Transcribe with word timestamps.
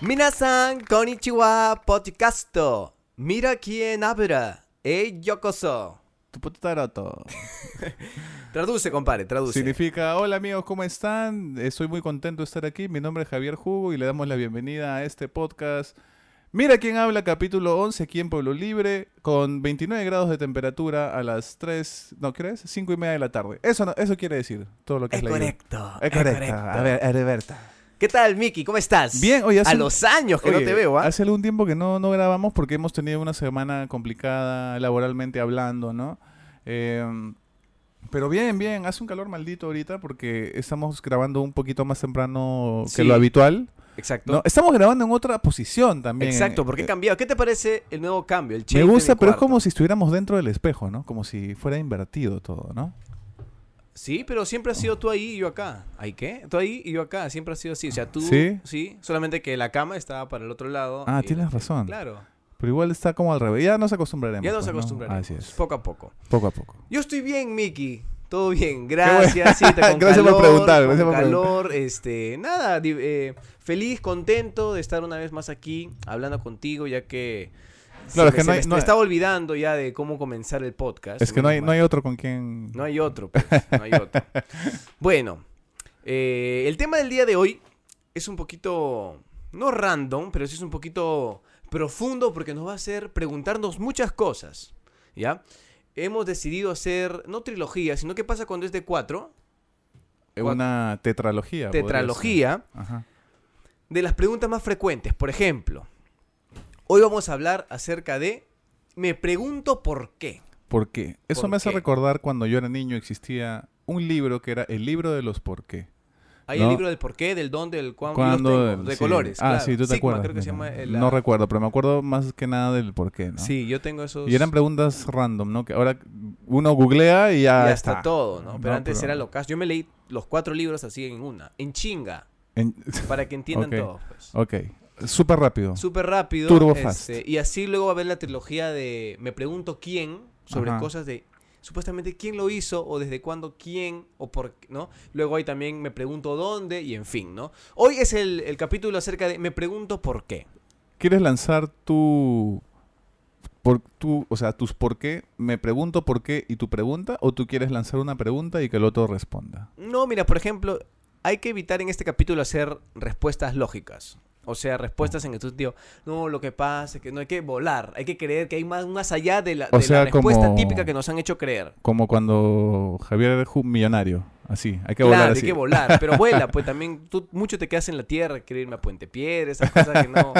Minasan, 0.00 0.80
konnichiwa, 0.80 1.82
podcasto. 1.84 2.94
Mira 3.16 3.56
quién 3.56 4.02
habla. 4.02 4.64
Hey, 4.82 5.18
yokoso. 5.20 5.98
Tu 6.30 6.40
puto 6.40 6.58
taroto. 6.60 7.22
Traduce, 8.52 8.90
compadre, 8.90 9.24
traduce. 9.26 9.52
Significa, 9.52 10.16
hola 10.16 10.36
amigos, 10.36 10.64
¿cómo 10.64 10.82
están? 10.84 11.56
Estoy 11.58 11.86
muy 11.86 12.00
contento 12.00 12.40
de 12.40 12.44
estar 12.44 12.64
aquí. 12.64 12.88
Mi 12.88 13.00
nombre 13.00 13.24
es 13.24 13.28
Javier 13.28 13.56
Jugo 13.56 13.92
y 13.92 13.98
le 13.98 14.06
damos 14.06 14.26
la 14.26 14.36
bienvenida 14.36 14.96
a 14.96 15.04
este 15.04 15.28
podcast. 15.28 15.96
Mira 16.52 16.78
quién 16.78 16.96
habla, 16.96 17.22
capítulo 17.22 17.78
11, 17.78 18.02
aquí 18.02 18.18
en 18.20 18.30
Pueblo 18.30 18.52
Libre, 18.54 19.08
con 19.22 19.60
29 19.62 20.04
grados 20.04 20.30
de 20.30 20.38
temperatura 20.38 21.16
a 21.16 21.22
las 21.22 21.58
3, 21.58 22.16
¿no 22.18 22.32
crees? 22.32 22.62
5 22.64 22.92
y 22.92 22.96
media 22.96 23.12
de 23.12 23.18
la 23.20 23.30
tarde. 23.30 23.60
Eso, 23.62 23.84
no- 23.84 23.94
eso 23.96 24.16
quiere 24.16 24.36
decir 24.36 24.66
todo 24.84 24.98
lo 24.98 25.08
que 25.08 25.16
Es 25.16 25.22
es 25.22 25.24
leído. 25.24 25.38
correcto. 25.38 25.92
Es 26.00 26.10
correcto. 26.10 26.54
A 26.54 26.80
ver, 26.82 26.98
Herberta. 27.04 27.58
¿Qué 28.00 28.08
tal, 28.08 28.34
Miki? 28.34 28.64
¿Cómo 28.64 28.78
estás? 28.78 29.20
Bien, 29.20 29.44
oye, 29.44 29.60
hace 29.60 29.72
A 29.72 29.74
un- 29.74 29.80
los 29.80 30.02
años 30.04 30.40
que 30.40 30.50
no 30.50 30.58
te 30.58 30.72
veo, 30.72 30.98
¿ah? 30.98 31.04
Hace 31.06 31.22
algún 31.22 31.42
tiempo 31.42 31.66
que 31.66 31.74
no, 31.74 31.98
no 32.00 32.10
grabamos 32.10 32.54
porque 32.54 32.76
hemos 32.76 32.94
tenido 32.94 33.20
una 33.20 33.34
semana 33.34 33.86
complicada 33.88 34.80
laboralmente 34.80 35.38
hablando, 35.38 35.92
¿no? 35.92 36.18
Eh, 36.64 37.04
pero 38.10 38.30
bien, 38.30 38.56
bien, 38.58 38.86
hace 38.86 39.02
un 39.04 39.06
calor 39.06 39.28
maldito 39.28 39.66
ahorita 39.66 39.98
porque 40.00 40.50
estamos 40.54 41.02
grabando 41.02 41.42
un 41.42 41.52
poquito 41.52 41.84
más 41.84 42.00
temprano 42.00 42.86
que 42.96 43.04
lo 43.04 43.12
habitual. 43.14 43.68
Exacto. 43.98 44.32
¿no? 44.32 44.42
Estamos 44.46 44.72
grabando 44.72 45.04
en 45.04 45.10
otra 45.12 45.38
posición 45.42 46.00
también. 46.00 46.32
Exacto, 46.32 46.64
porque 46.64 46.80
he 46.80 46.84
Eh, 46.84 46.88
cambiado. 46.88 47.18
¿Qué 47.18 47.26
te 47.26 47.36
parece 47.36 47.82
el 47.90 48.00
nuevo 48.00 48.24
cambio? 48.24 48.56
El 48.56 48.64
Me 48.72 48.82
gusta, 48.84 49.14
pero 49.14 49.32
es 49.32 49.36
como 49.36 49.60
si 49.60 49.68
estuviéramos 49.68 50.10
dentro 50.10 50.36
del 50.36 50.46
espejo, 50.46 50.90
¿no? 50.90 51.04
Como 51.04 51.22
si 51.22 51.54
fuera 51.54 51.76
invertido 51.76 52.40
todo, 52.40 52.70
¿no? 52.74 52.94
Sí, 53.94 54.24
pero 54.24 54.44
siempre 54.44 54.72
has 54.72 54.78
sido 54.78 54.98
tú 54.98 55.10
ahí 55.10 55.32
y 55.32 55.36
yo 55.38 55.48
acá. 55.48 55.84
¿Ay 55.98 56.12
qué? 56.12 56.46
Tú 56.48 56.56
ahí 56.58 56.80
y 56.84 56.92
yo 56.92 57.02
acá. 57.02 57.28
Siempre 57.30 57.52
ha 57.52 57.56
sido 57.56 57.72
así. 57.72 57.88
O 57.88 57.92
sea, 57.92 58.10
tú. 58.10 58.20
¿Sí? 58.20 58.60
Sí. 58.64 58.96
Solamente 59.00 59.42
que 59.42 59.56
la 59.56 59.70
cama 59.70 59.96
estaba 59.96 60.28
para 60.28 60.44
el 60.44 60.50
otro 60.50 60.68
lado. 60.68 61.04
Ah, 61.06 61.22
tienes 61.26 61.50
razón. 61.52 61.86
Claro. 61.86 62.20
Pero 62.58 62.70
igual 62.72 62.90
está 62.90 63.14
como 63.14 63.32
al 63.32 63.40
revés. 63.40 63.64
Ya 63.64 63.78
nos 63.78 63.92
acostumbraremos. 63.92 64.44
Ya 64.44 64.52
nos 64.52 64.64
pues, 64.64 64.74
¿no? 64.74 64.78
acostumbraremos. 64.78 65.24
Así 65.24 65.34
es. 65.34 65.52
Poco 65.52 65.74
a 65.74 65.82
poco. 65.82 66.12
Poco 66.28 66.46
a 66.46 66.50
poco. 66.50 66.76
Yo 66.90 67.00
estoy 67.00 67.20
bien, 67.20 67.54
Miki. 67.54 68.02
Todo 68.28 68.50
bien, 68.50 68.86
gracias. 68.86 69.58
Sí, 69.58 69.64
te- 69.74 69.80
con 69.80 69.98
Gracias 69.98 70.24
por 70.24 70.40
preguntar, 70.40 70.82
con 70.82 70.96
gracias 70.96 71.04
por 71.04 71.14
calor, 71.14 71.72
este, 71.74 72.36
nada, 72.38 72.80
eh, 72.84 73.34
feliz, 73.58 74.00
contento 74.00 74.72
de 74.72 74.80
estar 74.80 75.02
una 75.02 75.16
vez 75.16 75.32
más 75.32 75.48
aquí 75.48 75.90
hablando 76.06 76.40
contigo, 76.40 76.86
ya 76.86 77.06
que 77.06 77.50
se 78.10 78.14
Claro, 78.14 78.28
es 78.28 78.34
me- 78.34 78.38
que 78.38 78.44
no 78.44 78.46
me 78.48 78.52
hay- 78.52 78.58
est- 78.60 78.68
no 78.68 78.74
me 78.74 78.76
hay- 78.76 78.80
estaba 78.80 79.00
olvidando 79.00 79.56
ya 79.56 79.74
de 79.74 79.92
cómo 79.92 80.18
comenzar 80.18 80.62
el 80.62 80.74
podcast. 80.74 81.22
Es 81.22 81.32
que 81.32 81.40
no 81.42 81.48
hay, 81.48 81.60
no 81.60 81.72
hay 81.72 81.80
otro 81.80 82.02
con 82.02 82.16
quien... 82.16 82.70
No 82.72 82.84
hay 82.84 83.00
otro, 83.00 83.28
pues, 83.30 83.44
no 83.70 83.82
hay 83.82 83.92
otro. 83.92 84.22
Bueno, 85.00 85.44
eh, 86.04 86.64
el 86.66 86.76
tema 86.76 86.96
del 86.98 87.08
día 87.08 87.24
de 87.26 87.36
hoy 87.36 87.60
es 88.14 88.28
un 88.28 88.36
poquito, 88.36 89.22
no 89.52 89.70
random, 89.70 90.30
pero 90.32 90.46
sí 90.46 90.54
es 90.56 90.62
un 90.62 90.70
poquito 90.70 91.42
profundo 91.70 92.32
porque 92.34 92.52
nos 92.54 92.66
va 92.66 92.72
a 92.72 92.74
hacer 92.76 93.12
preguntarnos 93.12 93.78
muchas 93.78 94.10
cosas, 94.12 94.74
¿ya? 95.14 95.42
Hemos 95.96 96.26
decidido 96.26 96.70
hacer, 96.70 97.22
no 97.28 97.42
trilogía, 97.42 97.96
sino 97.96 98.14
qué 98.14 98.24
pasa 98.24 98.46
cuando 98.46 98.66
es 98.66 98.72
de 98.72 98.84
cuatro, 98.84 99.32
Una 100.36 100.98
tetralogía. 101.02 101.70
tetralogía, 101.70 102.64
Ajá. 102.74 103.04
de 103.88 104.02
las 104.02 104.14
preguntas 104.14 104.48
más 104.48 104.62
frecuentes. 104.62 105.12
Por 105.14 105.28
ejemplo, 105.30 105.86
hoy 106.92 107.02
vamos 107.02 107.28
a 107.28 107.34
hablar 107.34 107.68
acerca 107.70 108.18
de, 108.18 108.48
me 108.96 109.14
pregunto 109.14 109.80
por 109.82 110.10
qué. 110.18 110.42
¿Por 110.66 110.88
qué? 110.88 111.18
Eso 111.28 111.42
¿Por 111.42 111.50
me 111.50 111.56
hace 111.56 111.68
qué? 111.70 111.76
recordar 111.76 112.20
cuando 112.20 112.46
yo 112.46 112.58
era 112.58 112.68
niño 112.68 112.96
existía 112.96 113.68
un 113.86 114.08
libro 114.08 114.42
que 114.42 114.50
era 114.50 114.64
el 114.64 114.84
libro 114.84 115.12
de 115.12 115.22
los 115.22 115.38
por 115.38 115.62
qué. 115.64 115.86
Hay 116.48 116.58
No. 116.58 116.64
el 116.64 116.70
libro 116.70 116.88
del 116.88 116.98
por 116.98 117.14
qué, 117.14 117.36
del 117.36 117.48
dónde, 117.52 117.76
del 117.76 117.94
cuándo, 117.94 118.76
de 118.82 118.92
sí. 118.94 118.98
colores. 118.98 119.38
Ah, 119.40 119.50
claro. 119.50 119.64
sí, 119.64 119.72
tú 119.76 119.84
te 119.84 119.94
Sigma, 119.94 119.96
acuerdas. 119.98 120.22
creo 120.22 120.34
que 120.34 120.42
se 120.42 120.52
mira. 120.52 120.66
llama 120.70 120.82
el- 120.82 120.92
No 120.98 121.08
recuerdo, 121.10 121.46
pero 121.46 121.60
me 121.60 121.68
acuerdo 121.68 122.02
más 122.02 122.32
que 122.32 122.48
nada 122.48 122.72
del 122.72 122.92
por 122.92 123.12
qué, 123.12 123.30
¿no? 123.30 123.38
Sí, 123.38 123.68
yo 123.68 123.80
tengo 123.80 124.02
esos. 124.02 124.28
Y 124.28 124.34
eran 124.34 124.50
preguntas 124.50 125.06
random, 125.06 125.52
¿no? 125.52 125.64
Que 125.64 125.74
ahora 125.74 125.96
uno 126.46 126.72
googlea 126.72 127.32
y 127.32 127.42
ya, 127.42 127.66
ya 127.66 127.72
está. 127.72 127.90
está 127.92 128.02
todo, 128.02 128.42
¿no? 128.42 128.56
Pero 128.60 128.72
No, 128.72 128.78
antes 128.78 128.98
pero- 128.98 129.12
era 129.12 129.14
lo 129.14 129.30
caso. 129.30 129.48
Yo 129.48 129.56
me 129.56 129.66
leí 129.66 129.86
los 130.08 130.26
cuatro 130.26 130.52
libros 130.52 130.82
así 130.82 131.04
en 131.04 131.20
una, 131.20 131.52
en 131.56 131.72
chinga, 131.72 132.26
En- 132.56 132.74
para 133.06 133.28
que 133.28 133.36
entiendan 133.36 133.70
Ok. 133.72 133.76
todo. 133.78 134.00
Pues. 134.08 134.30
Ok, 134.34 134.54
súper 135.06 135.38
rápido. 135.38 135.76
Súper 135.76 136.06
rápido. 136.06 136.48
Turbo 136.48 136.72
este, 136.72 136.82
fast. 136.82 137.10
Y 137.26 137.38
así 137.38 137.66
luego 137.66 137.86
va 137.86 137.92
a 137.92 137.94
ver 137.94 138.06
la 138.06 138.18
trilogía 138.18 138.70
de 138.70 139.16
Me 139.20 139.32
pregunto 139.32 139.78
quién, 139.80 140.20
sobre 140.44 140.70
Ajá. 140.70 140.80
cosas 140.80 141.06
de 141.06 141.24
supuestamente 141.62 142.16
quién 142.16 142.36
lo 142.36 142.48
hizo 142.48 142.86
o 142.86 142.98
desde 142.98 143.20
cuándo 143.20 143.56
quién 143.58 144.06
o 144.16 144.32
por 144.32 144.54
qué, 144.54 144.68
¿no? 144.70 144.88
Luego 145.12 145.36
hay 145.36 145.44
también 145.44 145.82
Me 145.82 145.90
pregunto 145.90 146.36
dónde 146.36 146.82
y 146.82 146.94
en 146.94 147.04
fin, 147.04 147.34
¿no? 147.34 147.52
Hoy 147.74 147.96
es 147.96 148.12
el, 148.12 148.40
el 148.40 148.56
capítulo 148.56 148.96
acerca 148.98 149.28
de 149.28 149.38
Me 149.38 149.50
pregunto 149.50 150.00
por 150.00 150.24
qué. 150.24 150.46
¿Quieres 150.98 151.20
lanzar 151.20 151.68
tu... 151.68 152.62
Por, 153.62 153.80
tu, 153.98 154.26
o 154.30 154.36
sea, 154.38 154.54
tus 154.54 154.72
por 154.72 154.96
qué, 154.96 155.24
me 155.36 155.58
pregunto 155.58 156.06
por 156.06 156.22
qué 156.22 156.46
y 156.48 156.56
tu 156.56 156.70
pregunta, 156.70 157.18
o 157.20 157.32
tú 157.32 157.46
quieres 157.46 157.70
lanzar 157.70 158.00
una 158.00 158.16
pregunta 158.16 158.62
y 158.62 158.70
que 158.70 158.78
el 158.78 158.84
otro 158.84 159.06
responda. 159.06 159.70
No, 159.76 160.06
mira, 160.06 160.24
por 160.24 160.38
ejemplo, 160.38 160.78
hay 161.22 161.38
que 161.38 161.50
evitar 161.50 161.82
en 161.82 161.90
este 161.90 162.04
capítulo 162.04 162.40
hacer 162.40 162.78
respuestas 162.94 163.54
lógicas. 163.54 164.18
O 164.46 164.54
sea, 164.54 164.78
respuestas 164.78 165.24
en 165.26 165.34
el 165.34 165.40
sentido, 165.40 165.74
no, 166.06 166.28
lo 166.28 166.40
que 166.40 166.50
pasa 166.50 166.96
es 166.98 167.02
que 167.02 167.12
no 167.12 167.20
hay 167.20 167.26
que 167.26 167.40
volar, 167.42 167.92
hay 167.94 168.04
que 168.06 168.16
creer 168.16 168.48
que 168.48 168.56
hay 168.56 168.64
más, 168.64 168.86
más 168.86 169.12
allá 169.12 169.42
de 169.42 169.54
la, 169.54 169.68
respuesta 169.70 170.08
como- 170.10 170.54
típica 170.56 170.84
que 170.84 170.94
nos 170.94 171.08
han 171.10 171.18
hecho 171.18 171.36
creer. 171.36 171.74
Como 171.82 172.06
cuando 172.08 172.98
Javier 173.06 173.32
era 173.32 173.50
un 173.54 173.70
millonario, 173.70 174.24
así, 174.48 174.80
hay 174.86 174.94
que 174.94 175.02
claro, 175.04 175.08
volar 175.10 175.26
hay 175.26 175.32
así. 175.32 175.46
que 175.46 175.52
volar, 175.52 175.98
pero 176.00 176.16
vuela, 176.16 176.48
pues 176.48 176.64
también 176.64 177.06
tú 177.10 177.28
mucho 177.32 177.58
te 177.58 177.68
quedas 177.68 177.88
en 177.90 177.98
la 177.98 178.02
tierra, 178.04 178.40
quiero 178.40 178.60
irme 178.60 178.76
a 178.76 178.80
Puente 178.80 179.06
Piedra, 179.06 179.52
esas 179.52 179.70
cosas 179.70 180.02
que 180.06 180.08
no. 180.08 180.32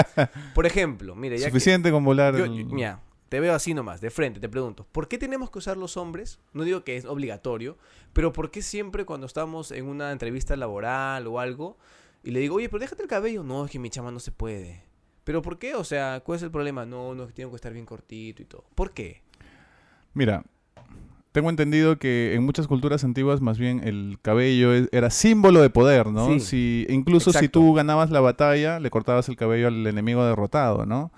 Por 0.54 0.64
ejemplo, 0.66 1.14
mire, 1.14 1.36
ya 1.38 1.44
que- 1.46 1.50
Suficiente 1.50 1.90
con 1.90 2.02
volar. 2.02 2.34
yo- 2.36 2.46
yo- 2.46 2.64
mira, 2.66 3.00
te 3.28 3.38
veo 3.38 3.54
así 3.54 3.74
nomás, 3.74 4.00
de 4.00 4.10
frente, 4.10 4.40
te 4.40 4.48
pregunto, 4.48 4.86
¿por 4.90 5.08
qué 5.08 5.18
tenemos 5.18 5.50
que 5.50 5.58
usar 5.58 5.76
los 5.76 5.96
hombres? 5.98 6.40
No 6.54 6.64
digo 6.64 6.82
que 6.84 6.96
es 6.96 7.04
obligatorio, 7.04 7.76
pero 8.14 8.32
¿por 8.32 8.50
qué 8.50 8.62
siempre 8.62 9.04
cuando 9.04 9.26
estamos 9.26 9.70
en 9.70 9.86
una 9.86 10.10
entrevista 10.10 10.56
laboral 10.56 11.26
o 11.28 11.38
algo 11.38 11.76
y 12.24 12.30
le 12.30 12.40
digo, 12.40 12.56
oye, 12.56 12.68
pero 12.68 12.80
déjate 12.80 13.02
el 13.02 13.08
cabello? 13.08 13.42
No, 13.42 13.64
es 13.64 13.70
que 13.70 13.78
mi 13.78 13.90
chama 13.90 14.10
no 14.10 14.20
se 14.20 14.32
puede. 14.32 14.82
¿Pero 15.24 15.42
por 15.42 15.58
qué? 15.58 15.74
O 15.74 15.84
sea, 15.84 16.20
¿cuál 16.24 16.36
es 16.36 16.42
el 16.42 16.50
problema? 16.50 16.84
No, 16.86 17.14
no, 17.14 17.22
es 17.24 17.28
que 17.28 17.34
tengo 17.34 17.50
que 17.50 17.56
estar 17.56 17.72
bien 17.72 17.86
cortito 17.86 18.42
y 18.42 18.46
todo. 18.46 18.64
¿Por 18.74 18.92
qué? 18.92 19.22
Mira, 20.14 20.44
tengo 21.32 21.48
entendido 21.50 21.98
que 21.98 22.34
en 22.34 22.42
muchas 22.42 22.66
culturas 22.66 23.04
antiguas 23.04 23.40
más 23.40 23.56
bien 23.58 23.80
el 23.86 24.18
cabello 24.22 24.72
es- 24.74 24.88
era 24.90 25.10
símbolo 25.10 25.60
de 25.62 25.70
poder, 25.70 26.06
¿no? 26.08 26.26
Sí. 26.26 26.40
Si, 26.40 26.86
incluso 26.88 27.32
si 27.32 27.48
tú 27.48 27.72
ganabas 27.74 28.10
la 28.10 28.20
batalla, 28.20 28.80
le 28.80 28.90
cortabas 28.90 29.28
el 29.28 29.36
cabello 29.36 29.68
al 29.68 29.86
enemigo 29.86 30.24
derrotado, 30.24 30.86
¿no? 30.86 31.12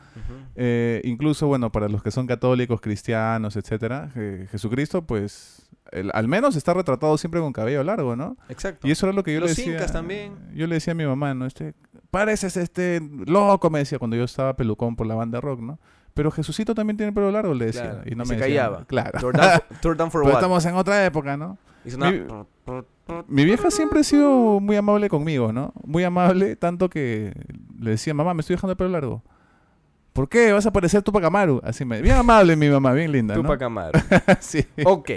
Eh, 0.54 1.00
incluso, 1.04 1.46
bueno, 1.46 1.72
para 1.72 1.88
los 1.88 2.02
que 2.02 2.10
son 2.10 2.26
católicos, 2.26 2.80
cristianos, 2.82 3.56
etcétera, 3.56 4.10
Je- 4.14 4.46
Jesucristo, 4.48 5.00
pues, 5.06 5.61
el- 5.92 6.10
al 6.14 6.28
menos 6.28 6.56
está 6.56 6.74
retratado 6.74 7.16
siempre 7.18 7.40
con 7.40 7.52
cabello 7.52 7.82
largo, 7.84 8.16
¿no? 8.16 8.36
Exacto. 8.48 8.86
Y 8.86 8.90
eso 8.90 9.06
era 9.06 9.14
lo 9.14 9.22
que 9.22 9.32
yo 9.34 9.40
Los 9.40 9.50
le 9.50 9.54
decía. 9.56 9.74
incas 9.74 9.92
también. 9.92 10.34
Yo 10.54 10.66
le 10.66 10.74
decía 10.76 10.92
a 10.92 10.94
mi 10.96 11.04
mamá, 11.06 11.34
¿no? 11.34 11.46
Este, 11.46 11.74
pareces 12.10 12.56
este 12.56 13.00
loco, 13.26 13.70
me 13.70 13.78
decía 13.80 13.98
cuando 13.98 14.16
yo 14.16 14.24
estaba 14.24 14.54
pelucón 14.56 14.96
por 14.96 15.06
la 15.06 15.14
banda 15.14 15.40
rock, 15.40 15.60
¿no? 15.60 15.78
Pero 16.14 16.30
Jesucito 16.30 16.74
también 16.74 16.96
tiene 16.98 17.12
pelo 17.12 17.30
largo, 17.30 17.54
le 17.54 17.66
decía. 17.66 17.82
Claro, 17.92 18.02
Y 18.04 18.10
no 18.10 18.24
y 18.24 18.26
me 18.26 18.26
se 18.26 18.34
decía, 18.36 18.46
callaba. 18.64 18.84
Claro. 18.84 19.18
Turn 19.80 19.96
down 19.96 20.10
for- 20.10 20.22
Pero 20.22 20.34
what? 20.34 20.40
estamos 20.42 20.64
en 20.66 20.74
otra 20.74 21.04
época, 21.06 21.36
¿no? 21.36 21.56
Mi- 21.84 22.22
Mi 23.28 23.44
vieja 23.44 23.70
siempre 23.70 24.00
ha 24.00 24.04
sido 24.04 24.60
muy 24.60 24.76
amable 24.76 25.08
conmigo, 25.08 25.52
¿no? 25.52 25.72
Muy 25.84 26.04
amable, 26.04 26.54
tanto 26.56 26.88
que 26.88 27.32
le 27.80 27.90
decía, 27.92 28.14
mamá, 28.14 28.34
me 28.34 28.40
estoy 28.40 28.56
dejando 28.56 28.72
el 28.72 28.76
pelo 28.76 28.90
largo. 28.90 29.22
¿Por 30.12 30.28
qué? 30.28 30.52
Vas 30.52 30.66
a 30.66 30.70
parecer 30.72 31.02
Tupac 31.02 31.24
Amaru. 31.24 31.60
Así 31.64 31.84
me... 31.86 32.00
Bien 32.02 32.16
amable 32.16 32.54
mi 32.54 32.68
mamá, 32.68 32.92
bien 32.92 33.10
linda, 33.10 33.34
¿no? 33.34 33.42
Tupac 33.42 33.62
Amaru. 33.62 33.98
sí. 34.40 34.64
Ok. 34.84 35.10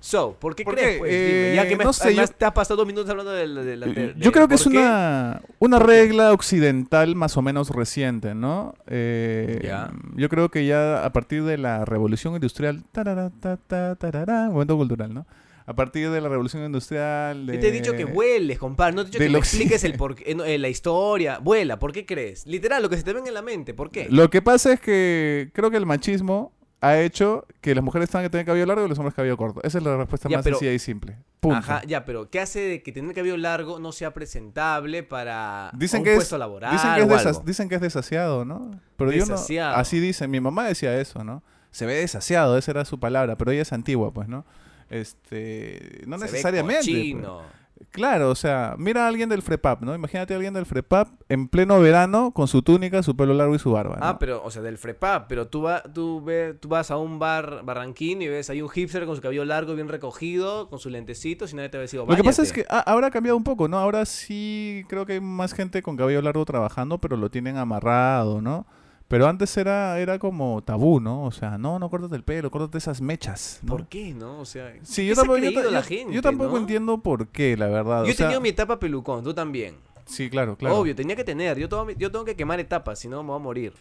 So, 0.00 0.32
¿por 0.40 0.54
qué 0.56 0.64
¿Por 0.64 0.74
crees? 0.74 0.92
qué? 0.94 0.98
Pues? 0.98 1.10
Dime, 1.12 1.54
ya 1.54 1.64
Eh, 1.64 1.68
que 1.68 1.76
me 1.76 1.84
no 1.84 1.92
sé, 1.92 2.14
yo- 2.14 2.26
te 2.26 2.44
has 2.46 2.52
pasado 2.52 2.78
dos 2.78 2.86
minutos 2.86 3.08
hablando 3.10 3.32
de, 3.32 3.46
la- 3.46 3.62
de 3.62 3.76
la- 3.76 3.86
de- 3.86 4.14
Yo 4.16 4.32
creo 4.32 4.48
que 4.48 4.54
es 4.54 4.62
qué. 4.62 4.70
una, 4.70 5.42
una 5.58 5.78
regla 5.78 6.32
occidental 6.32 7.14
más 7.16 7.36
o 7.36 7.42
menos 7.42 7.68
reciente, 7.70 8.34
¿no? 8.34 8.74
Eh, 8.86 9.60
Ya. 9.62 9.90
Yo 10.16 10.28
creo 10.30 10.48
que 10.50 10.64
ya 10.66 11.04
a 11.04 11.12
partir 11.12 11.44
de 11.44 11.58
la 11.58 11.84
revolución 11.84 12.34
industrial, 12.34 12.82
tarara, 12.92 13.30
ta, 13.40 13.58
ta, 13.58 13.94
tarara, 13.96 14.48
momento 14.48 14.76
cultural, 14.76 15.12
¿no? 15.12 15.26
A 15.66 15.74
partir 15.74 16.10
de 16.10 16.20
la 16.20 16.28
revolución 16.28 16.64
industrial... 16.64 17.46
Yo 17.46 17.60
te 17.60 17.68
he 17.68 17.70
dicho 17.70 17.92
que 17.92 18.04
vueles, 18.06 18.58
compadre. 18.58 18.94
No 18.96 19.02
te 19.04 19.08
he 19.08 19.10
dicho 19.12 19.24
que 19.24 19.30
me 19.30 19.38
expliques 19.38 19.84
el 19.84 19.94
por 19.94 20.12
eh, 20.20 20.34
eh, 20.46 20.58
la 20.58 20.68
historia. 20.68 21.38
Vuela, 21.38 21.78
¿por 21.78 21.92
qué 21.92 22.04
crees? 22.06 22.44
Literal, 22.46 22.82
lo 22.82 22.88
que 22.88 22.96
se 22.96 23.02
te 23.04 23.12
venga 23.12 23.28
en 23.28 23.34
la 23.34 23.42
mente. 23.42 23.72
¿Por 23.74 23.90
qué? 23.90 24.08
Lo 24.10 24.30
que 24.30 24.42
pasa 24.42 24.72
es 24.72 24.80
que 24.80 25.50
creo 25.52 25.70
que 25.70 25.76
el 25.76 25.86
machismo 25.86 26.52
ha 26.82 26.98
hecho 27.00 27.46
que 27.60 27.74
las 27.74 27.84
mujeres 27.84 28.08
tengan 28.08 28.24
que 28.24 28.30
tener 28.30 28.46
cabello 28.46 28.64
largo 28.66 28.86
y 28.86 28.88
los 28.88 28.98
hombres 28.98 29.14
cabello 29.14 29.36
corto. 29.36 29.60
Esa 29.62 29.78
es 29.78 29.84
la 29.84 29.96
respuesta 29.96 30.28
Ya, 30.28 30.38
más 30.38 30.44
pero- 30.44 30.56
sencilla 30.56 30.72
y 30.72 30.78
simple. 30.78 31.16
Punto. 31.40 31.56
Ajá, 31.58 31.82
ya, 31.86 32.04
pero 32.04 32.28
¿qué 32.28 32.38
hace 32.40 32.60
de 32.60 32.82
que 32.82 32.92
tener 32.92 33.14
cabello 33.14 33.36
largo 33.38 33.78
no 33.78 33.92
sea 33.92 34.12
presentable 34.12 35.02
para 35.02 35.70
Dicen 35.74 36.00
un 36.00 36.04
que, 36.04 36.10
es, 36.12 36.16
puesto 36.16 36.36
laboral 36.38 36.72
dicen, 36.72 36.94
que 36.94 37.00
es 37.00 37.06
o 37.06 37.10
desas- 37.10 37.26
algo? 37.28 37.42
dicen 37.46 37.68
que 37.70 37.74
es 37.76 37.80
desasiado, 37.80 38.44
¿no? 38.44 38.70
Pero 38.96 39.10
yo 39.12 39.20
Desasiado. 39.24 39.72
no. 39.72 39.78
Así 39.78 40.00
dice, 40.00 40.28
mi 40.28 40.40
mamá 40.40 40.64
decía 40.66 40.98
eso, 41.00 41.24
¿no? 41.24 41.42
Se 41.70 41.86
ve 41.86 41.94
desasiado, 41.94 42.58
esa 42.58 42.70
era 42.72 42.84
su 42.84 42.98
palabra, 43.00 43.36
pero 43.36 43.52
ella 43.52 43.62
es 43.62 43.72
antigua, 43.72 44.12
pues, 44.12 44.28
¿no? 44.28 44.44
Este. 44.90 46.02
No 46.06 46.18
Se 46.18 46.24
ve 46.26 46.30
necesariamente. 46.32 46.80
cochino. 46.86 47.38
pues. 47.38 47.59
Claro, 47.90 48.30
o 48.30 48.34
sea, 48.34 48.74
mira 48.78 49.04
a 49.04 49.08
alguien 49.08 49.28
del 49.28 49.42
FREPAP, 49.42 49.82
¿no? 49.82 49.94
Imagínate 49.94 50.34
a 50.34 50.36
alguien 50.36 50.54
del 50.54 50.66
FREPAP 50.66 51.08
en 51.28 51.48
pleno 51.48 51.80
verano 51.80 52.32
con 52.32 52.46
su 52.46 52.62
túnica, 52.62 53.02
su 53.02 53.16
pelo 53.16 53.34
largo 53.34 53.54
y 53.54 53.58
su 53.58 53.72
barba. 53.72 53.96
¿no? 53.96 54.04
Ah, 54.06 54.18
pero, 54.18 54.42
o 54.44 54.50
sea, 54.50 54.62
del 54.62 54.78
FREPAP, 54.78 55.26
pero 55.28 55.48
tú, 55.48 55.62
va, 55.62 55.82
tú, 55.82 56.22
ve, 56.22 56.54
tú 56.54 56.68
vas 56.68 56.90
a 56.90 56.98
un 56.98 57.18
bar 57.18 57.62
barranquín 57.64 58.22
y 58.22 58.28
ves 58.28 58.50
ahí 58.50 58.60
un 58.62 58.68
hipster 58.68 59.06
con 59.06 59.16
su 59.16 59.22
cabello 59.22 59.44
largo, 59.44 59.74
bien 59.74 59.88
recogido, 59.88 60.68
con 60.68 60.78
sus 60.78 60.92
lentecitos 60.92 61.52
y 61.52 61.56
nadie 61.56 61.70
te 61.70 61.78
va 61.78 61.82
a 61.82 61.82
decir, 61.82 62.00
Lo 62.00 62.16
que 62.16 62.22
pasa 62.22 62.42
es 62.42 62.52
que 62.52 62.66
ah, 62.68 62.84
ahora 62.86 63.08
ha 63.08 63.10
cambiado 63.10 63.36
un 63.36 63.44
poco, 63.44 63.66
¿no? 63.66 63.78
Ahora 63.78 64.04
sí 64.04 64.84
creo 64.88 65.06
que 65.06 65.14
hay 65.14 65.20
más 65.20 65.54
gente 65.54 65.82
con 65.82 65.96
cabello 65.96 66.22
largo 66.22 66.44
trabajando, 66.44 66.98
pero 66.98 67.16
lo 67.16 67.30
tienen 67.30 67.56
amarrado, 67.56 68.40
¿no? 68.40 68.66
Pero 69.10 69.26
antes 69.26 69.56
era, 69.56 69.98
era 69.98 70.20
como 70.20 70.62
tabú, 70.62 71.00
¿no? 71.00 71.24
O 71.24 71.32
sea, 71.32 71.58
no, 71.58 71.80
no 71.80 71.90
córtate 71.90 72.14
el 72.14 72.22
pelo, 72.22 72.48
córtate 72.48 72.78
esas 72.78 73.00
mechas. 73.00 73.58
¿no? 73.62 73.68
¿Por 73.72 73.88
qué, 73.88 74.14
no? 74.14 74.38
O 74.38 74.44
sea, 74.44 74.72
Sí, 74.84 75.02
¿qué 75.02 75.08
yo 75.08 75.14
tampoco, 75.16 75.38
yo, 75.38 75.42
creído 75.46 75.62
ta- 75.64 75.70
la 75.72 75.80
yo- 75.80 75.86
gente, 75.88 76.14
yo 76.14 76.22
tampoco 76.22 76.52
no? 76.52 76.58
entiendo 76.58 76.98
por 77.02 77.26
qué, 77.26 77.56
la 77.56 77.66
verdad. 77.66 78.04
Yo 78.04 78.12
he 78.12 78.14
tenido 78.14 78.40
mi 78.40 78.50
etapa 78.50 78.78
pelucón, 78.78 79.24
tú 79.24 79.34
también. 79.34 79.74
Sí, 80.06 80.30
claro, 80.30 80.56
claro. 80.56 80.76
Obvio, 80.78 80.94
tenía 80.94 81.16
que 81.16 81.24
tener. 81.24 81.58
Yo 81.58 81.68
tengo, 81.68 81.90
yo 81.90 82.12
tengo 82.12 82.24
que 82.24 82.36
quemar 82.36 82.60
etapas, 82.60 83.00
si 83.00 83.08
no 83.08 83.20
me 83.24 83.30
voy 83.30 83.36
a 83.36 83.42
morir. 83.42 83.72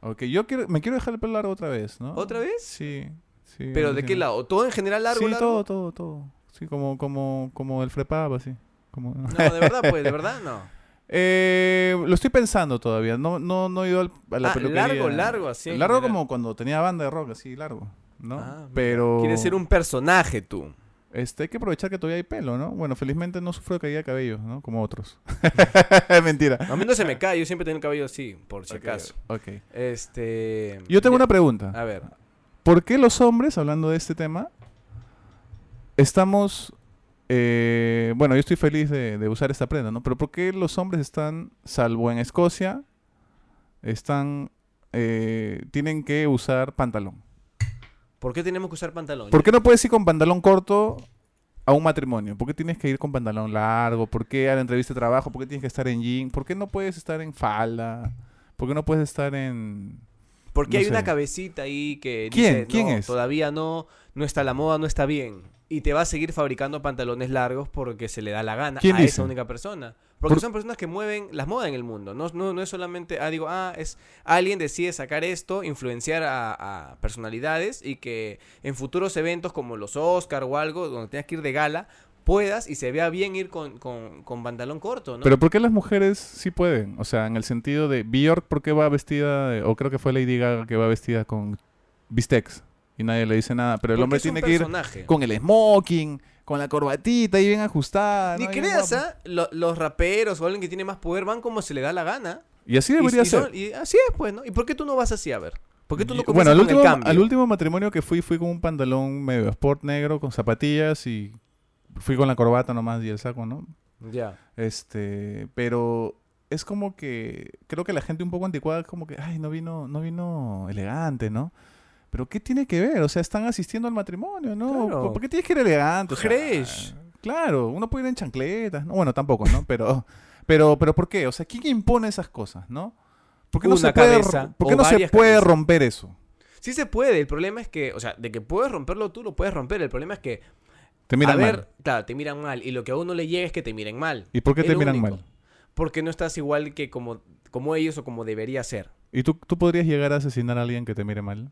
Ok, 0.00 0.24
yo 0.24 0.46
quiero, 0.46 0.68
me 0.68 0.80
quiero 0.82 0.96
dejar 0.96 1.14
el 1.14 1.20
pelo 1.20 1.32
largo 1.32 1.50
otra 1.52 1.68
vez, 1.70 1.98
¿no? 2.00 2.12
¿Otra 2.14 2.38
vez? 2.40 2.62
Sí, 2.62 3.08
sí. 3.44 3.70
¿Pero 3.72 3.94
de 3.94 4.04
qué 4.04 4.16
lado? 4.16 4.44
¿Todo 4.44 4.66
en 4.66 4.70
general 4.72 5.02
largo, 5.02 5.20
Sí, 5.24 5.30
largo? 5.30 5.64
todo, 5.64 5.64
todo, 5.64 5.92
todo. 5.92 6.24
Sí, 6.52 6.66
como, 6.66 6.98
como, 6.98 7.50
como 7.54 7.82
el 7.82 7.88
FREPAP, 7.90 8.32
así. 8.34 8.54
Como... 8.90 9.14
No, 9.14 9.50
de 9.54 9.60
verdad, 9.60 9.80
pues, 9.88 10.04
de 10.04 10.10
verdad, 10.10 10.40
no. 10.44 10.60
Eh, 11.10 11.96
lo 12.06 12.14
estoy 12.14 12.30
pensando 12.30 12.78
todavía. 12.78 13.16
No, 13.16 13.38
no, 13.38 13.68
no 13.68 13.84
he 13.84 13.88
ido 13.90 14.00
al- 14.00 14.12
a 14.30 14.38
la 14.38 14.50
Ah, 14.50 14.54
peluquería. 14.54 14.86
largo, 14.88 15.08
largo, 15.08 15.48
así 15.48 15.70
Largo 15.76 15.96
general. 15.96 16.02
como 16.12 16.26
cuando 16.28 16.54
tenía 16.54 16.80
banda 16.80 17.04
de 17.04 17.10
rock, 17.10 17.30
así, 17.30 17.56
largo. 17.56 17.88
¿no? 18.18 18.38
Ah. 18.38 18.68
Pero. 18.74 19.18
Quieres 19.20 19.40
ser 19.40 19.54
un 19.54 19.66
personaje 19.66 20.42
tú. 20.42 20.72
Este, 21.10 21.44
hay 21.44 21.48
que 21.48 21.56
aprovechar 21.56 21.88
que 21.88 21.98
todavía 21.98 22.16
hay 22.16 22.22
pelo, 22.22 22.58
¿no? 22.58 22.70
Bueno, 22.72 22.94
felizmente 22.94 23.40
no 23.40 23.54
sufro 23.54 23.76
de 23.76 23.80
caída 23.80 23.96
de 23.98 24.04
cabello, 24.04 24.36
¿no? 24.38 24.60
Como 24.60 24.82
otros. 24.82 25.18
Mentira. 26.22 26.58
A 26.68 26.76
mí 26.76 26.84
no 26.84 26.94
se 26.94 27.06
me 27.06 27.16
cae, 27.16 27.38
yo 27.38 27.46
siempre 27.46 27.64
tengo 27.64 27.76
el 27.76 27.82
cabello 27.82 28.04
así, 28.04 28.36
por 28.46 28.66
si 28.66 28.76
acaso. 28.76 29.14
ok. 29.28 29.48
Este. 29.72 30.78
Yo 30.88 31.00
tengo 31.00 31.14
ya- 31.14 31.16
una 31.16 31.26
pregunta. 31.26 31.72
A 31.74 31.84
ver. 31.84 32.02
¿Por 32.62 32.84
qué 32.84 32.98
los 32.98 33.22
hombres, 33.22 33.56
hablando 33.56 33.88
de 33.88 33.96
este 33.96 34.14
tema, 34.14 34.50
estamos... 35.96 36.72
eh, 37.28 38.12
bueno, 38.16 38.34
yo 38.34 38.40
estoy 38.40 38.56
feliz 38.56 38.90
de, 38.90 39.18
de 39.18 39.28
usar 39.28 39.50
esta 39.50 39.68
prenda, 39.68 39.90
¿no? 39.90 40.02
Pero 40.02 40.16
¿por 40.16 40.30
qué 40.30 40.52
los 40.52 40.78
hombres 40.78 41.00
están, 41.02 41.50
salvo 41.64 42.10
en 42.10 42.18
Escocia, 42.18 42.82
están... 43.82 44.50
eh, 44.92 45.62
tienen 45.70 46.02
que 46.04 46.26
usar 46.26 46.74
pantalón? 46.74 47.22
¿Por 48.18 48.32
qué 48.32 48.42
tenemos 48.42 48.68
que 48.68 48.74
usar 48.74 48.92
pantalón? 48.92 49.30
¿Por 49.30 49.42
qué 49.42 49.52
no 49.52 49.62
puedes 49.62 49.84
ir 49.84 49.90
con 49.90 50.04
pantalón 50.04 50.40
corto 50.40 50.96
a 51.66 51.72
un 51.72 51.82
matrimonio? 51.84 52.36
¿Por 52.36 52.48
qué 52.48 52.54
tienes 52.54 52.76
que 52.78 52.88
ir 52.88 52.98
con 52.98 53.12
pantalón 53.12 53.52
largo? 53.52 54.06
¿Por 54.06 54.26
qué 54.26 54.50
a 54.50 54.54
la 54.56 54.60
entrevista 54.60 54.92
de 54.94 54.98
trabajo? 54.98 55.30
¿Por 55.30 55.42
qué 55.42 55.46
tienes 55.46 55.60
que 55.60 55.66
estar 55.68 55.86
en 55.86 56.02
jean? 56.02 56.30
¿Por 56.30 56.44
qué 56.44 56.54
no 56.56 56.66
puedes 56.66 56.96
estar 56.96 57.20
en 57.20 57.32
falda? 57.32 58.12
¿Por 58.56 58.66
qué 58.68 58.74
no 58.74 58.84
puedes 58.84 59.04
estar 59.08 59.34
en... 59.34 60.00
Porque 60.52 60.72
no 60.72 60.78
hay 60.78 60.84
sé. 60.86 60.90
una 60.90 61.04
cabecita 61.04 61.62
ahí 61.62 61.98
que 62.02 62.28
¿Quién? 62.32 62.54
dice, 62.54 62.66
¿Quién 62.66 62.86
"No, 62.88 62.92
es? 62.94 63.06
todavía 63.06 63.52
no, 63.52 63.86
no 64.14 64.24
está 64.24 64.42
la 64.42 64.54
moda, 64.54 64.78
no 64.78 64.86
está 64.86 65.06
bien. 65.06 65.42
Y 65.70 65.82
te 65.82 65.92
va 65.92 66.00
a 66.00 66.04
seguir 66.06 66.32
fabricando 66.32 66.80
pantalones 66.80 67.28
largos 67.30 67.68
porque 67.68 68.08
se 68.08 68.22
le 68.22 68.30
da 68.30 68.42
la 68.42 68.56
gana 68.56 68.80
¿Quién 68.80 68.96
a 68.96 69.00
dice? 69.00 69.10
esa 69.12 69.22
única 69.24 69.46
persona. 69.46 69.94
Porque 70.18 70.34
Por- 70.34 70.40
son 70.40 70.52
personas 70.52 70.76
que 70.78 70.86
mueven 70.86 71.28
las 71.30 71.46
modas 71.46 71.68
en 71.68 71.74
el 71.74 71.84
mundo. 71.84 72.14
No, 72.14 72.28
no, 72.32 72.52
no 72.54 72.62
es 72.62 72.68
solamente, 72.70 73.20
ah, 73.20 73.28
digo, 73.30 73.46
ah, 73.48 73.72
es 73.76 73.98
alguien 74.24 74.58
decide 74.58 74.92
sacar 74.92 75.24
esto, 75.24 75.62
influenciar 75.62 76.22
a, 76.22 76.54
a 76.92 76.96
personalidades 77.00 77.84
y 77.84 77.96
que 77.96 78.40
en 78.62 78.74
futuros 78.74 79.16
eventos 79.18 79.52
como 79.52 79.76
los 79.76 79.94
Oscar 79.96 80.42
o 80.44 80.56
algo, 80.56 80.88
donde 80.88 81.08
tengas 81.08 81.26
que 81.26 81.34
ir 81.36 81.42
de 81.42 81.52
gala, 81.52 81.86
puedas 82.24 82.68
y 82.68 82.74
se 82.74 82.90
vea 82.90 83.10
bien 83.10 83.36
ir 83.36 83.48
con, 83.48 83.78
con, 83.78 84.22
con 84.22 84.42
pantalón 84.42 84.80
corto, 84.80 85.18
¿no? 85.18 85.22
Pero 85.22 85.38
¿por 85.38 85.50
qué 85.50 85.60
las 85.60 85.70
mujeres 85.70 86.18
sí 86.18 86.50
pueden? 86.50 86.96
O 86.98 87.04
sea, 87.04 87.26
en 87.26 87.36
el 87.36 87.44
sentido 87.44 87.88
de 87.88 88.02
Bjork, 88.02 88.44
¿por 88.46 88.60
qué 88.62 88.72
va 88.72 88.88
vestida, 88.88 89.50
de- 89.50 89.62
o 89.62 89.76
creo 89.76 89.90
que 89.90 89.98
fue 89.98 90.12
Lady 90.12 90.36
Gaga 90.38 90.66
que 90.66 90.76
va 90.76 90.88
vestida 90.88 91.24
con 91.26 91.58
bistecs 92.08 92.64
y 92.98 93.04
nadie 93.04 93.24
le 93.24 93.36
dice 93.36 93.54
nada, 93.54 93.78
pero 93.78 93.94
el 93.94 94.00
Porque 94.00 94.04
hombre 94.04 94.20
tiene 94.20 94.42
que 94.42 94.50
ir 94.50 95.06
con 95.06 95.22
el 95.22 95.36
smoking, 95.38 96.20
con 96.44 96.58
la 96.58 96.68
corbatita 96.68 97.40
y 97.40 97.46
bien 97.48 97.60
ajustada. 97.60 98.36
Ni 98.36 98.46
creas. 98.48 98.92
¿ah? 98.92 99.16
Lo- 99.24 99.48
los 99.52 99.78
raperos 99.78 100.40
o 100.40 100.44
alguien 100.46 100.60
que 100.60 100.68
tiene 100.68 100.84
más 100.84 100.96
poder 100.98 101.24
van 101.24 101.40
como 101.40 101.62
se 101.62 101.72
le 101.74 101.80
da 101.80 101.92
la 101.92 102.04
gana. 102.04 102.42
Y 102.66 102.76
así 102.76 102.92
debería 102.92 103.22
y 103.22 103.26
ser. 103.26 103.42
son- 103.44 103.54
y 103.54 103.72
así 103.72 103.96
es, 103.96 104.14
pues, 104.16 104.34
¿no? 104.34 104.44
¿Y 104.44 104.50
por 104.50 104.66
qué 104.66 104.74
tú 104.74 104.84
no 104.84 104.94
vas 104.96 105.12
así 105.12 105.32
a 105.32 105.38
ver? 105.38 105.54
¿Por 105.86 105.96
qué 105.96 106.04
tú 106.04 106.14
no 106.14 106.22
bueno, 106.26 106.50
al 106.50 106.60
último, 106.60 106.80
el 106.80 106.84
cambio? 106.86 107.08
al 107.10 107.18
último 107.18 107.46
matrimonio 107.46 107.90
que 107.90 108.02
fui, 108.02 108.20
fui 108.20 108.38
con 108.38 108.48
un 108.50 108.60
pantalón 108.60 109.24
medio 109.24 109.48
sport 109.48 109.84
negro, 109.84 110.20
con 110.20 110.32
zapatillas 110.32 111.06
y 111.06 111.32
fui 111.96 112.14
con 112.16 112.28
la 112.28 112.34
corbata 112.36 112.74
nomás 112.74 113.02
y 113.02 113.08
el 113.08 113.18
saco, 113.18 113.46
¿no? 113.46 113.66
Ya. 114.12 114.36
Este, 114.56 115.48
pero 115.54 116.20
es 116.50 116.64
como 116.66 116.94
que 116.94 117.52
creo 117.68 117.84
que 117.84 117.92
la 117.94 118.02
gente 118.02 118.22
un 118.22 118.30
poco 118.30 118.44
anticuada 118.44 118.80
es 118.80 118.86
como 118.86 119.06
que, 119.06 119.16
ay, 119.18 119.38
no 119.38 119.48
vino, 119.50 119.88
no 119.88 120.00
vino 120.02 120.66
elegante, 120.68 121.30
¿no? 121.30 121.52
Pero 122.10 122.26
¿qué 122.28 122.40
tiene 122.40 122.66
que 122.66 122.80
ver? 122.80 123.02
O 123.02 123.08
sea, 123.08 123.20
están 123.20 123.44
asistiendo 123.46 123.86
al 123.88 123.94
matrimonio, 123.94 124.56
¿no? 124.56 124.86
Claro. 124.86 125.12
¿Por 125.12 125.20
qué 125.22 125.28
tienes 125.28 125.46
que 125.46 125.52
ir 125.52 125.58
elegante? 125.58 126.14
O 126.14 126.16
sea, 126.16 126.30
Fresh. 126.30 126.94
claro, 127.20 127.68
uno 127.68 127.88
puede 127.90 128.04
ir 128.04 128.08
en 128.08 128.14
chancletas, 128.14 128.86
¿no? 128.86 128.94
Bueno, 128.94 129.12
tampoco, 129.12 129.44
¿no? 129.50 129.64
Pero, 129.66 130.06
pero, 130.46 130.78
pero 130.78 130.94
¿por 130.94 131.08
qué? 131.08 131.26
O 131.26 131.32
sea, 131.32 131.44
¿quién 131.46 131.66
impone 131.66 132.08
esas 132.08 132.28
cosas, 132.28 132.68
no? 132.70 132.94
¿Por 133.50 133.60
qué 133.62 133.68
no 133.68 133.74
Una 133.74 133.80
se 133.88 133.92
puede, 133.92 134.10
cabeza 134.20 134.54
¿por 134.56 134.68
qué 134.68 134.74
o 134.74 134.76
no 134.76 134.84
se 134.84 134.92
varias 134.94 135.10
puede 135.10 135.30
cabezas. 135.32 135.46
romper 135.46 135.82
eso? 135.82 136.16
Sí 136.60 136.72
se 136.72 136.86
puede, 136.86 137.20
el 137.20 137.26
problema 137.26 137.60
es 137.60 137.68
que, 137.68 137.92
o 137.92 138.00
sea, 138.00 138.14
de 138.18 138.30
que 138.32 138.40
puedes 138.40 138.70
romperlo 138.72 139.12
tú, 139.12 139.22
lo 139.22 139.36
puedes 139.36 139.54
romper. 139.54 139.80
El 139.82 139.88
problema 139.90 140.14
es 140.14 140.20
que, 140.20 140.40
Te 141.06 141.16
miran 141.16 141.34
a 141.40 141.44
ver, 141.44 141.56
mal. 141.56 141.68
claro, 141.82 142.04
te 142.04 142.14
miran 142.14 142.40
mal. 142.42 142.62
Y 142.66 142.72
lo 142.72 142.84
que 142.84 142.92
a 142.92 142.96
uno 142.96 143.14
le 143.14 143.26
llega 143.26 143.46
es 143.46 143.52
que 143.52 143.62
te 143.62 143.72
miren 143.74 143.98
mal. 143.98 144.26
¿Y 144.32 144.40
por 144.40 144.54
qué 144.54 144.64
te 144.64 144.74
miran 144.76 144.96
único. 144.96 145.16
mal? 145.16 145.24
Porque 145.74 146.02
no 146.02 146.10
estás 146.10 146.36
igual 146.36 146.74
que 146.74 146.90
como, 146.90 147.22
como 147.50 147.74
ellos 147.76 147.96
o 147.98 148.04
como 148.04 148.24
debería 148.24 148.62
ser. 148.64 148.90
¿Y 149.12 149.22
tú, 149.22 149.34
tú 149.46 149.56
podrías 149.56 149.86
llegar 149.86 150.12
a 150.12 150.16
asesinar 150.16 150.58
a 150.58 150.62
alguien 150.62 150.84
que 150.84 150.94
te 150.94 151.04
mire 151.04 151.22
mal? 151.22 151.50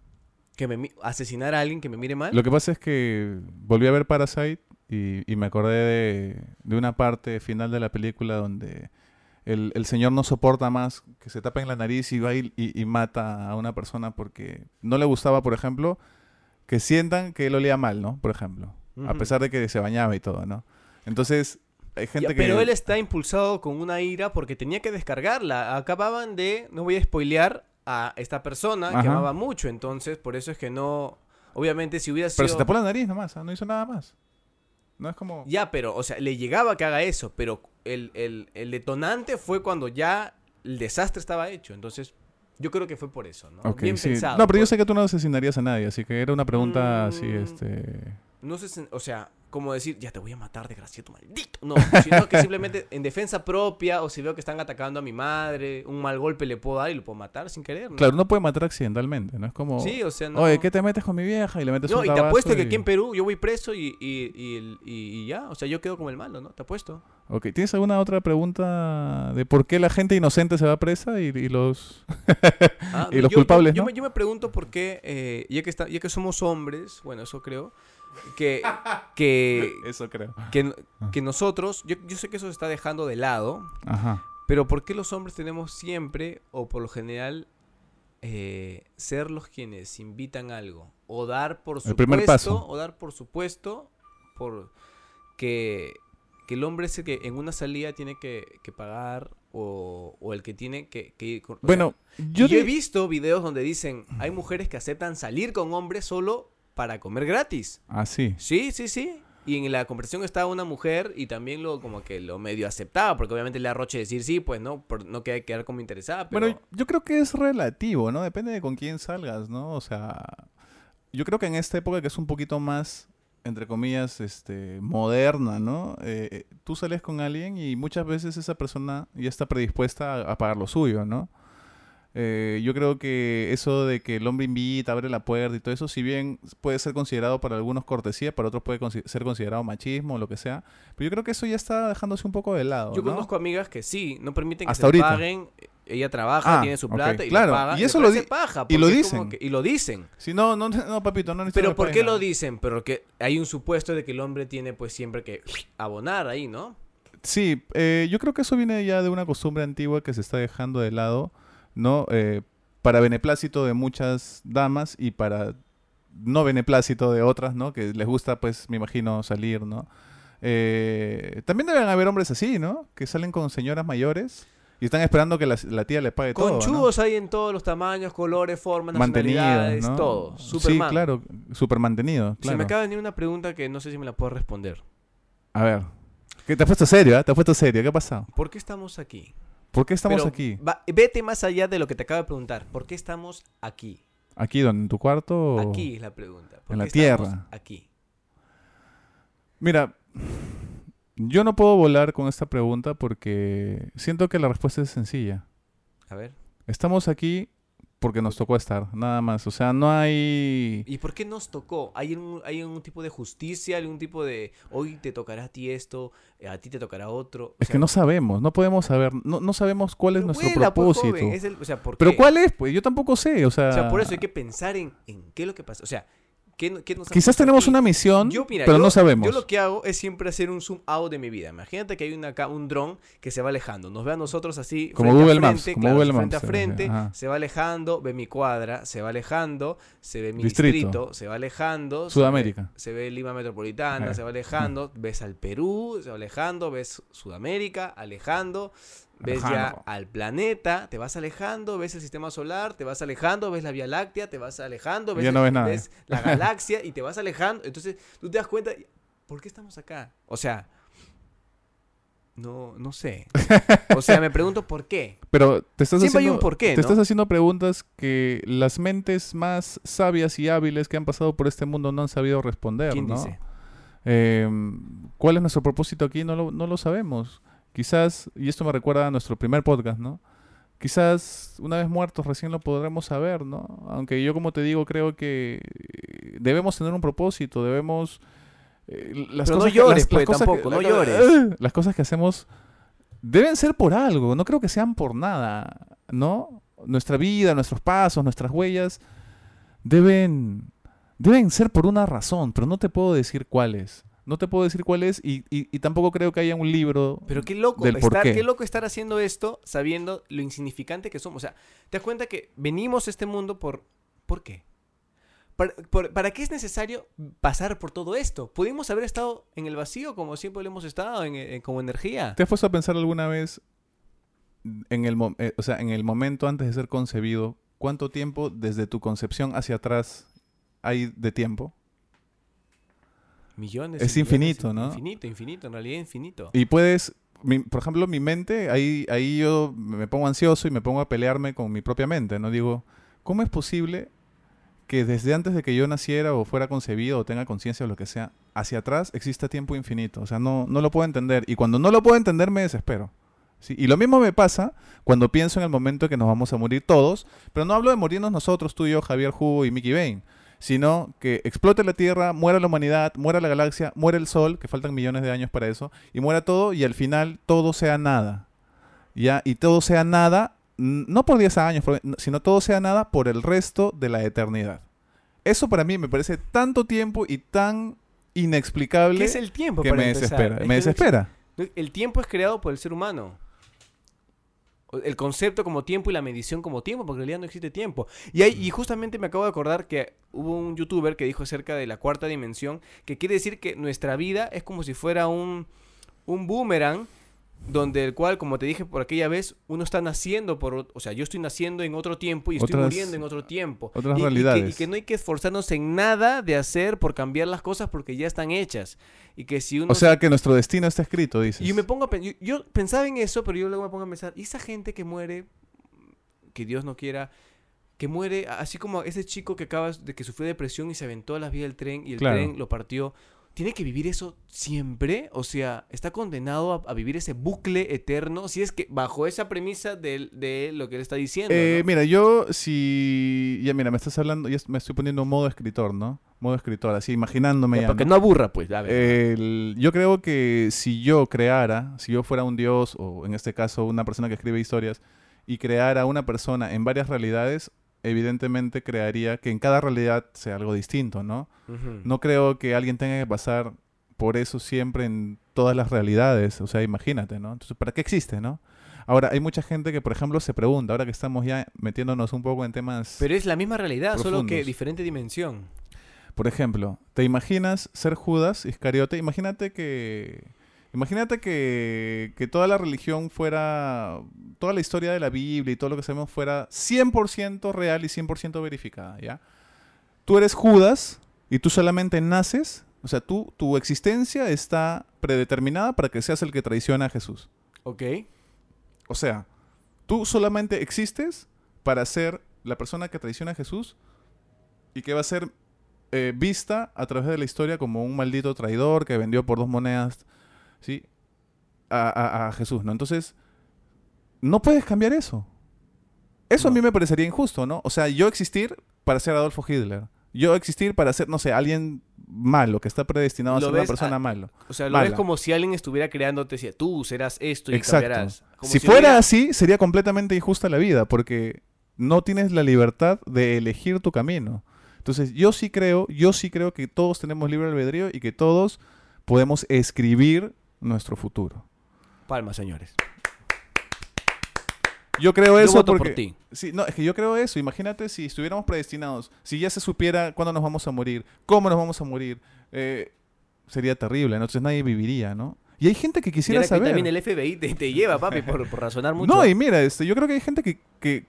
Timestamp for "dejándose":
141.91-142.27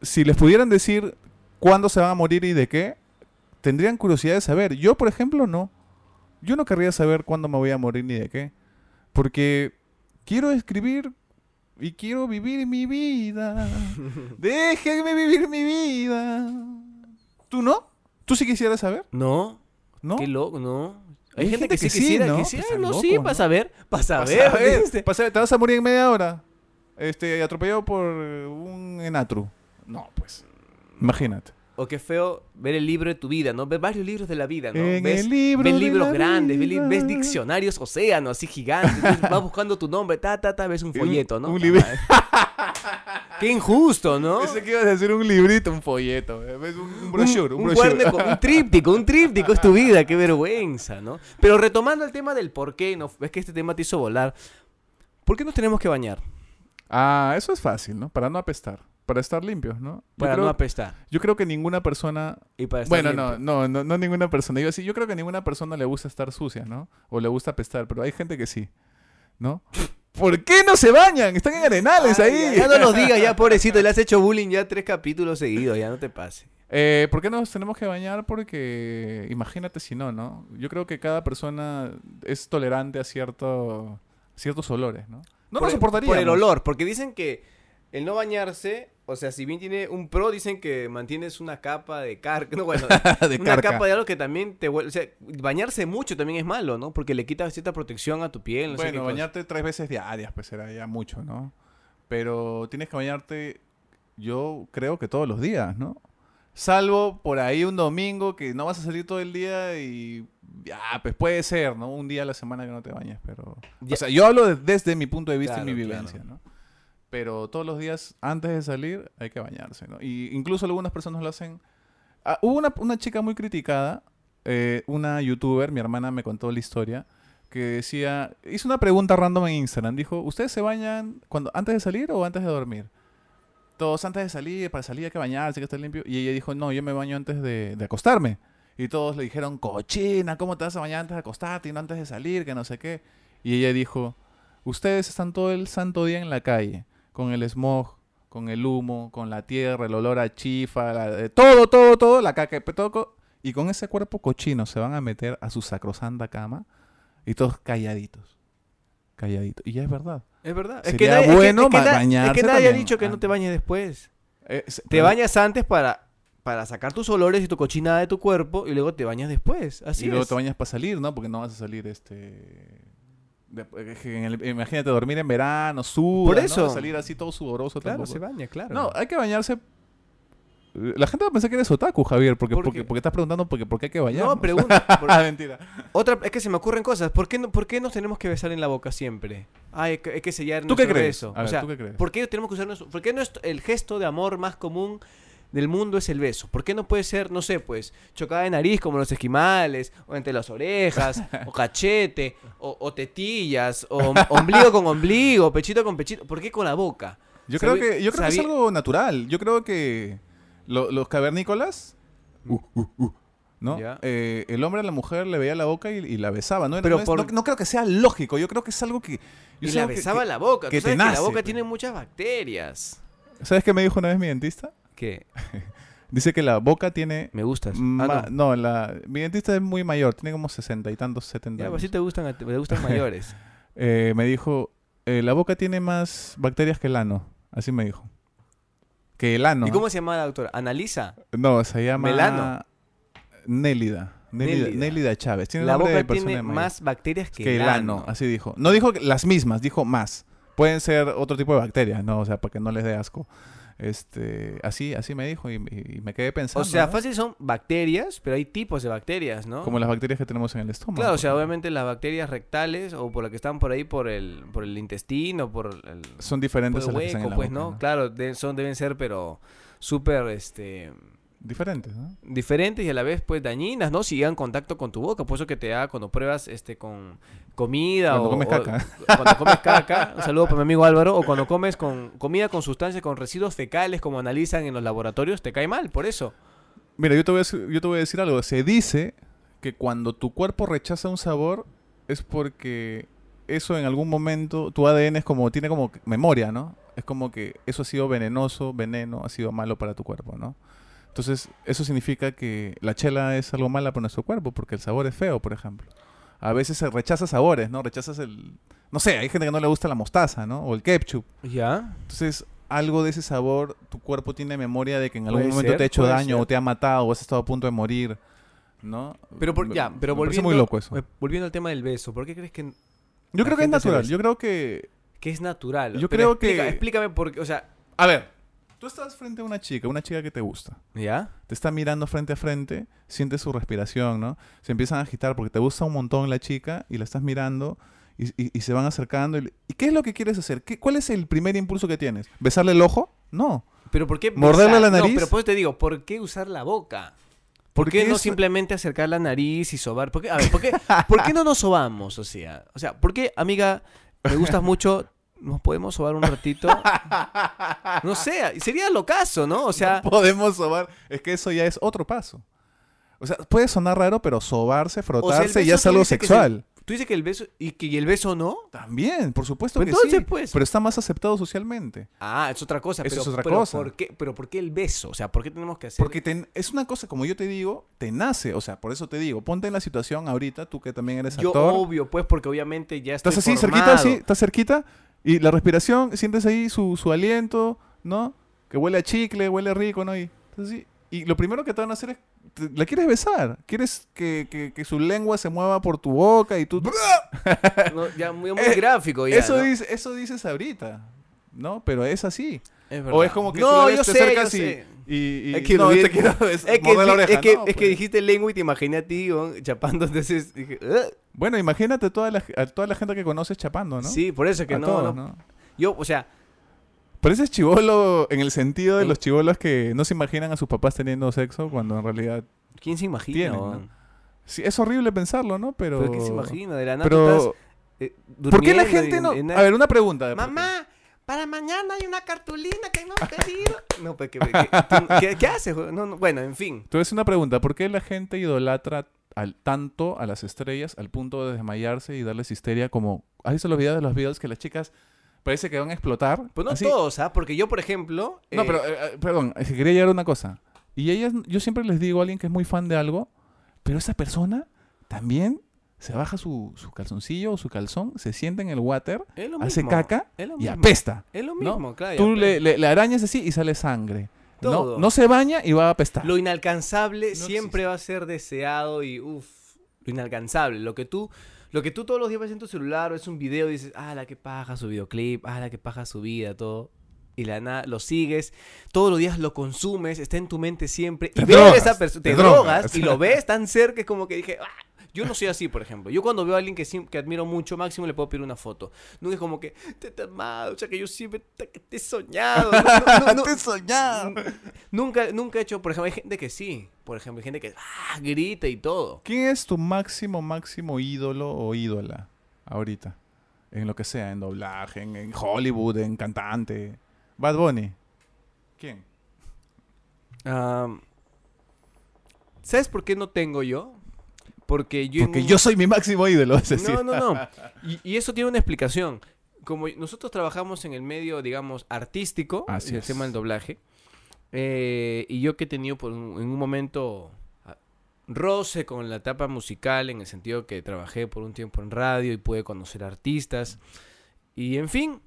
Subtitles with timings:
[0.00, 1.14] si les pudieran decir
[1.58, 2.96] cuándo se van a morir y de qué,
[3.60, 4.74] tendrían curiosidad de saber.
[4.74, 5.70] Yo, por ejemplo, no.
[6.40, 8.52] Yo no querría saber cuándo me voy a morir ni de qué.
[9.18, 9.72] Porque
[10.24, 11.12] quiero escribir
[11.80, 13.68] y quiero vivir mi vida.
[14.38, 16.48] Déjenme vivir mi vida.
[17.48, 17.90] ¿Tú no?
[18.24, 19.06] ¿Tú sí quisieras saber?
[19.10, 19.60] No,
[20.02, 20.14] ¿No?
[20.14, 21.02] qué loco, no.
[21.36, 22.36] Hay, Hay gente, gente que, que sí quisiera, ¿no?
[22.36, 23.24] que sí, no, loco, sí, ¿no?
[23.24, 25.04] para saber, para Pa' saber.
[25.04, 26.44] pa' saber, te vas a morir en media hora.
[26.96, 29.48] Este, atropellado por un enatru.
[29.84, 30.44] No, pues.
[31.00, 31.57] Imagínate.
[31.80, 33.64] O qué feo ver el libro de tu vida, ¿no?
[33.66, 34.80] Ves varios libros de la vida, ¿no?
[34.80, 36.88] En ves, el libro ves de libros grandes, ves, li- vida.
[36.88, 40.88] ves diccionarios océanos así gigantes, entonces vas buscando tu nombre, ta, ta, ta, ves un
[40.88, 41.50] Un- folleto, ¿no?
[41.50, 41.80] un Ta libro.
[43.40, 44.40] Qué injusto, ¿no?
[44.40, 46.42] Pensé que ibas a decir un librito, un folleto.
[46.44, 46.74] eh, ¿ves?
[46.74, 48.10] Un, un brochure, un, un, brochure.
[48.10, 51.20] con- un tríptico, un tríptico es tu vida, qué vergüenza, ¿no?
[51.40, 53.08] Pero retomando el tema del por qué, ¿no?
[53.20, 54.34] Ves que este tema te hizo volar.
[55.24, 56.20] ¿Por qué nos tenemos que bañar?
[56.90, 58.08] ah, eso es fácil, ¿no?
[58.08, 58.80] Para no apestar.
[59.08, 60.04] Para estar limpios, ¿no?
[60.18, 60.94] Para creo, no apestar.
[61.10, 62.36] yo creo que ninguna persona...
[62.58, 64.60] Y para estar Bueno, no, no, no, no ninguna persona.
[64.60, 66.90] Yo, sí, yo creo que ninguna persona le gusta estar sucia, ¿no?
[67.08, 68.68] O le gusta apestar, pero hay gente que sí,
[69.38, 69.62] ¿no?
[70.12, 71.34] ¿Por qué no se bañan?
[71.36, 72.56] Están en arenales Ay, ahí.
[72.56, 75.78] Ya, ya no los digas, ya pobrecito, le has hecho bullying ya tres capítulos seguidos,
[75.78, 76.46] ya no te pase.
[76.68, 78.26] Eh, ¿Por qué nos tenemos que bañar?
[78.26, 80.46] Porque imagínate si no, ¿no?
[80.58, 81.92] Yo creo que cada persona
[82.24, 83.98] es tolerante a cierto,
[84.36, 85.22] ciertos olores, ¿no?
[85.50, 86.14] No por, nos el- soportaríamos.
[86.14, 87.42] Por el olor, porque dicen que
[87.92, 92.00] el no bañarse, o sea, si bien tiene un pro, dicen que mantienes una capa
[92.02, 93.72] de carca, no, bueno, de una carca.
[93.72, 96.92] capa de algo que también te vuelve, o sea, bañarse mucho también es malo, ¿no?
[96.92, 99.12] Porque le quita cierta protección a tu piel, no sé qué bueno, cosa.
[99.14, 101.52] bañarte tres veces diarias, pues será ya mucho, ¿no?
[102.08, 103.60] Pero tienes que bañarte,
[104.16, 106.00] yo creo que todos los días, ¿no?
[106.54, 110.26] Salvo por ahí un domingo que no vas a salir todo el día y
[110.64, 111.88] ya, pues puede ser, ¿no?
[111.94, 113.56] Un día a la semana que no te bañes, pero...
[113.80, 116.02] Ya- O sea, yo hablo de- desde mi punto de vista Claro, y mi claro.
[116.02, 116.40] vivencia, ¿no?
[117.10, 119.98] Pero todos los días antes de salir hay que bañarse, ¿no?
[120.00, 121.60] Y incluso algunas personas lo hacen...
[122.24, 124.02] Ah, hubo una, una chica muy criticada,
[124.44, 127.06] eh, una youtuber, mi hermana me contó la historia,
[127.48, 131.80] que decía, hizo una pregunta random en Instagram, dijo, ¿ustedes se bañan cuando antes de
[131.80, 132.86] salir o antes de dormir?
[133.78, 136.02] Todos antes de salir, para salir hay que bañarse, hay que estar limpio.
[136.04, 138.38] Y ella dijo, no, yo me baño antes de, de acostarme.
[138.76, 141.80] Y todos le dijeron, cochina, ¿cómo te vas a bañar antes de acostarte y no
[141.80, 142.44] antes de salir?
[142.44, 143.02] Que no sé qué.
[143.44, 144.16] Y ella dijo,
[144.68, 146.84] Ustedes están todo el santo día en la calle,
[147.18, 147.96] con el smog,
[148.28, 152.20] con el humo, con la tierra, el olor a chifa, la- de todo, todo, todo,
[152.22, 156.28] la caca petoco, y con ese cuerpo cochino se van a meter a su sacrosanta
[156.28, 156.64] cama
[157.26, 158.38] y todos calladitos.
[159.16, 159.66] Calladitos.
[159.66, 160.22] Y ya es verdad.
[160.44, 160.84] Es verdad.
[160.84, 163.18] Sería es que, bueno es que, ba- na- es que nadie ha dicho que no
[163.18, 164.12] te bañes después.
[164.48, 166.08] Eh, Te bañas antes para,
[166.44, 169.82] para sacar tus olores y tu cochinada de tu cuerpo y luego te bañas después.
[169.82, 170.28] Así y luego es.
[170.28, 171.12] te bañas para salir, ¿no?
[171.16, 172.80] Porque no vas a salir este...
[173.56, 176.42] es en el- imagínate dormir en verano, sudas, Por ¿no?
[176.42, 176.70] eso.
[176.70, 177.80] Salir así todo sudoroso.
[177.80, 178.12] Claro, tampoco.
[178.12, 178.74] se baña, claro.
[178.74, 179.58] No, hay que bañarse.
[180.74, 183.48] La gente va a pensar que eres otaku, Javier, porque, ¿Por porque, porque estás preguntando
[183.48, 184.36] porque, por qué hay que bañarnos.
[184.36, 184.86] no, pregunta.
[185.00, 185.58] por- Ah, mentira.
[185.92, 187.10] Otra, es que se me ocurren cosas.
[187.10, 189.46] ¿Por qué, no, ¿Por qué nos tenemos que besar en la boca siempre?
[189.72, 191.06] Ay, hay que, hay que sellar ¿Tú qué crees?
[191.06, 191.28] beso.
[191.34, 191.96] A o ver, sea, ¿tú qué crees?
[191.96, 195.00] ¿por qué tenemos que usar nuestro, ¿Por qué nuestro- el gesto de amor más común
[195.52, 196.48] del mundo es el beso?
[196.48, 200.14] ¿Por qué no puede ser, no sé, pues, chocada de nariz como los esquimales, o
[200.16, 206.26] entre las orejas, o cachete, o, o tetillas, o ombligo con ombligo, pechito con pechito?
[206.26, 207.18] ¿Por qué con la boca?
[207.48, 209.26] Yo creo que, yo creo que es algo natural.
[209.28, 210.18] Yo creo que
[210.66, 211.96] lo- los cavernícolas,
[212.46, 213.12] uh, uh, uh,
[213.60, 213.78] ¿no?
[214.02, 216.68] Eh, el hombre a la mujer le veía la boca y, y la besaba.
[216.68, 216.76] ¿no?
[216.76, 218.36] Era- Pero no, es- por- no- no creo que sea lógico.
[218.36, 219.18] Yo creo que es algo que...
[219.62, 220.68] yo Y la besaba que- la boca.
[220.68, 221.44] que Tú te sabes que la boca pues.
[221.44, 223.00] tiene muchas bacterias.
[223.42, 224.72] ¿Sabes qué me dijo una vez mi dentista?
[224.98, 225.26] ¿Qué?
[226.10, 227.30] Dice que la boca tiene...
[227.32, 227.76] Me gustas.
[227.76, 228.30] Ah, no.
[228.30, 231.74] no, la, mi dentista es muy mayor, tiene como sesenta y tantos, setenta Ya, años.
[231.74, 233.36] pues sí te gustan, te gustan mayores.
[233.76, 234.72] Eh, me dijo,
[235.06, 237.24] eh, la boca tiene más bacterias que el ano.
[237.52, 238.10] Así me dijo.
[239.16, 239.68] Que el ano.
[239.68, 240.50] ¿Y cómo se llama la doctora?
[240.52, 241.14] ¿Analiza?
[241.30, 242.08] No, se llama...
[242.08, 242.66] Melano.
[243.46, 244.14] Nélida.
[244.32, 245.14] Nélida, Nélida.
[245.16, 245.48] Chávez.
[245.48, 248.04] Tiene La nombre de boca persona tiene más bacterias que, que el ano.
[248.08, 248.54] Así dijo.
[248.56, 250.26] No dijo las mismas, dijo más.
[250.56, 252.18] Pueden ser otro tipo de bacterias, ¿no?
[252.18, 253.28] O sea, para que no les dé asco.
[253.78, 256.62] Este, así, así me dijo y, y- me quedé pensando.
[256.62, 256.92] O sea, ¿no?
[256.92, 259.62] fácil son bacterias, pero hay tipos de bacterias, ¿no?
[259.62, 261.00] Como las bacterias que tenemos en el estómago.
[261.00, 264.08] Claro, o sea, obviamente las bacterias rectales o por las que están por ahí por
[264.08, 267.26] el, por el intestino, por el, Son por diferentes el a las que están en
[267.26, 267.78] hueco, la pues, boca, ¿no?
[267.78, 269.40] Claro, de- son, deben ser, pero
[269.78, 270.92] súper, este,
[271.40, 272.16] Diferentes, ¿no?
[272.22, 274.02] diferentes y a la vez, pues, dañinas, ¿no?
[274.02, 276.76] Si llegan en contacto con tu boca, por eso que te da cuando pruebas, este,
[276.76, 277.18] con
[277.54, 278.30] comida Cuando o...
[278.30, 278.86] comes o- caca.
[279.06, 282.62] cuando comes caca, un saludo para mi amigo Álvaro, o cuando comes con comida con
[282.62, 286.34] sustancias, con residuos fecales, como analizan en los laboratorios, te cae mal, por eso.
[286.96, 288.42] Mira, yo te, voy a, decir- yo te voy a decir algo.
[288.42, 289.14] Se dice
[289.60, 291.66] que cuando tu cuerpo rechaza un sabor
[292.08, 293.06] es porque
[293.46, 296.74] eso en algún momento, tu ADN es como, tiene como memoria, ¿no?
[296.96, 300.56] Es como que eso ha sido venenoso, veneno, ha sido malo para tu cuerpo, ¿no?
[301.18, 305.06] Entonces, eso significa que la chela es algo mala para nuestro cuerpo, porque el sabor
[305.06, 305.90] es feo, por ejemplo.
[306.40, 307.82] A veces se rechaza sabores, ¿no?
[307.82, 308.52] Rechazas el...
[308.92, 310.60] No sé, hay gente que no le gusta la mostaza, ¿no?
[310.62, 311.24] O el ketchup.
[311.42, 311.96] ¿Ya?
[312.02, 315.70] Entonces, algo de ese sabor, tu cuerpo tiene memoria de que en algún Puede momento
[315.72, 316.42] ser, te ha hecho daño ser.
[316.42, 318.16] o te ha matado o has estado a punto de morir,
[318.80, 319.16] ¿no?
[319.40, 320.96] Pero por, ya, pero me volviendo, muy loco eso.
[320.96, 322.72] eh, volviendo al tema del beso, ¿por qué crees que,
[323.32, 324.04] Yo creo que es natural.
[324.06, 324.88] Yo creo que...
[325.18, 325.94] que es natural?
[325.98, 328.28] Yo Pero creo que- explica- Explícame por qué, o sea, A ver,
[328.78, 330.78] tú estás frente a una chica, una chica que te gusta.
[330.94, 331.30] ¿ya?
[331.46, 334.38] Te está mirando frente a frente, sientes su respiración, ¿no?
[334.62, 337.78] Se empiezan a agitar porque te gusta un montón la chica y la estás mirando
[338.16, 339.38] y, y- y se van acercando.
[339.38, 340.62] Y, ¿y qué es lo que quieres hacer?
[340.62, 342.28] ¿Qué, ¿Cuál es el primer impulso que tienes?
[342.40, 343.14] ¿Besarle el ojo?
[343.30, 343.64] No.
[343.90, 345.10] Pero ¿por qué ¿Morderle la nariz?
[345.10, 347.14] No, pero pues te digo, ¿por qué usar la boca?
[347.72, 350.10] ¿Por qué no es- simplemente acercar la nariz y sobar?
[350.10, 350.30] ¿Por qué?
[350.30, 350.72] A ver, ¿por qué,
[351.08, 352.18] ¿por qué no nos sobamos?
[352.18, 353.82] O sea, o sea, ¿por qué, amiga,
[354.24, 355.08] me gustas mucho,
[355.40, 356.68] nos podemos sobar un ratito?
[358.02, 359.64] No sé, sería lo caso, ¿no?
[359.66, 360.88] O sea, podemos sobar.
[361.08, 362.42] Es que eso ya es otro paso.
[363.18, 366.64] O sea, puede sonar raro, pero sobarse, o sea, el frotarse ya es algo sexual.
[366.84, 368.56] Tú dices que el beso y que y el beso no.
[368.70, 370.24] También, por supuesto Pues que entonces, sí.
[370.26, 370.52] pues.
[370.52, 372.08] Pero está más aceptado socialmente.
[372.18, 373.02] Ah, es otra cosa.
[373.02, 373.76] Eso pero, es otra pero cosa.
[373.78, 375.10] ¿por qué, pero ¿por qué el beso?
[375.10, 376.02] O sea, ¿por qué tenemos que hacer?
[376.02, 378.54] Porque te- es una cosa, como yo te digo, te nace.
[378.54, 381.36] O sea, por eso te digo, ponte en la situación ahorita, tú que también eres
[381.36, 381.74] yo actor.
[381.76, 384.84] obvio, pues, porque obviamente ya estoy Estás así, cerquita, así, estás cerquita.
[385.24, 388.34] Y la respiración, sientes ahí su, su aliento, ¿no?
[388.70, 390.16] Que huele a chicle, huele rico, ¿no?
[390.16, 390.30] Y,
[390.62, 392.18] así, y lo primero que te van a hacer es,
[392.54, 393.58] te- la quieres besar.
[393.66, 396.82] Quieres que, que- que su lengua se mueva por tu boca y tú...
[397.94, 399.62] No, ya muy, muy Eh, gráfico ya, eso, ¿no?
[399.64, 401.02] dice, eso dices ahorita,
[401.52, 401.82] ¿no?
[401.84, 402.60] Pero es así.
[402.90, 404.86] Es O es como que no, yo te sé, yo acercas y, sé.
[405.06, 407.66] y, y- Es que no, te quiero es, Es que, la oreja, es, que, ¿no?
[407.66, 407.90] es que Pues.
[407.90, 409.52] dijiste lengua y te imaginé a ti ¿no?
[409.60, 411.12] chapando, entonces dije, "Ugh".
[411.38, 414.08] Bueno, imagínate toda la, a toda la gente que conoces chapando, ¿no?
[414.08, 415.28] sí, por eso es que a no, todos, no.
[415.28, 415.36] ¿no?
[415.78, 416.26] Yo, o sea,
[417.20, 420.94] Pareces chivolo en el sentido de los chivolos que no se imaginan a sus papás
[420.94, 422.44] teniendo sexo cuando en realidad...
[422.80, 423.34] ¿quién se imagina?
[423.36, 423.58] Tienen?
[423.60, 423.88] ¿no?
[424.44, 425.72] Sí, es horrible pensarlo, ¿no?
[425.72, 425.98] Pero...
[426.00, 426.76] Pero ¿quién se imagina?
[426.76, 427.36] De la nada Pero...
[427.36, 427.52] estás,
[428.00, 428.16] eh,
[428.50, 429.32] ¿Por qué la gente en- no...?
[429.32, 430.32] en- A ver, una pregunta.
[430.36, 430.86] Mamá,
[431.24, 433.74] para mañana hay una cartulina que hemos pedido.
[434.02, 435.76] no, pues, ¿qué, qué, qué- qué- qué haces?
[435.76, 435.94] weón?
[435.94, 436.84] No, no, bueno, en fin.
[436.92, 437.60] Hacer una pregunta.
[437.60, 442.22] ¿Por qué la gente idolatra al, tanto a las estrellas al punto de desmayarse y
[442.22, 443.24] darles histeria como...
[443.44, 444.92] ¿Has visto los videos de los videos que las chicas
[445.42, 446.42] parece que van a explotar?
[446.54, 447.32] Pues no Así- todos, ¿ah?
[447.32, 448.40] Porque yo, por ejemplo...
[448.50, 450.60] No, eh, pero, eh, eh, perdón, quería llegar a una cosa.
[450.96, 453.28] Y ellas, yo siempre les digo a alguien que es muy fan de algo,
[453.84, 454.66] pero esa persona
[455.06, 455.60] también
[456.00, 459.24] se baja su, su calzoncillo o su calzón, se sienta en el water,
[459.60, 461.24] hace caca y apesta.
[461.32, 461.72] Es lo ¿no?
[461.74, 462.14] mismo, claro.
[462.14, 462.64] y Tú le, apesta.
[462.70, 464.28] le- le arañas así y sale sangre.
[464.60, 464.98] No, Todo.
[464.98, 466.24] no se baña y va a apestar.
[466.24, 469.46] Lo inalcanzable No siempre va a ser deseado y uff,
[470.04, 470.80] lo inalcanzable.
[470.80, 471.30] Lo que tú,
[471.70, 473.72] lo que tú todos los días ves en tu celular o es un video y
[473.72, 476.90] dices, ah, la que paja su videoclip, ah, la que paja su vida, todo.
[477.36, 478.52] Y la nada, lo sigues,
[478.90, 481.28] todos los días lo consumes, está en tu mente siempre.
[481.28, 482.96] Te y ves a esa persona, te, te drogas, drogas.
[482.96, 484.66] y lo ves tan cerca, es como que dije, ah,
[485.12, 486.10] yo no soy así, por ejemplo.
[486.10, 488.92] Yo cuando veo a alguien que, que admiro mucho, máximo le puedo pedir una foto.
[489.20, 491.96] Nunca es como que, te he amado, o sea, que yo siempre te, que te
[491.96, 492.70] he soñado.
[492.72, 493.42] No, no, no, no.
[493.48, 494.34] Te he soñado.
[494.90, 496.88] Nunca, nunca he hecho, por ejemplo, hay gente que sí.
[497.04, 499.22] Por ejemplo, hay gente que ah, grita y todo.
[499.24, 502.28] ¿Quién es tu máximo, máximo ídolo o ídola
[502.66, 503.16] ahorita?
[503.70, 506.98] En lo que sea, en doblaje, en, en Hollywood, en cantante.
[507.36, 507.92] Bad Bunny.
[508.78, 509.04] ¿Quién?
[512.62, 513.97] ¿Sabes por qué no tengo yo?
[514.68, 515.20] Porque yo.
[515.22, 516.94] en Porque un- yo soy mi máximo ídolo, es decir.
[516.94, 517.48] No, no, no.
[517.82, 519.20] Y, y eso tiene una explicación.
[519.64, 523.06] Como nosotros trabajamos en el medio, digamos, artístico, Así en el es.
[523.06, 523.78] tema del doblaje,
[524.52, 527.30] eh, y yo que he tenido por un- en un momento
[527.64, 527.76] ah,
[528.26, 532.32] roce con la etapa musical, en el sentido que trabajé por un tiempo en radio
[532.32, 533.78] y pude conocer artistas,
[534.54, 535.20] y en fin,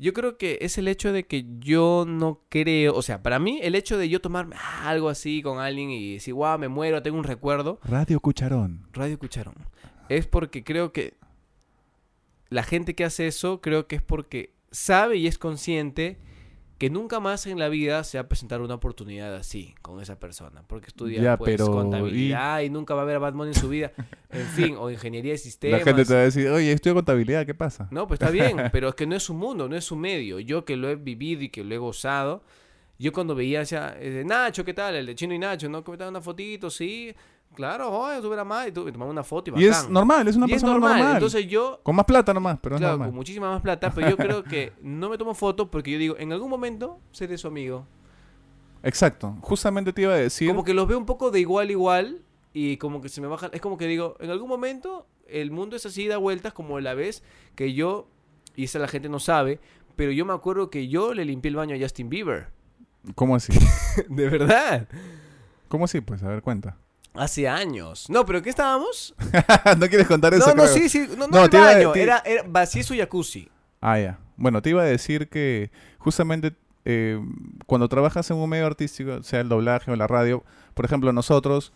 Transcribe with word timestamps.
yo 0.00 0.14
creo 0.14 0.38
que 0.38 0.58
es 0.62 0.78
el 0.78 0.88
hecho 0.88 1.12
de 1.12 1.26
que 1.26 1.44
yo 1.58 2.04
no 2.08 2.40
creo, 2.48 2.94
o 2.94 3.02
sea, 3.02 3.22
para 3.22 3.38
mí 3.38 3.60
el 3.62 3.74
hecho 3.74 3.98
de 3.98 4.08
yo 4.08 4.20
tomarme 4.20 4.56
algo 4.82 5.10
así 5.10 5.42
con 5.42 5.58
alguien 5.58 5.90
y 5.90 6.14
decir, 6.14 6.32
wow, 6.32 6.58
me 6.58 6.68
muero, 6.68 7.02
tengo 7.02 7.18
un 7.18 7.24
recuerdo, 7.24 7.78
Radio 7.84 8.18
Cucharón. 8.18 8.88
Radio 8.92 9.18
Cucharón. 9.18 9.54
Es 10.08 10.26
porque 10.26 10.64
creo 10.64 10.92
que 10.92 11.14
la 12.48 12.62
gente 12.62 12.94
que 12.94 13.04
hace 13.04 13.26
eso, 13.26 13.60
creo 13.60 13.86
que 13.86 13.96
es 13.96 14.02
porque 14.02 14.54
sabe 14.70 15.18
y 15.18 15.26
es 15.26 15.36
consciente 15.36 16.18
que 16.80 16.88
nunca 16.88 17.20
más 17.20 17.46
en 17.46 17.58
la 17.58 17.68
vida 17.68 18.02
se 18.04 18.16
va 18.16 18.22
a 18.22 18.28
presentar 18.28 18.62
una 18.62 18.72
oportunidad 18.72 19.36
así 19.36 19.74
con 19.82 20.00
esa 20.00 20.18
persona. 20.18 20.64
Porque 20.66 20.86
estudia 20.86 21.20
Ya, 21.20 21.36
pues, 21.36 21.50
pero, 21.50 21.70
contabilidad 21.70 22.62
y... 22.62 22.70
nunca 22.70 22.94
va 22.94 23.02
a 23.02 23.04
ver 23.04 23.16
a 23.16 23.18
Batman 23.18 23.48
en 23.48 23.54
su 23.54 23.68
vida. 23.68 23.92
En 24.30 24.46
fin, 24.56 24.76
o 24.78 24.90
ingeniería 24.90 25.32
de 25.32 25.38
sistemas. 25.38 25.80
La 25.80 25.84
gente 25.84 26.06
te 26.06 26.14
va 26.14 26.20
a 26.20 26.22
decir, 26.22 26.48
oye, 26.48 26.72
estudio 26.72 26.94
contabilidad, 26.94 27.44
¿qué 27.44 27.52
pasa? 27.52 27.86
No, 27.90 28.06
pues 28.06 28.18
está 28.18 28.32
bien, 28.32 28.56
pero 28.72 28.88
es 28.88 28.94
que 28.94 29.06
no 29.06 29.14
es 29.14 29.22
su 29.22 29.34
mundo, 29.34 29.68
no 29.68 29.76
es 29.76 29.84
su 29.84 29.94
medio. 29.94 30.40
Yo 30.40 30.64
que 30.64 30.78
lo 30.78 30.88
he 30.88 30.96
vivido 30.96 31.42
y 31.42 31.50
que 31.50 31.62
lo 31.64 31.74
he 31.74 31.78
gozado, 31.78 32.42
yo 32.98 33.12
cuando 33.12 33.34
veía 33.34 33.60
hacia 33.60 33.94
Nacho, 34.24 34.64
¿qué 34.64 34.72
tal? 34.72 34.94
El 34.94 35.04
de 35.04 35.14
Chino 35.14 35.34
y 35.34 35.38
Nacho, 35.38 35.68
¿no? 35.68 35.84
Que 35.84 35.94
me 35.94 36.08
una 36.08 36.22
fotito, 36.22 36.70
sí. 36.70 37.14
Claro, 37.54 37.90
oye, 37.90 38.20
tú 38.20 38.30
más 38.44 38.68
y 38.68 38.72
tú 38.72 38.84
me 38.84 38.92
tomaba 38.92 39.10
una 39.10 39.24
foto 39.24 39.50
y 39.56 39.62
Y 39.62 39.66
es 39.66 39.76
bacán. 39.76 39.92
normal, 39.92 40.28
es 40.28 40.36
una 40.36 40.46
Y 40.46 40.52
es 40.52 40.62
persona 40.62 40.72
normal. 40.78 41.14
Entonces 41.14 41.46
yo, 41.48 41.80
Con 41.82 41.96
más 41.96 42.06
plata 42.06 42.32
nomás, 42.32 42.58
pero 42.62 42.76
claro, 42.76 42.92
normal. 42.92 43.08
con 43.08 43.16
muchísima 43.16 43.50
más 43.50 43.60
plata, 43.60 43.90
pero 43.92 44.08
yo 44.08 44.16
creo 44.16 44.44
que 44.44 44.72
no 44.80 45.08
me 45.08 45.18
tomo 45.18 45.34
fotos 45.34 45.68
porque 45.68 45.90
yo 45.90 45.98
digo, 45.98 46.16
en 46.18 46.32
algún 46.32 46.48
momento 46.48 47.00
seré 47.12 47.36
su 47.36 47.48
amigo. 47.48 47.86
Exacto. 48.82 49.36
Justamente 49.42 49.92
te 49.92 50.02
iba 50.02 50.14
a 50.14 50.16
decir. 50.16 50.48
Como 50.48 50.64
que 50.64 50.74
los 50.74 50.86
veo 50.88 50.96
un 50.96 51.06
poco 51.06 51.30
de 51.30 51.40
igual 51.40 51.68
a 51.68 51.72
igual 51.72 52.22
y 52.52 52.76
como 52.78 53.00
que 53.00 53.08
se 53.08 53.20
me 53.20 53.26
baja. 53.26 53.50
Es 53.52 53.60
como 53.60 53.76
que 53.76 53.86
digo, 53.86 54.16
en 54.20 54.30
algún 54.30 54.48
momento 54.48 55.06
el 55.26 55.50
mundo 55.50 55.76
es 55.76 55.84
así, 55.86 56.06
da 56.08 56.16
vueltas 56.16 56.52
como 56.52 56.80
la 56.80 56.94
vez 56.94 57.22
que 57.54 57.74
yo, 57.74 58.08
y 58.56 58.64
esa 58.64 58.78
la 58.78 58.88
gente 58.88 59.08
no 59.08 59.18
sabe, 59.18 59.60
pero 59.96 60.12
yo 60.12 60.24
me 60.24 60.32
acuerdo 60.32 60.70
que 60.70 60.88
yo 60.88 61.14
le 61.14 61.24
limpié 61.24 61.50
el 61.50 61.56
baño 61.56 61.76
a 61.76 61.78
Justin 61.78 62.08
Bieber. 62.08 62.48
¿Cómo 63.14 63.36
así? 63.36 63.52
de 64.08 64.28
verdad. 64.28 64.88
¿Cómo 65.68 65.84
así? 65.84 66.00
Pues 66.00 66.22
a 66.22 66.28
ver, 66.28 66.42
cuenta. 66.42 66.76
Hace 67.14 67.48
años. 67.48 68.08
No, 68.08 68.24
pero 68.24 68.40
¿qué 68.42 68.50
estábamos? 68.50 69.14
¿No 69.78 69.88
quieres 69.88 70.06
contar 70.06 70.32
eso? 70.34 70.46
no, 70.48 70.54
no, 70.54 70.62
creo? 70.62 70.74
sí, 70.74 70.88
sí. 70.88 71.08
No, 71.16 71.26
no, 71.26 71.38
No, 71.38 71.44
el 71.44 71.50
te 71.50 71.56
iba 71.56 71.70
a- 71.70 71.74
baño. 71.74 71.92
te- 71.92 72.02
Era, 72.02 72.22
era 72.24 72.44
vacié 72.46 72.82
su 72.82 72.94
jacuzzi. 72.96 73.48
Ah, 73.80 73.98
ya. 73.98 74.18
Bueno, 74.36 74.62
te 74.62 74.70
iba 74.70 74.82
a 74.82 74.84
decir 74.86 75.28
que 75.28 75.70
justamente 75.98 76.54
eh, 76.84 77.20
cuando 77.66 77.88
trabajas 77.88 78.30
en 78.30 78.36
un 78.36 78.48
medio 78.48 78.66
artístico, 78.66 79.22
sea 79.22 79.40
el 79.40 79.48
doblaje 79.48 79.90
o 79.90 79.96
la 79.96 80.06
radio, 80.06 80.44
por 80.74 80.84
ejemplo, 80.84 81.12
nosotros, 81.12 81.72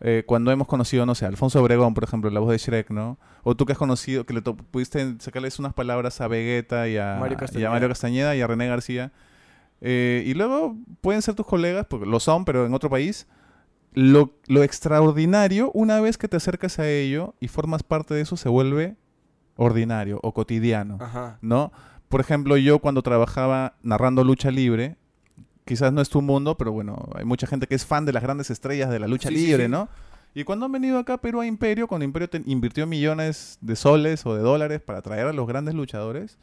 eh, 0.00 0.22
cuando 0.26 0.52
hemos 0.52 0.68
conocido, 0.68 1.06
no 1.06 1.14
sé, 1.14 1.24
Alfonso 1.26 1.60
Obregón, 1.62 1.94
por 1.94 2.04
ejemplo, 2.04 2.28
la 2.30 2.40
voz 2.40 2.50
de 2.50 2.58
Shrek, 2.58 2.90
¿no? 2.90 3.18
O 3.42 3.56
tú 3.56 3.64
que 3.66 3.72
has 3.72 3.78
conocido, 3.78 4.24
que 4.26 4.34
le 4.34 4.42
pudiste 4.42 5.14
sacarles 5.18 5.58
unas 5.58 5.72
palabras 5.74 6.20
a 6.20 6.28
Vegeta 6.28 6.88
y 6.88 6.98
a 6.98 7.16
Mario 7.18 7.34
y 7.34 7.36
a 7.36 7.38
Castañeda. 7.40 7.70
Mario 7.70 7.88
Castañeda 7.88 8.36
y 8.36 8.40
a 8.42 8.46
René 8.46 8.68
García. 8.68 9.12
eh, 9.80 10.22
y 10.26 10.34
luego 10.34 10.76
pueden 11.00 11.20
ser 11.22 11.34
tus 11.34 11.46
colegas, 11.46 11.86
porque 11.88 12.06
lo 12.06 12.20
son, 12.20 12.44
pero 12.44 12.66
en 12.66 12.74
otro 12.74 12.90
país. 12.90 13.26
Lo, 13.94 14.32
lo 14.48 14.62
extraordinario, 14.64 15.70
una 15.72 16.00
vez 16.00 16.18
que 16.18 16.28
te 16.28 16.36
acercas 16.36 16.78
a 16.78 16.88
ello 16.88 17.34
y 17.40 17.48
formas 17.48 17.82
parte 17.82 18.12
de 18.14 18.20
eso, 18.20 18.36
se 18.36 18.48
vuelve 18.48 18.96
ordinario 19.56 20.18
o 20.22 20.34
cotidiano. 20.34 20.98
Ajá. 21.00 21.38
¿no? 21.40 21.72
Por 22.08 22.20
ejemplo, 22.20 22.56
yo 22.56 22.80
cuando 22.80 23.02
trabajaba 23.02 23.76
narrando 23.82 24.24
lucha 24.24 24.50
libre, 24.50 24.96
quizás 25.64 25.92
no 25.92 26.00
es 26.00 26.08
tu 26.08 26.22
mundo, 26.22 26.56
pero 26.58 26.72
bueno, 26.72 27.08
hay 27.14 27.24
mucha 27.24 27.46
gente 27.46 27.66
que 27.66 27.74
es 27.74 27.86
fan 27.86 28.04
de 28.04 28.12
las 28.12 28.22
grandes 28.22 28.50
estrellas 28.50 28.90
de 28.90 28.98
la 28.98 29.06
lucha 29.06 29.28
Sí, 29.28 29.36
sí, 29.36 29.46
libre, 29.46 29.64
sí. 29.66 29.70
¿no? 29.70 29.88
Y 30.34 30.42
cuando 30.42 30.66
han 30.66 30.72
venido 30.72 30.98
acá 30.98 31.14
a 31.14 31.20
Perú 31.20 31.40
a 31.40 31.46
Imperio, 31.46 31.86
cuando 31.86 32.04
Imperio 32.04 32.28
te- 32.28 32.42
invirtió 32.46 32.86
millones 32.88 33.58
de 33.60 33.76
soles 33.76 34.26
o 34.26 34.34
de 34.34 34.42
dólares 34.42 34.80
para 34.80 35.00
traer 35.00 35.28
a 35.28 35.32
los 35.32 35.46
grandes 35.46 35.74
luchadores, 35.74 36.38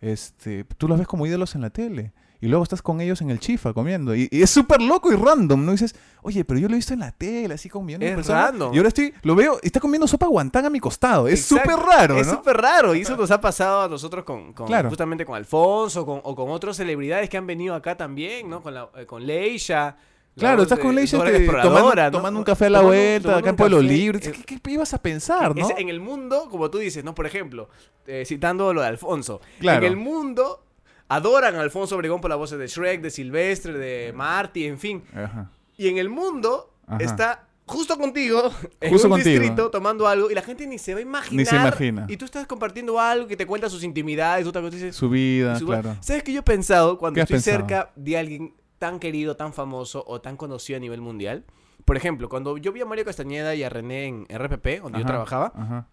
este, 0.00 0.64
tú 0.64 0.88
los 0.88 0.98
ves 0.98 1.06
como 1.06 1.26
ídolos 1.26 1.54
en 1.54 1.60
la 1.60 1.70
tele. 1.70 2.12
Y 2.40 2.48
luego 2.48 2.62
estás 2.62 2.82
con 2.82 3.00
ellos 3.00 3.20
en 3.22 3.30
el 3.30 3.40
chifa 3.40 3.72
comiendo. 3.72 4.14
Y, 4.14 4.28
y 4.30 4.42
es 4.42 4.50
súper 4.50 4.82
loco 4.82 5.10
y 5.12 5.16
random, 5.16 5.64
¿no? 5.64 5.72
dices, 5.72 5.94
oye, 6.22 6.44
pero 6.44 6.60
yo 6.60 6.68
lo 6.68 6.74
he 6.74 6.76
visto 6.76 6.92
en 6.92 7.00
la 7.00 7.12
tele, 7.12 7.54
así 7.54 7.68
de 7.70 7.94
Es 8.08 8.14
personas. 8.14 8.44
random. 8.50 8.74
Y 8.74 8.76
ahora 8.76 8.88
estoy, 8.88 9.14
lo 9.22 9.34
veo, 9.34 9.58
y 9.62 9.66
está 9.66 9.80
comiendo 9.80 10.06
sopa 10.06 10.26
guantán 10.26 10.64
a 10.66 10.70
mi 10.70 10.78
costado. 10.80 11.28
Es 11.28 11.44
súper 11.44 11.76
raro, 11.76 12.16
Es 12.18 12.26
súper 12.26 12.56
raro. 12.56 12.94
Y 12.94 13.00
eso 13.02 13.16
nos 13.16 13.30
ha 13.30 13.40
pasado 13.40 13.82
a 13.82 13.88
nosotros 13.88 14.24
con, 14.24 14.52
con- 14.52 14.66
Claro. 14.66 14.88
justamente 14.88 15.24
con 15.24 15.34
Alfonso 15.36 16.04
con, 16.04 16.20
o 16.22 16.34
con 16.34 16.50
otras 16.50 16.76
celebridades 16.76 17.28
que 17.30 17.36
han 17.36 17.46
venido 17.46 17.74
acá 17.74 17.96
también, 17.96 18.48
¿no? 18.50 18.62
Con, 18.62 18.74
la, 18.74 18.88
eh, 18.96 19.06
con 19.06 19.26
Leisha. 19.26 19.96
la 20.34 20.40
Claro, 20.40 20.62
estás 20.62 20.78
con 20.78 20.94
Leisha 20.94 21.16
este, 21.26 21.46
tomando, 21.46 21.94
¿no? 21.94 22.10
tomando 22.10 22.40
un 22.40 22.44
café 22.44 22.66
a 22.66 22.70
la 22.70 22.78
Tomando- 22.80 22.88
vuelta, 22.88 23.22
tomando 23.22 23.38
acá 23.38 23.50
en 23.50 23.56
Pueblo 23.56 23.80
Libre. 23.80 24.20
¿Qué, 24.20 24.60
qué 24.60 24.70
ibas 24.70 24.92
a 24.92 24.98
pensar, 25.00 25.56
no? 25.56 25.66
Es 25.66 25.74
en 25.78 25.88
el 25.88 26.00
mundo, 26.00 26.48
como 26.50 26.68
tú 26.70 26.76
dices, 26.78 27.02
¿no? 27.02 27.14
Por 27.14 27.24
ejemplo, 27.26 27.68
eh, 28.06 28.24
citando 28.26 28.74
lo 28.74 28.82
de 28.82 28.88
Alfonso. 28.88 29.40
Claro. 29.58 29.86
En 29.86 29.92
el 29.92 29.96
mundo 29.96 30.62
adoran 31.08 31.54
a 31.56 31.60
Alfonso 31.60 31.96
Obregón 31.96 32.20
por 32.20 32.30
la 32.30 32.36
voz 32.36 32.50
de 32.50 32.66
Shrek, 32.66 33.00
de 33.00 33.10
Silvestre, 33.10 33.72
de 33.74 34.12
Marty, 34.12 34.66
en 34.66 34.78
fin. 34.78 35.02
Ajá. 35.14 35.50
Y 35.76 35.88
en 35.88 35.98
el 35.98 36.08
mundo 36.08 36.72
Ajá. 36.86 36.98
está 37.04 37.48
justo 37.66 37.98
contigo, 37.98 38.50
en 38.80 38.90
Justo 38.92 39.08
un 39.08 39.14
contigo. 39.14 39.40
distrito, 39.40 39.70
tomando 39.70 40.06
algo, 40.06 40.30
y 40.30 40.34
la 40.34 40.42
gente 40.42 40.66
ni 40.66 40.78
se 40.78 40.94
va 40.94 41.00
a 41.00 41.02
imaginar. 41.02 41.36
Ni 41.38 41.44
se 41.44 41.56
imagina. 41.56 42.06
Y 42.08 42.16
tú 42.16 42.24
estás 42.24 42.46
compartiendo 42.46 42.98
algo 43.00 43.26
que 43.26 43.36
te 43.36 43.44
cuenta 43.46 43.68
sus 43.68 43.82
intimidades, 43.82 44.44
tú 44.44 44.52
te 44.52 44.60
dices... 44.70 44.94
Su 44.94 45.08
vida, 45.10 45.58
su- 45.58 45.66
claro. 45.66 45.96
¿Sabes 46.00 46.22
qué 46.22 46.32
yo 46.32 46.40
he 46.40 46.44
pensado 46.44 46.96
cuando 46.98 47.16
¿Qué 47.16 47.22
has 47.22 47.30
estoy 47.30 47.52
pensado? 47.52 47.68
cerca 47.68 47.92
de 47.96 48.16
alguien 48.18 48.54
tan 48.78 48.98
querido, 49.00 49.36
tan 49.36 49.52
famoso 49.52 50.04
o 50.06 50.20
tan 50.20 50.36
conocido 50.36 50.76
a 50.76 50.80
nivel 50.80 51.00
mundial? 51.00 51.44
Por 51.84 51.96
ejemplo, 51.96 52.28
cuando 52.28 52.56
yo 52.56 52.72
vi 52.72 52.80
a 52.82 52.84
Mario 52.86 53.04
Castañeda 53.04 53.54
y 53.54 53.62
a 53.64 53.68
René 53.68 54.06
en 54.06 54.26
RPP, 54.28 54.82
donde 54.82 54.98
yo 54.98 55.04
Ajá, 55.04 55.06
trabajaba, 55.06 55.52
Ajá. 55.56 55.88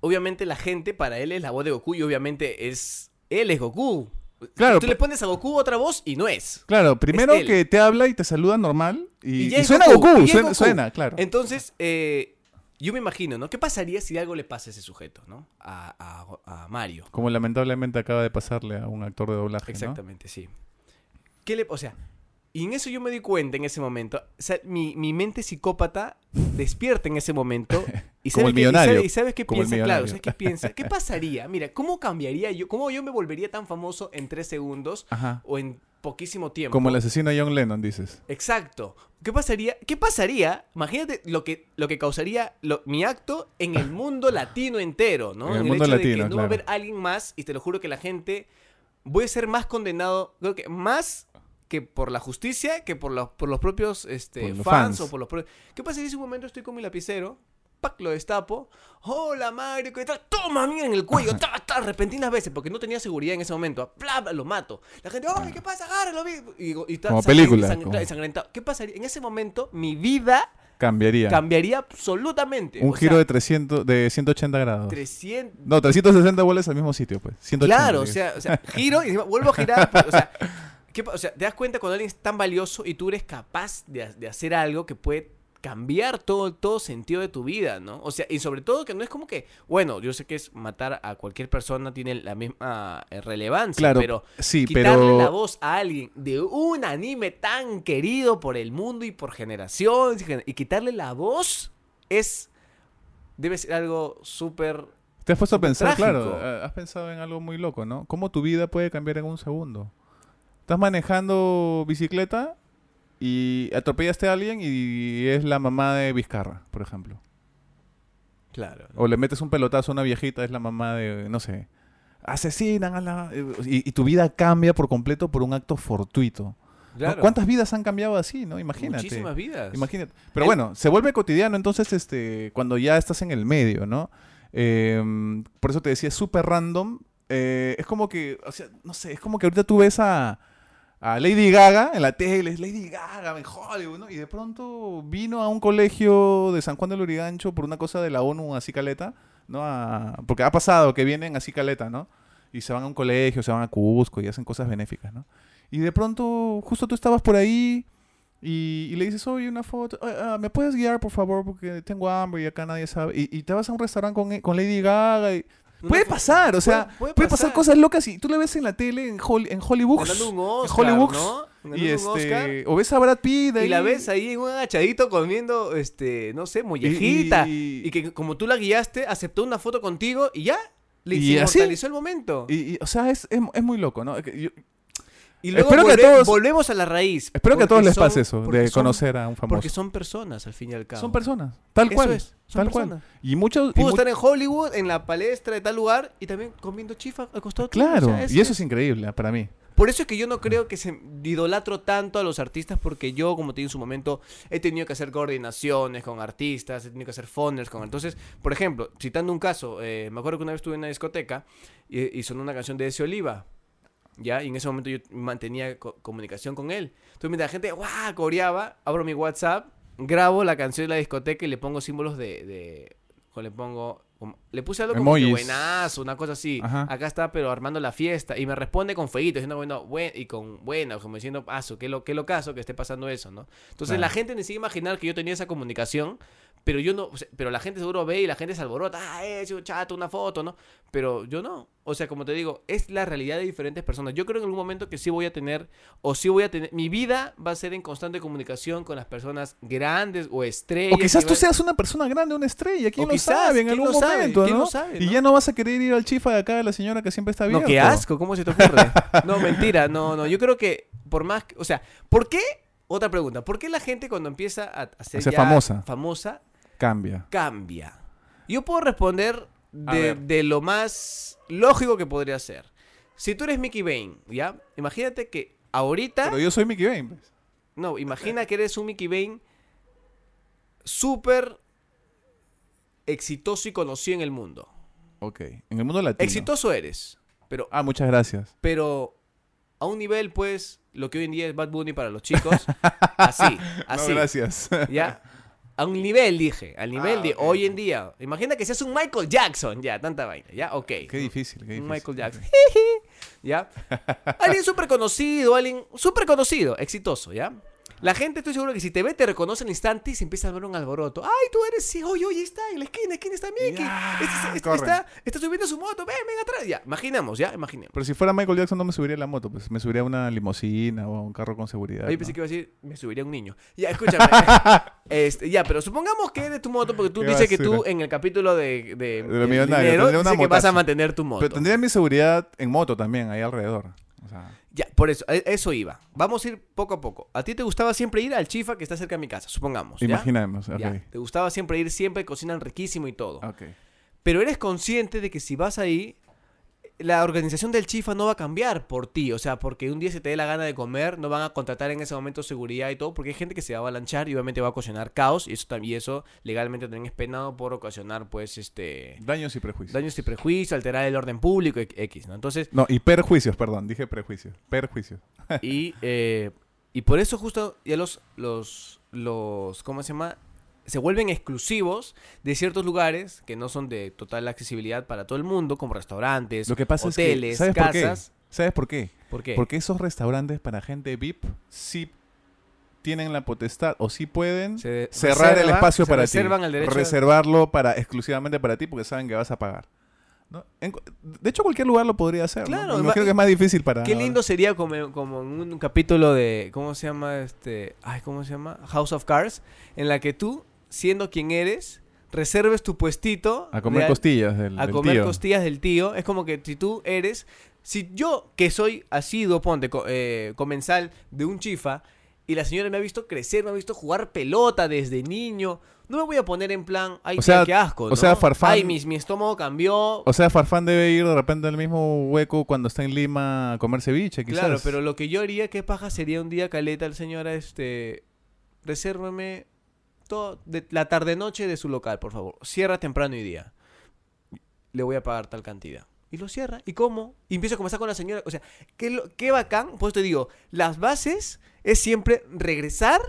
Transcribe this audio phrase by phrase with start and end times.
[0.00, 3.60] obviamente la gente para él es la voz de Goku y obviamente es él es
[3.60, 4.08] Goku.
[4.54, 6.62] Claro, Tú le pones a Goku otra voz y no es.
[6.66, 10.42] Claro, primero que te habla y te saluda normal y, suena Goku, Goku, y suena,
[10.42, 10.54] Goku.
[10.54, 11.16] suena, claro.
[11.18, 12.36] Entonces, eh,
[12.78, 13.50] yo me imagino, ¿no?
[13.50, 15.48] ¿Qué pasaría si algo le pasa a ese sujeto, ¿no?
[15.58, 15.96] A,
[16.46, 17.06] a- a Mario.
[17.10, 19.76] Como lamentablemente acaba de pasarle a un actor de doblaje, ¿no?
[19.76, 20.48] Exactamente, sí.
[21.44, 21.94] ¿Qué le, o sea,
[22.52, 24.18] Y en eso yo me di cuenta en ese momento.
[24.18, 27.84] O sea, mi, mi mente psicópata despierta en ese momento.
[28.28, 29.02] Y Como el millonario.
[29.02, 29.84] ¿Y sabes qué Como piensa?
[29.84, 30.06] Claro.
[30.06, 30.68] ¿sabes qué piensa?
[30.70, 31.48] ¿Qué pasaría?
[31.48, 32.68] Mira, ¿cómo cambiaría yo?
[32.68, 35.42] ¿Cómo yo me volvería tan famoso en tres segundos Ajá.
[35.44, 36.72] o en poquísimo tiempo?
[36.72, 38.22] Como el asesino John Lennon, dices.
[38.28, 38.94] Exacto.
[39.22, 39.76] ¿Qué pasaría?
[39.86, 40.64] ¿Qué pasaría?
[40.76, 45.48] Imagínate lo que, lo que causaría lo- mi acto en el mundo latino entero, ¿no?
[45.48, 46.62] En el el mundo hecho de latino, que no va a claro.
[46.62, 48.46] haber alguien más y te lo juro que la gente
[49.04, 51.26] voy a ser más condenado, creo que más
[51.66, 55.00] que por la justicia que por los, por los propios este, Por los fans, fans.
[55.02, 55.50] o por los propios...
[55.74, 57.38] ¿Qué pasaría si un momento estoy con mi lapicero?
[57.80, 57.94] ¡Pac!
[58.00, 58.68] Lo destapo.
[59.02, 59.92] ¡Hola, Mario!
[59.92, 60.20] ¿Qué tal?
[60.28, 61.36] ¡Toma, mira en el cuello!
[61.38, 61.80] ¡Ta, ta!
[61.80, 63.92] Repentinas veces, porque no tenía seguridad en ese momento.
[63.96, 64.32] ¡Bla, bla!
[64.32, 64.80] Lo mato.
[65.02, 65.84] La gente, ¡ay, qué pasa!
[65.84, 66.24] ¡Agárralo!
[66.24, 66.42] vi-".
[66.58, 67.92] Y, y está Como película, como-.
[68.52, 68.96] ¿Qué pasaría?
[68.96, 71.28] En ese momento, mi vida Cambiaría.
[71.28, 72.80] cambiaría absolutamente.
[72.80, 74.88] Un O giro sea, de 300, de 180 grados.
[74.88, 75.66] 300...
[75.66, 77.34] No, 360 vuelves al mismo sitio, pues.
[77.40, 79.90] 180, Claro, o sea, o sea, giro y vuelvo a girar.
[79.90, 80.30] pues, o, sea,
[80.92, 83.22] ¿qué pa- o sea, te das cuenta cuando alguien es tan valioso y tú eres
[83.22, 88.00] capaz de, de hacer algo que puede cambiar todo, todo sentido de tu vida, ¿no?
[88.02, 90.54] O sea, y sobre todo que no es como que, bueno, yo sé que es
[90.54, 95.18] matar a cualquier persona tiene la misma eh, relevancia, Claro, pero sí, quitarle pero...
[95.18, 100.24] la voz a alguien de un anime tan querido por el mundo y por generaciones
[100.46, 101.72] y quitarle la voz
[102.08, 102.50] es
[103.36, 104.86] debe ser algo súper
[105.24, 106.08] Te has puesto a pensar, trágico.
[106.08, 108.04] claro, eh, has pensado en algo muy loco, ¿no?
[108.06, 109.90] ¿Cómo tu vida puede cambiar en un segundo?
[110.60, 112.56] Estás manejando bicicleta
[113.20, 117.20] y atropellaste a alguien y es la mamá de Vizcarra, por ejemplo.
[118.52, 118.88] claro.
[118.94, 121.68] O le metes un pelotazo a una viejita, es la mamá de, no sé,
[122.22, 123.30] asesinan a la...
[123.64, 126.42] Y, y tu vida cambia por completo por un acto fortuito.
[126.42, 126.56] ¿no?
[126.98, 127.20] Claro.
[127.20, 128.58] ¿Cuántas vidas han cambiado así, no?
[128.58, 129.04] Imagínate.
[129.04, 129.72] Muchísimas vidas.
[129.74, 130.12] Imagínate.
[130.34, 134.10] Pero El- bueno, se vuelve cotidiano entonces este cuando ya estás en el medio, ¿no?
[134.52, 136.98] Eh, por eso te decía, es súper random.
[137.28, 140.40] Eh, es como que, o sea, no sé, es como que ahorita tú ves a,
[141.00, 144.10] a Lady Gaga en la tele, es Lady Gaga en Hollywood, ¿no?
[144.10, 148.00] Y de pronto vino a un colegio de San Juan del Urigancho por una cosa
[148.02, 149.14] de la ONU así caleta,
[149.46, 149.60] ¿no?
[149.62, 152.08] A- porque ha pasado que vienen así caleta, ¿no?
[152.52, 155.24] Y se van a un colegio, se van a Cusco y hacen cosas benéficas, ¿no?
[155.70, 157.86] Y de pronto, justo tú estabas por ahí
[158.40, 161.44] y, y le dices, oye, una foto, ah, ah, ¿me puedes guiar, por favor?
[161.44, 163.12] Porque tengo hambre y acá nadie sabe.
[163.18, 165.44] Y, y te vas a un restaurante con, con Lady Gaga y...
[165.86, 167.54] Puede pasar, o sea, puede- puede, puede pasar pasar.
[167.54, 170.08] cosas locas y tú le ves en la tele, en, Hol- en Hollywood.
[170.74, 171.76] Hollywood, ¿no?
[171.76, 172.50] Y este, Oscar.
[172.66, 176.32] o ves a Brad Pitt Y la ahí, ves ahí en un agachadito comiendo, este,
[176.34, 177.46] no sé, mollejita.
[177.46, 180.58] Y, y- que como tú la guiaste, aceptó una foto contigo y ya.
[181.04, 181.58] Le Y así.
[181.58, 182.46] inmortalizó el momento.
[182.48, 184.16] Y, o sea, es, es, es muy loco, ¿no?
[185.42, 187.30] Yo- luego espero que todos- volvemos a la raíz.
[187.32, 189.56] espero que a todos les son- pase eso, de son- conocer a un famoso.
[189.56, 191.00] Porque son personas, al fin y al cabo.
[191.00, 192.10] Son personas, tal Eso cual.
[192.12, 193.02] es, son tal cual.
[193.22, 193.70] Y muchos...
[193.70, 196.94] y Pudo mu- estar en Hollywood, en la palestra de tal lugar, y también comiendo
[196.94, 199.48] chifa al costado o Claro, sea, y eso es increíble para mí.
[199.74, 203.12] Por eso es que yo no creo que se idolatro tanto a los artistas porque
[203.12, 204.20] yo, como te dije en su momento,
[204.50, 207.84] he tenido que hacer coordinaciones con artistas, he tenido que hacer phoners con...
[207.84, 210.88] Entonces, por ejemplo, citando un caso, eh, me acuerdo que una vez estuve en una
[210.88, 211.44] discoteca
[211.88, 213.46] y, y sonó una canción de Ese Oliva.
[214.20, 214.42] ¿Ya?
[214.42, 216.92] Y en ese momento yo mantenía co- comunicación con él.
[217.06, 218.14] Entonces, mientras la gente, ¡guau!
[218.14, 222.96] coreaba, abro mi WhatsApp, grabo la canción de la discoteca y le pongo símbolos de...
[223.36, 224.02] le pongo...
[224.18, 226.60] como- Le puse algo como que buenazo, una cosa así.
[226.62, 226.86] Ajá.
[226.90, 228.36] Acá está, pero armando la fiesta.
[228.36, 231.88] Y me responde con fueguito, diciendo, bueno, buen, y con bueno, como diciendo, paso, qué,
[231.88, 233.46] lo, qué locazo que esté pasando eso, ¿no?
[233.70, 234.00] Entonces Claro.
[234.00, 236.18] la gente necesita imaginar que yo tenía esa comunicación,
[236.64, 239.22] pero yo no, pero la gente seguro ve y la gente se alborota, ah,
[239.54, 240.56] un chato, una foto, ¿no?
[240.90, 241.68] Pero yo no.
[241.88, 244.12] O sea, como te digo, es la realidad de diferentes personas.
[244.12, 245.70] Yo creo en algún momento que sí voy a tener,
[246.02, 249.06] o sí voy a tener, mi vida va a ser en constante comunicación con las
[249.06, 250.94] personas grandes o estrellas.
[250.94, 253.60] O quizás y tú seas una persona grande, una estrella, quién O lo quizás, sabe
[253.62, 254.64] en algún lo sabe, momento, quién ¿no?
[254.64, 255.12] lo sabe, Y ¿no?
[255.12, 257.30] ya no vas a querer ir al chifa de acá de la señora que siempre
[257.30, 257.62] está abierto.
[257.62, 258.90] No, qué asco, ¿cómo se te ocurre?
[259.24, 260.26] no, mentira, no, no.
[260.26, 262.40] Yo creo que por más, que- o sea, ¿por qué?
[262.86, 265.82] Otra pregunta, ¿por qué la gente cuando empieza a, a ser A ser ya famosa.
[265.86, 266.42] famosa
[266.76, 267.26] Cambia.
[267.30, 267.94] cambia?
[268.46, 272.70] Yo puedo responder de, lo más lógico que podría ser.
[273.16, 274.56] Si tú eres Mickey Bane, ¿ya?
[274.76, 276.24] Imagínate que ahorita...
[276.24, 277.04] Pero yo soy Mickey Bane.
[277.04, 277.32] pues.
[277.74, 279.40] No, imagina que eres un Mickey Bane
[280.84, 281.58] súper
[283.06, 284.68] exitoso y conocido en el mundo.
[285.20, 285.40] Ok.
[285.40, 286.24] En el mundo latino.
[286.24, 288.56] Exitoso eres, pero Ah, muchas gracias.
[288.60, 289.14] pero
[289.80, 292.66] a un nivel, pues, lo que hoy en día es Bad Bunny para los chicos,
[293.16, 294.68] así, así, No, gracias.
[294.90, 295.22] ya,
[295.78, 298.12] a un nivel, dije, al nivel Ah, de hoy en día.
[298.18, 300.86] Imagina que seas un Michael Jackson, ya, tanta vaina, ya, ok.
[300.86, 301.82] qué difícil, qué difícil.
[301.84, 302.42] Un Michael Jackson,
[303.42, 303.70] ya.
[304.40, 307.52] Alguien súper conocido, alguien súper conocido, exitoso, ya.
[308.00, 310.48] La gente, estoy seguro que si te ve, te reconoce al instante y se empieza
[310.48, 311.24] a ver un alboroto.
[311.24, 311.84] ¡Ay, tú eres!
[311.84, 313.84] Sí, oye, oye, está en la esquina, ¿quién está Mickey?
[313.84, 316.66] Ya, Este- este- está, está subiendo su moto, ven, ven atrás.
[316.66, 317.90] Ya, imaginemos, ya, imaginemos.
[317.92, 320.04] Pero si fuera Michael Jackson no me subiría a la moto, pues me subiría a
[320.04, 322.06] una limusina o a un carro con seguridad.
[322.06, 322.18] Ahí ¿no?
[322.18, 323.56] pensé que iba a decir, me subiría un niño.
[323.76, 324.24] Ya, escúchame.
[325.08, 328.08] este, ya, pero supongamos que eres tu moto, porque tú dices que tú en el
[328.08, 331.12] capítulo de, de, De lo del millonario, dinero, tendría una dice que vas a mantener
[331.14, 331.40] tu moto.
[331.40, 333.86] Pero tendría mi seguridad en moto también, ahí alrededor.
[334.24, 335.98] O sea, Ya, por eso, a- eso iba.
[336.14, 337.28] Vamos a ir poco a poco.
[337.32, 339.98] A ti te gustaba siempre ir al chifa que está cerca de mi casa, supongamos.
[340.00, 340.06] ¿ya?
[340.06, 340.68] imaginemos.
[340.68, 340.78] Ok.
[340.78, 343.38] Ya, Te gustaba siempre ir, siempre cocinan riquísimo y todo.
[343.40, 343.62] Ok.
[344.22, 346.16] Pero eres consciente de que si vas ahí,
[346.98, 349.32] la organización del chifa no va a cambiar por ti.
[349.32, 351.50] O sea, porque un día se te dé la gana de comer, no van a
[351.50, 354.28] contratar en ese momento seguridad y todo, porque hay gente que se va a avalanchar
[354.28, 355.46] y obviamente va a ocasionar caos.
[355.46, 359.92] Y eso también eso legalmente también es penado por ocasionar, pues, este Daños y prejuicios.
[359.94, 362.34] daños y prejuicios, alterar el orden público, X, ¿no?
[362.34, 364.54] Entonces, No, y perjuicios, perdón, dije prejuicios.
[364.68, 365.20] Perjuicios.
[365.62, 366.50] y, eh,
[366.92, 370.36] y por eso justo ya los, los, los, ¿cómo se llama?
[370.88, 375.44] Se vuelven exclusivos de ciertos lugares que no son de total accesibilidad para todo el
[375.44, 378.02] mundo, como restaurantes, Lo que pasa hoteles, es que, ¿sabes por qué?
[378.02, 378.32] casas.
[378.50, 379.10] ¿Sabes por qué?
[379.30, 379.54] ¿Por qué?
[379.54, 382.10] Porque esos restaurantes para gente VIP sí
[383.02, 386.66] tienen la potestad o sí pueden Se cerrar el espacio se para reservan ti.
[386.66, 389.86] el derecho de- reservarlo para exclusivamente para ti porque saben que vas a pagar.
[390.50, 390.64] ¿no?
[390.80, 392.62] En de hecho, cualquier lugar lo podría hacer.
[392.62, 392.68] ¿no?
[392.68, 394.02] Claro, ma- imagino que es más difícil para.
[394.02, 397.96] Qué lindo sería como, como en un capítulo de, ¿cómo se llama este?
[398.02, 398.80] Ay, ¿cómo se llama?
[398.86, 399.60] House of Cards,
[399.94, 404.78] en la que tú, siendo quien eres, reserves tu puestito A comer de- costillas del,
[404.78, 405.24] a del comer tío.
[405.24, 406.14] costillas del tío.
[406.14, 407.46] Es como que si tú eres,
[407.82, 412.02] si yo que soy asiduo, ponte, co- eh, comensal de un chifa,
[412.46, 416.16] y la señora me ha visto crecer, me ha visto jugar pelota desde niño, no
[416.16, 418.16] me voy a poner en plan, ay, O sea- qué asco, o ¿no?
[418.16, 420.22] sea, Farfán- Ay, mi, mi estómago cambió.
[420.24, 423.78] O sea, Farfán debe ir de repente al mismo hueco cuando está en Lima a
[423.78, 424.60] comer ceviche, quizás.
[424.60, 428.24] Claro, pero lo que yo haría, qué paja, sería un día caleta al señora, este,
[428.84, 429.66] resérvame
[430.28, 432.54] todo, de, la tarde-noche de su local, por favor.
[432.62, 433.72] Cierra temprano y día.
[434.92, 436.06] Le voy a pagar tal cantidad.
[436.30, 436.82] Y lo cierra.
[436.84, 437.34] ¿Y cómo?
[437.48, 438.42] Y empiezo a conversar con la señora.
[438.44, 438.60] O sea,
[438.96, 439.96] qué, qué bacán.
[439.98, 443.20] Pues te digo, las bases es siempre regresar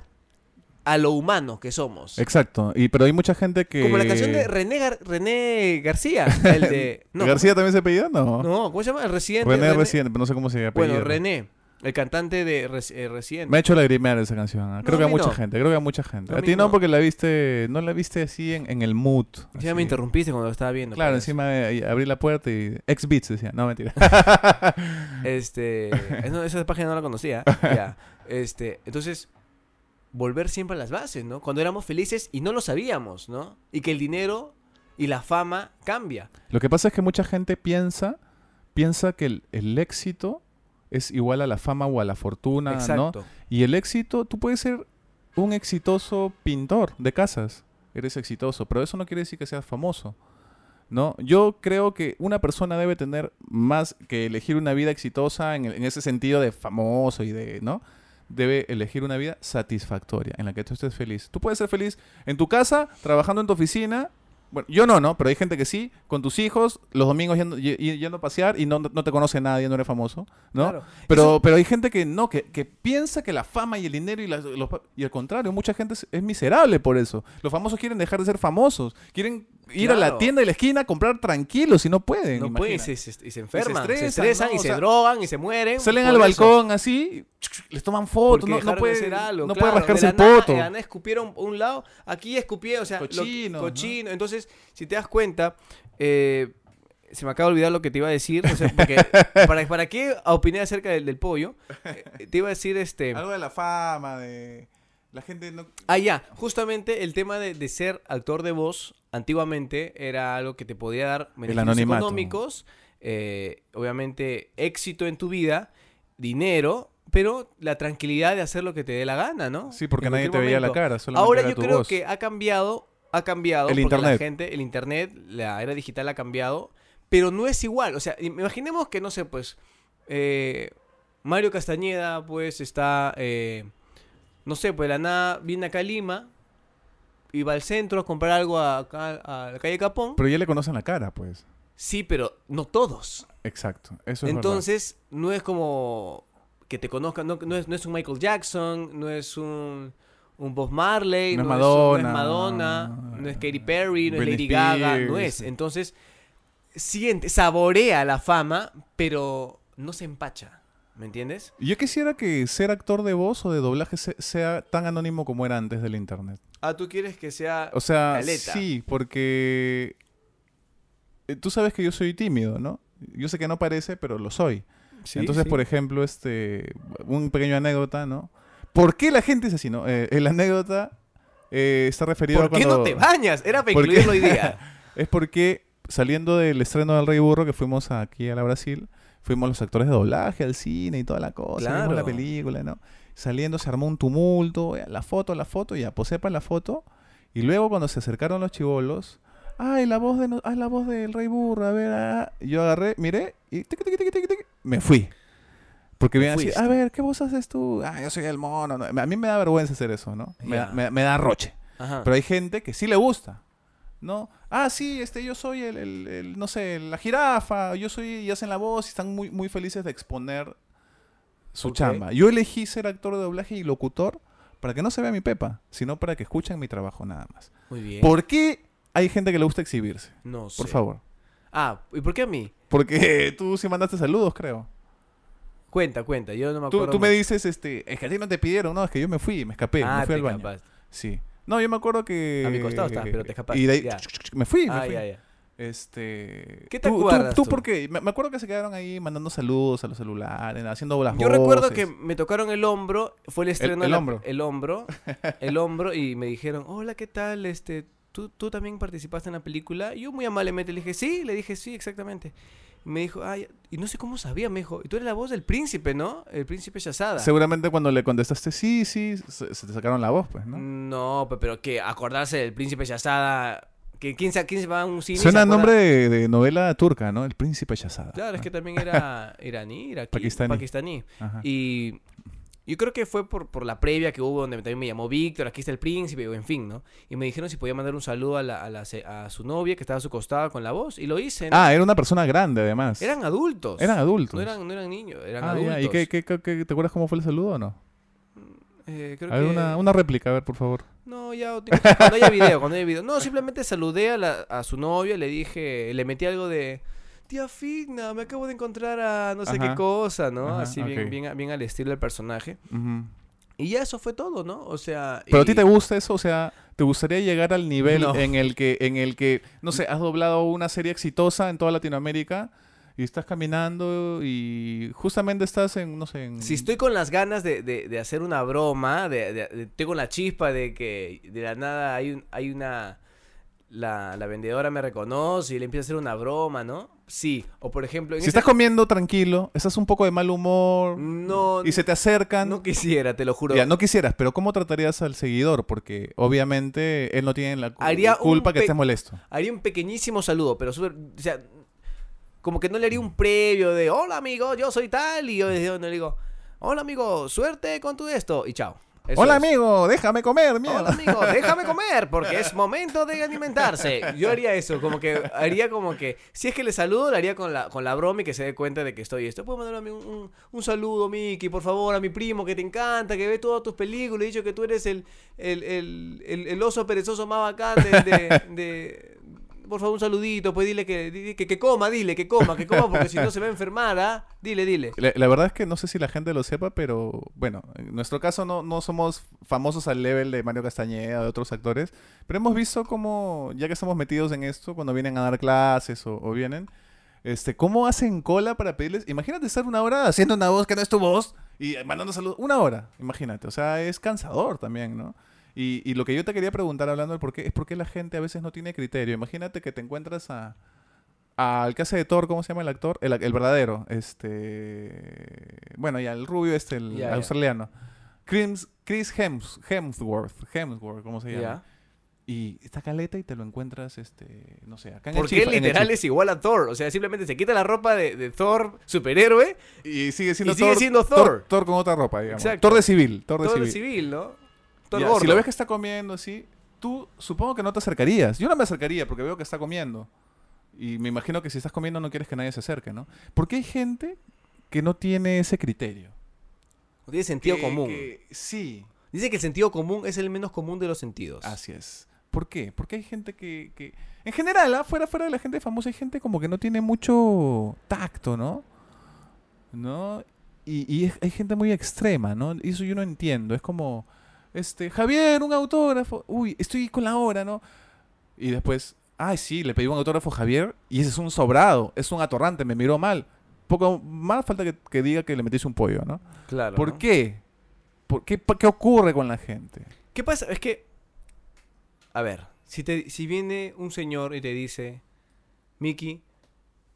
[0.83, 2.17] a lo humano que somos.
[2.19, 2.73] Exacto.
[2.75, 3.83] Y, pero hay mucha gente que.
[3.83, 6.27] Como la canción de René, Gar- René García.
[6.43, 7.05] El de...
[7.13, 8.09] No, ¿García también se apellida?
[8.11, 8.43] No.
[8.43, 9.03] No, ¿cómo se llama?
[9.05, 9.49] El residente.
[9.49, 10.69] René René- Residente, pero no sé cómo se.
[10.71, 11.47] Bueno, René.
[11.81, 13.49] El cantante de Res- eh, Residente.
[13.49, 14.63] Me ha hecho lagrimear esa canción.
[14.73, 14.81] ¿ah?
[14.83, 15.31] Creo No, que a mucha no.
[15.31, 16.31] gente, creo que a mucha gente.
[16.33, 19.27] No, a ti no, porque la viste, no la viste así en, en el mood.
[19.53, 19.73] Ya así.
[19.75, 20.95] me interrumpiste cuando lo estaba viendo.
[20.97, 21.23] Claro, pues.
[21.23, 23.93] encima eh, abrí la puerta y ex beats decía, no mentira.
[25.23, 25.89] Este.
[26.45, 27.43] esa página no la conocía.
[27.63, 27.97] ya.
[28.27, 28.79] Este.
[28.85, 29.29] Entonces.
[30.11, 31.39] Volver siempre a las bases, ¿no?
[31.39, 33.57] Cuando éramos felices y no lo sabíamos, ¿no?
[33.71, 34.55] Y que el dinero
[34.97, 36.31] y la fama cambia.
[36.49, 38.17] Lo que pasa es que mucha gente piensa,
[38.73, 40.41] piensa que el, el éxito
[40.91, 42.77] es igual a la fama o a la fortuna, ¿no?
[42.79, 43.25] Exacto.
[43.49, 44.87] Y el éxito, tú puedes ser
[45.35, 47.63] un exitoso pintor de casas,
[47.93, 50.15] eres exitoso, pero eso no quiere decir que seas famoso.
[50.91, 51.15] ¿No?
[51.19, 55.73] Yo creo que una persona debe tener más que elegir una vida exitosa en, el-
[55.73, 57.83] en ese sentido de famoso y de, ¿no?
[58.27, 61.29] Debe elegir una vida satisfactoria, en la que tú estés feliz.
[61.29, 64.09] Tú puedes ser feliz en tu casa, trabajando en tu oficina.
[64.51, 65.15] Bueno, yo no, ¿no?
[65.17, 68.65] Pero hay gente que sí, con tus hijos, los domingos yendo, yendo a pasear y
[68.65, 70.63] no, no te conoce nadie, no eres famoso, ¿no?
[70.69, 70.83] Claro.
[71.07, 73.91] Pero, Eso- pero hay gente que no, que, que piensa que la fama y el
[73.91, 77.23] dinero y, los pa- y al contrario, mucha gente es, es miserable por eso.
[77.43, 80.81] Los famosos quieren dejar de ser famosos, quieren ir a la tienda de la esquina
[80.81, 82.39] a comprar tranquilos y no pueden.
[82.39, 84.53] no pueden, y se, se- y se enferman, se estresan, estresan, ¿no?
[84.55, 85.79] y O se drogan y se mueren.
[85.79, 86.19] Salen al eso.
[86.19, 87.25] balcón así,
[87.69, 90.07] les toman fotos, Porque no, no dejaron de puede, hacer algo, no claro, puede rascarse
[90.07, 90.51] el poto.
[90.53, 93.63] de la nada escupieron un lado, aquí escupieron, o sea, Cochino, ¿no?
[93.63, 94.09] cochino.
[94.11, 95.55] Entonces, si te das cuenta,
[95.97, 96.49] eh,
[97.11, 98.95] se me acaba de olvidar lo que te iba a decir, o sea, porque,
[99.47, 101.55] ¿para, ¿para qué opiné acerca del, del pollo?
[101.85, 103.15] Eh, te iba a decir, este...
[103.15, 104.67] Algo de la fama, de
[105.11, 105.67] la gente no...
[105.87, 110.65] Ah, ya, justamente el tema de, de ser actor de voz, antiguamente era algo que
[110.65, 112.65] te podía dar beneficios económicos,
[113.01, 115.71] eh, obviamente éxito en tu vida,
[116.17, 119.71] dinero, pero la tranquilidad de hacer lo que te dé la gana, ¿no?
[119.71, 120.81] Sí, porque En nadie te cualquier veía la momento.
[120.83, 121.87] cara, solamente Ahora era yo tu creo voz.
[121.87, 124.19] que ha cambiado, ha cambiado, El porque la internet.
[124.19, 126.69] gente, el internet, la era digital ha cambiado,
[127.09, 129.57] pero no es igual, o sea, im- imaginemos que, no sé, pues,
[130.07, 130.69] eh,
[131.23, 133.65] Mario Castañeda, pues, está, eh,
[134.49, 136.27] no sé, pues, de la nada viene acá a Lima,
[137.31, 138.87] y va al centro a comprar algo a,
[139.53, 141.45] la calle Capón, Pero ya le conocen la cara, pues.
[141.75, 143.27] sí, pero no todos.
[143.43, 144.37] Exacto, eso es verdad.
[144.37, 146.25] Entonces, no es como
[146.67, 149.93] que te conozcan, no, no es, no es un Michael Jackson, no es un,
[150.37, 153.59] un Bob Marley, No no, es es un- no es Madonna, Madonna, no es Katy
[153.59, 155.41] Perry, no es Lady Gaga, no es.
[155.41, 155.93] Entonces,
[156.75, 160.58] siente, saborea la fama, pero no se empacha.
[160.99, 161.53] ¿Me entiendes?
[161.59, 165.45] Yo quisiera que ser actor de voz o de doblaje se- sea tan anónimo como
[165.45, 166.39] era antes del internet.
[166.61, 167.71] Ah, tú quieres que sea.
[167.73, 168.51] O sea, Caleta.
[168.53, 169.95] sí, porque
[171.29, 172.81] eh, tú sabes que yo soy tímido, ¿no?
[173.15, 174.63] Yo sé que no parece, pero lo soy.
[175.05, 175.49] Sí, Entonces, sí.
[175.49, 176.73] por ejemplo, este,
[177.05, 178.29] un pequeño anécdota, ¿no?
[178.73, 179.87] ¿Por qué la gente es así, no?
[179.87, 180.99] Eh, el anécdota
[181.49, 182.77] eh, está referido ¿Por a qué cuando...
[182.79, 183.41] no te bañas?
[183.45, 184.01] Era para ¿Por qué?
[184.01, 184.75] incluirlo hoy día.
[184.97, 188.89] Es porque saliendo del estreno del Rey Burro, que fuimos aquí a la Brasil,
[189.21, 192.05] fuimos los actores de doblaje al cine y toda la cosa, vimos la Claro.
[192.05, 192.77] película, ¿no?
[193.15, 196.83] Saliendo se armó un tumulto, ya, la foto, la foto, ya posé para la foto.
[197.33, 199.19] Y luego cuando se acercaron los chivolos,
[199.57, 202.31] ay, la voz de no- ay, la voz del Rey Burro, a ver, ah".
[202.39, 205.09] yo agarré, miré y tiqui, tiqui, tiqui, me fui.
[205.97, 207.81] Porque vienen así, a ver, ¿qué voz haces tú?
[207.83, 208.77] Ah, yo soy el mono.
[208.77, 208.85] ¿no?
[208.85, 210.33] A mí me da vergüenza hacer eso, ¿no?
[210.43, 211.53] Me, da- me da roche.
[211.77, 212.01] Ajá.
[212.05, 213.41] Pero hay gente que sí le gusta,
[214.01, 214.29] ¿no?
[214.49, 218.31] Ah, sí, este, yo soy el, el- el, no sé, la jirafa, yo soy, y
[218.31, 220.55] hacen la voz y están muy, muy felices de exponer
[221.53, 222.11] su chamba.
[222.11, 224.19] Yo elegí ser actor de doblaje y locutor
[224.59, 227.51] para que no se vea mi pepa, sino para que escuchen mi trabajo nada más.
[227.69, 228.01] Muy bien.
[228.01, 230.11] ¿Por qué hay gente que le gusta exhibirse?
[230.23, 230.57] No sé.
[230.61, 230.99] Por favor.
[231.51, 232.51] Ah, ¿y por qué a mí?
[232.69, 234.67] Porque tú sí mandaste saludos, creo.
[235.69, 236.33] Cuenta, cuenta.
[236.33, 236.89] Yo no me acuerdo.
[236.91, 239.07] tú me dices, este, es que a ti no te pidieron, no, es que yo
[239.07, 240.37] me fui, me escapé, Ah, me fui te al baño.
[240.37, 240.67] escapaste.
[240.89, 241.19] Sí.
[241.49, 242.43] No, yo me acuerdo que...
[242.45, 243.97] A mi costado estabas, pero te escapaste, Y de ahí, ya.
[244.33, 244.93] me fui, me Ah, fui.
[244.93, 245.23] ya, ya.
[245.57, 246.67] Este.
[246.69, 247.49] ¿Qué te tú- acuerdas ¿Tú, tú?
[247.49, 247.87] por qué?
[247.89, 251.27] Me, me acuerdo que se quedaron ahí mandando saludos a los celulares, haciendo las Yo
[251.27, 251.75] recuerdo voces.
[251.75, 254.21] que me tocaron el hombro, fue el estreno el la- hombro.
[254.23, 254.87] el hombro,
[255.41, 257.45] el hombro y me dijeron, "Hola, ¿qué tal?
[257.45, 261.23] Este, ¿tú, tú también participaste en la película?" Y yo muy amablemente le dije, "Sí",
[261.25, 262.31] le dije, "Sí, exactamente."
[262.85, 265.29] Me dijo, "Ay, y no sé cómo sabía", me dijo, "Y tú eres la voz
[265.29, 266.23] del príncipe, ¿no?
[266.31, 270.27] El príncipe Shazada." Seguramente cuando le contestaste sí, sí, se, se te sacaron la voz,
[270.31, 270.57] pues, ¿no?
[270.57, 273.67] No, pe- pero que acordarse del príncipe Shazada,
[273.99, 276.73] que quién se, quién se va a un cine Suena acuerda- nombre de, de novela
[276.75, 277.25] turca, ¿no?
[277.25, 278.11] El príncipe Shazada.
[278.13, 280.49] Claro, es que también era iraní, iraquí, Pakistaní.
[280.49, 281.03] pakistaní.
[281.43, 281.99] Y
[282.69, 285.47] yo creo que fue por, por la previa que hubo donde también me llamó Víctor,
[285.47, 286.83] aquí está el príncipe, o en fin, ¿no?
[287.09, 289.43] Y me dijeron si podía mandar un saludo a, la, a, la se- a su
[289.43, 291.49] novia que estaba a su costado con la voz, y lo hice.
[291.49, 291.57] ¿no?
[291.57, 293.01] Ah, era una persona grande, además.
[293.01, 293.81] eran adultos.
[293.81, 294.35] Eran adultos.
[294.35, 295.73] No eran, no eran niños, eran Ah, adultos.
[295.73, 295.81] ya.
[295.81, 297.75] ¿Y qué, qué- qué- qué- te acuerdas cómo fue el saludo o no?
[298.87, 300.83] Eh, creo A ver, que- una, una réplica, a ver, por favor.
[301.05, 301.59] No, ya,
[301.97, 303.03] cuando haya video, cuando haya video.
[303.03, 306.81] No, simplemente saludé a, la- a su novia, le dije, le metí algo de...
[307.29, 309.69] Tía Figna, me acabo de encontrar a no sé Ajá.
[309.69, 310.47] qué cosa, ¿no?
[310.49, 312.57] Ajá, Así bien, bien, bien al estilo del personaje.
[313.55, 314.63] Y ya eso fue todo, ¿no?
[314.65, 315.21] O sea...
[315.25, 318.15] Pero a ti te gusta eso, o sea, ¿te gustaría llegar al nivel No.
[318.15, 321.69] en el que, en el que, no sé, has doblado una serie exitosa en toda
[321.71, 322.49] Latinoamérica
[322.97, 326.41] y estás caminando y justamente estás en, no sé, en...
[326.41, 329.93] Si estoy con las ganas de, de- de hacer una broma, de, de- de- tengo
[329.93, 332.97] la chispa de que de la nada hay, un, hay una...
[333.69, 336.89] La, la vendedora me reconoce y le empieza a hacer una broma, ¿no?
[337.09, 337.43] Sí.
[337.59, 338.15] O por ejemplo...
[338.15, 341.83] En Si ese- estás comiendo tranquilo, estás un poco de mal humor No, y se
[341.83, 342.47] te acercan...
[342.47, 343.55] no quisiera, te lo juro.
[343.55, 345.65] Ya, no quisieras, pero ¿cómo tratarías al seguidor?
[345.65, 349.19] Porque obviamente él no tiene la Haría culpa que estés molesto.
[349.29, 350.93] Haría un pequeñísimo saludo, pero súper...
[350.93, 351.41] O sea,
[352.41, 355.47] como que no le haría un previo de, hola amigo, yo soy tal, y yo
[355.47, 356.15] desde donde le digo,
[356.59, 358.77] hola amigo, suerte con tu esto, y chao.
[359.09, 359.43] Eso Hola es.
[359.43, 360.81] amigo, déjame comer, mierda.
[360.81, 364.01] Hola amigo, déjame comer porque es momento de alimentarse.
[364.17, 367.33] Yo haría eso, como que haría como que si es que le saludo, lo haría
[367.33, 369.43] con la, con la broma y que se dé cuenta de que estoy esto.
[369.43, 373.17] ¿Puedo mandarme un, un, un saludo, Miki, por favor, a mi primo que te encanta,
[373.17, 374.23] que ve todas tus películas?
[374.23, 375.03] He dicho que tú eres el,
[375.37, 379.17] el, el, el- el oso perezoso más bacán de, de- de-
[379.69, 382.89] Por favor, un saludito, pues dile que, que, que coma, dile, que coma, que coma,
[382.89, 384.25] porque si no se va a enfermar, ¿ah?
[384.41, 384.91] Dile, dile.
[384.97, 387.93] La, la verdad es que no sé si la gente lo sepa, pero bueno, en
[387.93, 391.93] nuestro caso no, no somos famosos al level de Mario Castañeda o de otros actores,
[392.25, 396.05] pero hemos visto cómo, ya que estamos metidos en esto, cuando vienen a dar clases
[396.07, 396.67] o, o vienen,
[397.23, 400.81] este, cómo hacen cola para pedirles, imagínate estar una hora haciendo una voz que no
[400.81, 405.15] es tu voz y mandando saludos, una hora, imagínate, o sea, es cansador también, ¿no?
[405.61, 407.75] Y, y lo que yo te quería preguntar hablando del por qué es por qué
[407.75, 409.13] la gente a veces no tiene criterio.
[409.13, 410.55] Imagínate que te encuentras a
[411.35, 412.97] al que hace de Thor, ¿cómo se llama el actor?
[413.01, 415.57] El, el verdadero, este...
[415.77, 417.69] Bueno, ya, el rubio este, el australiano.
[418.25, 421.63] Chris, Chris Hems- Hemsworth, Hemsworth, ¿cómo se llama?
[422.25, 425.51] Y está caleta y te lo encuentras, este, no sé, acá en Porque el Chifa-
[425.53, 426.69] en el literal es igual a Thor.
[426.69, 430.55] O sea, simplemente se quita la ropa de, de Thor, superhéroe, Y sigue siendo y
[430.55, 431.17] sigue Thor, siendo Thor.
[431.17, 431.45] Thor.
[431.47, 432.43] Thor con otra ropa, digamos.
[432.45, 432.67] Exacto.
[432.67, 433.71] Thor de civil, Thor de Thor civil.
[433.71, 434.48] civil, ¿no?
[434.97, 436.45] Ya, si lo ves que está comiendo así,
[436.79, 438.39] tú supongo que no te acercarías.
[438.39, 440.07] Yo no me acercaría porque veo que está comiendo.
[440.77, 443.07] Y me imagino que si estás comiendo no quieres que nadie se acerque, ¿no?
[443.33, 444.17] Porque hay gente
[444.69, 446.09] que no tiene ese criterio.
[447.05, 447.87] No tiene sentido Que- común.
[447.87, 451.43] que- sí, Dice que el sentido común es el menos común de los sentidos.
[451.43, 452.07] así es.
[452.31, 452.71] ¿Por qué?
[452.71, 453.71] Porque hay gente que...
[453.75, 454.83] que- En general, ¿ah?
[454.83, 458.63] fuera, fuera de la gente famosa, hay gente como que no tiene mucho tacto, ¿no?
[459.71, 460.23] ¿No?
[460.65, 462.53] y, y es- hay gente muy extrema, ¿no?
[462.61, 463.55] Y eso yo no entiendo.
[463.55, 464.05] Es como,
[464.53, 466.23] este, Javier, un autógrafo.
[466.27, 467.61] Uy, estoy con la hora, ¿no?
[468.37, 471.93] Y después, ay, sí, le pedí un autógrafo a Javier y ese es un sobrado,
[471.95, 473.25] es un atorrante, me miró mal.
[473.67, 476.19] Poco más falta que, que diga que le metiste un pollo, ¿no?
[476.47, 476.75] Claro.
[476.75, 476.97] ¿Por ¿no?
[476.97, 477.39] qué?
[478.07, 478.41] ¿Por qué?
[478.57, 479.83] ¿Qué ocurre con la gente?
[480.13, 480.47] ¿Qué pasa?
[480.49, 480.87] Es que,
[482.13, 485.01] a ver, si, te, si viene un señor y te dice,
[485.77, 486.21] Miki,